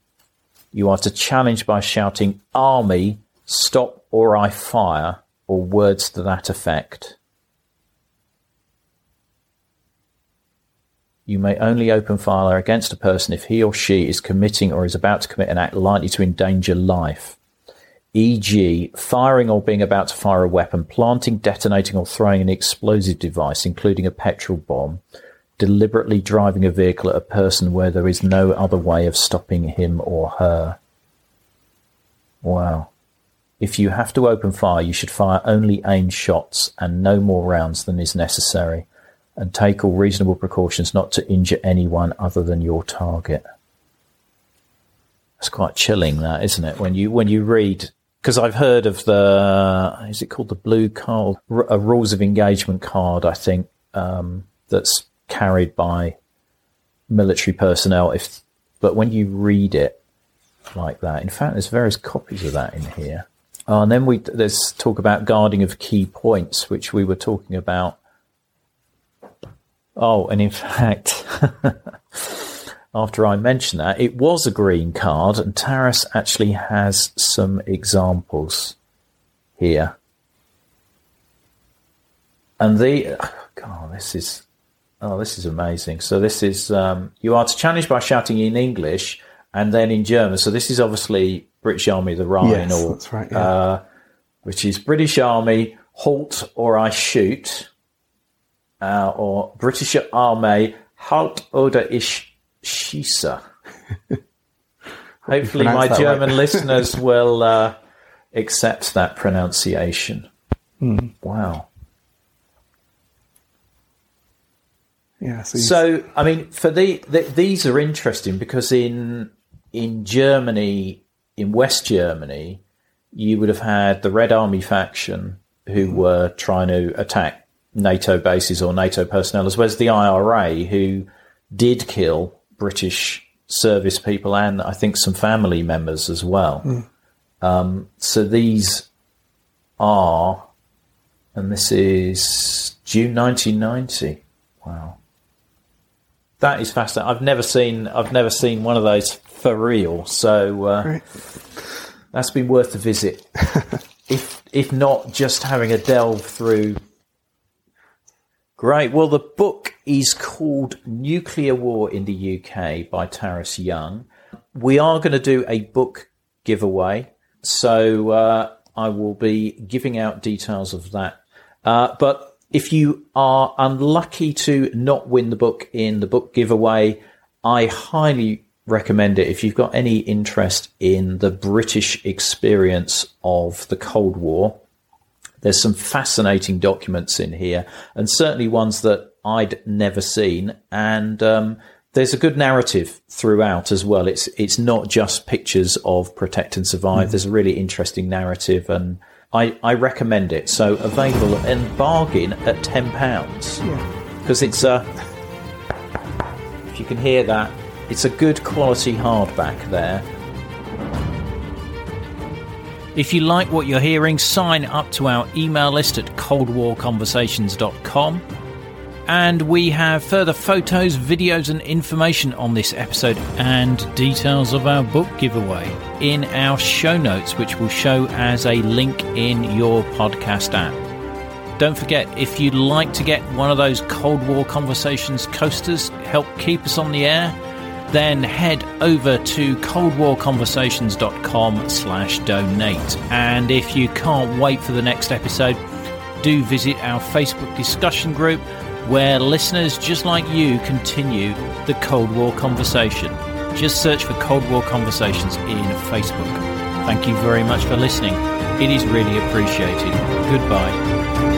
You 0.73 0.89
are 0.89 0.99
to 0.99 1.11
challenge 1.11 1.67
by 1.67 1.81
shouting, 1.81 2.41
Army, 2.55 3.19
stop 3.45 4.05
or 4.11 4.37
I 4.37 4.49
fire, 4.49 5.19
or 5.47 5.63
words 5.63 6.09
to 6.11 6.23
that 6.23 6.49
effect. 6.49 7.18
You 11.29 11.39
may 11.39 11.57
only 11.59 11.91
open 11.91 12.17
fire 12.17 12.57
against 12.57 12.93
a 12.93 12.97
person 12.97 13.35
if 13.35 13.45
he 13.45 13.63
or 13.63 13.75
she 13.75 14.09
is 14.09 14.19
committing 14.19 14.73
or 14.73 14.87
is 14.87 14.95
about 14.95 15.21
to 15.21 15.29
commit 15.29 15.51
an 15.51 15.59
act 15.59 15.75
likely 15.75 16.09
to 16.09 16.23
endanger 16.23 16.75
life 16.75 17.37
e.g., 18.15 18.91
firing 18.97 19.51
or 19.51 19.63
being 19.63 19.83
about 19.83 20.09
to 20.09 20.15
fire 20.15 20.45
a 20.45 20.49
weapon, 20.49 20.85
planting, 20.85 21.39
detonating, 21.39 21.97
or 21.97 22.07
throwing 22.07 22.41
an 22.41 22.49
explosive 22.49 23.19
device, 23.19 23.67
including 23.67 24.07
a 24.07 24.11
petrol 24.11 24.59
bomb, 24.59 25.01
deliberately 25.59 26.21
driving 26.21 26.65
a 26.65 26.71
vehicle 26.71 27.11
at 27.11 27.17
a 27.17 27.21
person 27.21 27.73
where 27.73 27.91
there 27.91 28.09
is 28.09 28.23
no 28.23 28.53
other 28.53 28.77
way 28.77 29.07
of 29.07 29.17
stopping 29.17 29.69
him 29.69 30.01
or 30.05 30.31
her. 30.39 30.79
Wow. 32.43 32.89
If 33.61 33.79
you 33.79 33.91
have 33.91 34.13
to 34.15 34.29
open 34.29 34.53
fire, 34.53 34.81
you 34.81 34.93
should 34.93 35.11
fire 35.11 35.41
only 35.45 35.83
aimed 35.85 36.15
shots 36.15 36.73
and 36.79 37.03
no 37.03 37.21
more 37.21 37.45
rounds 37.45 37.85
than 37.85 38.01
is 38.01 38.15
necessary, 38.15 38.87
and 39.39 39.55
take 39.55 39.85
all 39.85 39.93
reasonable 39.93 40.35
precautions 40.35 40.93
not 40.93 41.13
to 41.13 41.27
injure 41.31 41.61
anyone 41.63 42.13
other 42.19 42.43
than 42.43 42.61
your 42.61 42.83
target. 42.83 43.45
That's 45.39 45.49
quite 45.49 45.77
chilling, 45.77 46.19
that 46.19 46.43
isn't 46.43 46.65
it? 46.65 46.81
When 46.81 46.97
you 46.97 47.13
when 47.13 47.29
you 47.29 47.45
read 47.45 47.91
because 48.21 48.37
I've 48.37 48.57
heard 48.57 48.85
of 48.85 49.05
the 49.05 49.97
is 50.09 50.21
it 50.21 50.27
called 50.27 50.49
the 50.49 50.57
blue 50.57 50.89
card, 50.89 51.37
a 51.49 51.79
rules 51.79 52.13
of 52.13 52.21
engagement 52.21 52.83
card, 52.83 53.25
I 53.25 53.35
think 53.35 53.69
um, 53.95 54.45
that's 54.69 55.05
carried 55.29 55.77
by 55.77 56.17
military 57.09 57.57
personnel. 57.57 58.11
If 58.11 58.41
but 58.81 58.97
when 58.97 59.13
you 59.13 59.27
read 59.27 59.77
it 59.77 60.03
like 60.75 61.01
that, 61.01 61.23
in 61.23 61.29
fact, 61.29 61.55
there's 61.55 61.69
various 61.69 61.97
copies 61.97 62.45
of 62.45 62.53
that 62.53 62.75
in 62.75 62.83
here. 63.03 63.29
And 63.69 63.93
then 63.93 64.05
we 64.05 64.19
there's 64.19 64.73
talk 64.79 64.99
about 64.99 65.27
guarding 65.27 65.63
of 65.63 65.79
key 65.79 66.07
points, 66.07 66.69
which 66.69 66.93
we 66.93 67.05
were 67.05 67.15
talking 67.15 67.55
about. 67.55 67.99
Oh, 69.99 70.27
and 70.29 70.41
in 70.41 70.51
fact. 70.51 71.25
after 72.95 73.27
I 73.27 73.37
mentioned 73.37 73.81
that, 73.81 74.01
it 74.01 74.17
was 74.17 74.47
a 74.47 74.51
green 74.51 74.93
card, 74.93 75.39
and 75.39 75.55
Taras 75.55 76.07
actually 76.15 76.53
has 76.53 77.13
some 77.17 77.61
examples 77.67 78.77
here. 79.59 79.97
And 82.59 82.79
the 82.79 83.17
oh 83.21 83.49
God, 83.55 83.95
this 83.95 84.15
is 84.15 84.47
oh, 85.01 85.19
this 85.19 85.39
is 85.39 85.47
amazing. 85.47 86.01
So 86.01 86.19
this 86.19 86.43
is 86.43 86.71
um, 86.71 87.13
you 87.21 87.35
are 87.35 87.45
to 87.45 87.57
challenge 87.57 87.89
by 87.89 88.01
shouting 88.01 88.39
in 88.39 88.57
English 88.57 89.21
and 89.55 89.73
then 89.73 89.91
in 89.91 90.05
German. 90.05 90.39
So 90.39 90.51
this 90.51 90.71
is 90.71 90.81
obviously 90.81 91.47
British 91.63 91.89
Army, 91.89 92.15
the 92.15 92.27
Rhine, 92.27 92.51
yes, 92.51 92.85
or 92.85 92.99
right, 93.17 93.31
yeah. 93.31 93.39
uh, 93.39 93.83
which 94.43 94.65
is 94.65 94.79
British 94.79 95.19
Army, 95.19 95.79
halt 95.93 96.51
or 96.55 96.79
I 96.79 96.91
shoot, 96.91 97.69
uh, 98.81 99.13
or 99.17 99.53
British 99.59 99.97
Army, 100.13 100.75
halt 100.97 101.47
oder 101.53 101.91
ich 101.91 102.37
Shisa. 102.63 103.43
Hopefully, 105.23 105.65
my 105.65 105.89
German 105.89 106.37
listeners 106.37 106.97
will 106.97 107.43
uh, 107.43 107.75
accept 108.35 108.95
that 108.95 109.17
pronunciation. 109.17 110.29
Mm. 110.81 111.13
Wow. 111.23 111.69
Yeah. 115.21 115.43
So, 115.43 115.59
so, 115.59 116.05
I 116.15 116.23
mean, 116.23 116.51
for 116.51 116.71
the, 116.71 117.03
the 117.09 117.23
these 117.23 117.67
are 117.67 117.79
interesting 117.79 118.39
because 118.39 118.71
in 118.71 119.31
in 119.73 120.05
Germany, 120.05 121.03
in 121.37 121.53
West 121.53 121.87
Germany, 121.87 122.63
you 123.13 123.39
would 123.39 123.49
have 123.49 123.61
had 123.61 124.03
the 124.03 124.11
Red 124.11 124.33
Army 124.33 124.61
faction 124.61 125.41
who 125.67 125.89
mm. 125.89 125.95
were 125.95 126.29
trying 126.31 126.69
to 126.69 126.99
attack 126.99 127.48
NATO 127.79 128.19
bases 128.19 128.61
or 128.63 128.73
NATO 128.73 129.05
personnel, 129.05 129.47
as 129.47 129.57
well 129.57 129.67
as 129.67 129.77
the 129.77 129.89
IRA 129.89 130.65
who 130.65 131.07
did 131.55 131.87
kill 131.87 132.39
British 132.57 133.27
service 133.47 133.99
people 133.99 134.37
and 134.37 134.61
I 134.61 134.73
think 134.73 134.97
some 134.97 135.15
family 135.15 135.63
members 135.63 136.11
as 136.11 136.23
well. 136.23 136.63
Mm. 136.65 136.87
Um, 137.41 137.89
so 137.97 138.25
these 138.25 138.89
are, 139.79 140.47
and 141.35 141.51
this 141.51 141.73
is 141.73 142.77
June 142.85 143.15
1990. 143.15 144.23
Wow, 144.67 144.99
that 146.41 146.61
is 146.61 146.73
fascinating. 146.73 147.09
I've 147.09 147.23
never 147.23 147.43
seen 147.43 147.89
I've 147.89 148.13
never 148.13 148.31
seen 148.31 148.65
one 148.65 148.77
of 148.77 148.83
those 148.83 149.15
for 149.15 149.57
real. 149.57 150.05
So 150.05 150.65
uh, 150.65 150.99
that's 152.13 152.31
been 152.31 152.49
worth 152.49 152.75
a 152.75 152.79
visit. 152.79 153.27
if 154.09 154.43
if 154.53 154.73
not 154.73 155.13
just 155.13 155.43
having 155.45 155.73
a 155.73 155.79
delve 155.79 156.23
through 156.23 156.77
Great. 158.59 158.91
Well, 158.91 159.07
the 159.07 159.21
book 159.21 159.75
is 159.87 160.13
called 160.13 160.79
Nuclear 160.85 161.55
War 161.55 161.89
in 161.89 162.07
the 162.07 162.43
UK 162.43 162.91
by 162.91 163.07
Taras 163.07 163.57
Young. 163.57 164.07
We 164.53 164.81
are 164.81 164.99
going 164.99 165.13
to 165.13 165.21
do 165.21 165.45
a 165.47 165.61
book 165.61 166.11
giveaway. 166.43 167.09
So 167.43 168.11
uh, 168.11 168.57
I 168.77 168.89
will 168.89 169.15
be 169.15 169.53
giving 169.53 169.97
out 169.97 170.25
details 170.25 170.75
of 170.75 170.91
that. 170.91 171.21
Uh, 171.65 171.95
but 172.01 172.37
if 172.51 172.73
you 172.73 173.07
are 173.15 173.55
unlucky 173.59 174.33
to 174.33 174.73
not 174.75 175.09
win 175.09 175.31
the 175.31 175.37
book 175.37 175.69
in 175.73 176.01
the 176.01 176.09
book 176.09 176.35
giveaway, 176.35 177.01
I 177.45 177.67
highly 177.67 178.45
recommend 178.67 179.21
it 179.21 179.29
if 179.29 179.45
you've 179.45 179.55
got 179.55 179.73
any 179.73 179.99
interest 179.99 180.71
in 180.81 181.19
the 181.19 181.31
British 181.31 182.05
experience 182.05 183.07
of 183.23 183.69
the 183.69 183.77
Cold 183.77 184.17
War 184.17 184.59
there's 185.41 185.61
some 185.63 185.75
fascinating 185.75 186.59
documents 186.59 187.21
in 187.21 187.33
here, 187.33 187.67
and 187.95 188.09
certainly 188.11 188.49
ones 188.49 188.83
that 188.83 189.13
I'd 189.25 189.61
never 189.67 190.01
seen, 190.01 190.57
and 190.71 191.23
um, 191.23 191.59
there's 191.93 192.15
a 192.15 192.19
good 192.19 192.37
narrative 192.37 193.01
throughout 193.09 193.73
as 193.73 193.85
well. 193.85 194.07
It's 194.09 194.29
it's 194.39 194.59
not 194.59 194.89
just 194.89 195.27
pictures 195.27 195.77
of 195.85 196.15
protect 196.15 196.57
and 196.57 196.67
survive. 196.67 197.09
Mm. 197.09 197.11
There's 197.11 197.27
a 197.27 197.31
really 197.31 197.53
interesting 197.53 198.09
narrative, 198.09 198.69
and 198.71 198.99
I, 199.33 199.59
I 199.63 199.75
recommend 199.75 200.33
it. 200.33 200.49
So 200.49 200.75
available 200.75 201.37
and 201.47 201.77
bargain 201.77 202.33
at 202.33 202.63
ten 202.63 202.91
pounds 202.93 203.59
because 204.21 204.43
yeah. 204.43 204.49
it's 204.49 204.65
a. 204.65 204.87
If 206.69 206.79
you 206.79 206.87
can 206.87 206.99
hear 206.99 207.25
that, 207.25 207.51
it's 207.91 208.05
a 208.05 208.11
good 208.11 208.43
quality 208.45 208.95
hardback 208.95 209.71
there. 209.71 210.03
If 212.99 213.15
you 213.15 213.21
like 213.21 213.51
what 213.53 213.69
you're 213.69 213.79
hearing, 213.79 214.19
sign 214.19 214.65
up 214.65 214.91
to 214.93 215.07
our 215.07 215.29
email 215.37 215.71
list 215.71 215.99
at 215.99 216.07
coldwarconversations.com. 216.17 218.23
And 219.07 219.43
we 219.43 219.71
have 219.71 220.03
further 220.03 220.33
photos, 220.33 220.97
videos, 220.97 221.49
and 221.49 221.61
information 221.61 222.35
on 222.35 222.55
this 222.55 222.75
episode 222.75 223.17
and 223.37 223.95
details 223.95 224.53
of 224.53 224.67
our 224.67 224.83
book 224.83 225.07
giveaway 225.17 225.71
in 226.01 226.25
our 226.25 226.59
show 226.59 226.99
notes, 226.99 227.39
which 227.39 227.55
will 227.61 227.69
show 227.69 228.09
as 228.09 228.47
a 228.47 228.57
link 228.63 229.05
in 229.05 229.45
your 229.57 229.85
podcast 229.95 230.53
app. 230.53 230.75
Don't 231.61 231.79
forget, 231.79 232.09
if 232.19 232.41
you'd 232.41 232.55
like 232.55 232.93
to 232.95 233.05
get 233.05 233.23
one 233.35 233.53
of 233.53 233.59
those 233.59 233.83
Cold 233.83 234.27
War 234.27 234.45
Conversations 234.45 235.29
coasters, 235.29 235.91
help 236.07 236.27
keep 236.41 236.65
us 236.65 236.79
on 236.79 236.91
the 236.91 237.07
air, 237.07 237.33
then 237.93 238.23
head 238.23 238.65
over 238.81 239.19
to 239.19 239.57
coldwarconversations.com 239.57 241.69
slash 241.69 242.19
donate. 242.21 242.97
And 243.11 243.51
if 243.51 243.77
you 243.77 243.89
can't 243.91 244.41
wait 244.41 244.61
for 244.61 244.73
the 244.73 244.83
next 244.83 245.11
episode, 245.11 245.57
do 246.23 246.43
visit 246.45 246.77
our 246.85 247.01
Facebook 247.01 247.57
discussion 247.57 248.13
group 248.13 248.41
where 248.89 249.21
listeners 249.21 249.79
just 249.79 250.05
like 250.05 250.29
you 250.31 250.59
continue 250.61 251.35
the 251.67 251.77
Cold 251.83 252.15
War 252.17 252.33
conversation. 252.33 253.13
Just 253.57 253.83
search 253.83 254.05
for 254.05 254.15
Cold 254.15 254.49
War 254.51 254.63
Conversations 254.63 255.37
in 255.37 255.59
Facebook. 255.91 256.27
Thank 256.87 257.07
you 257.07 257.15
very 257.17 257.43
much 257.43 257.65
for 257.65 257.77
listening. 257.77 258.15
It 258.63 258.71
is 258.71 258.87
really 258.87 259.19
appreciated. 259.19 259.93
Goodbye. 260.31 261.38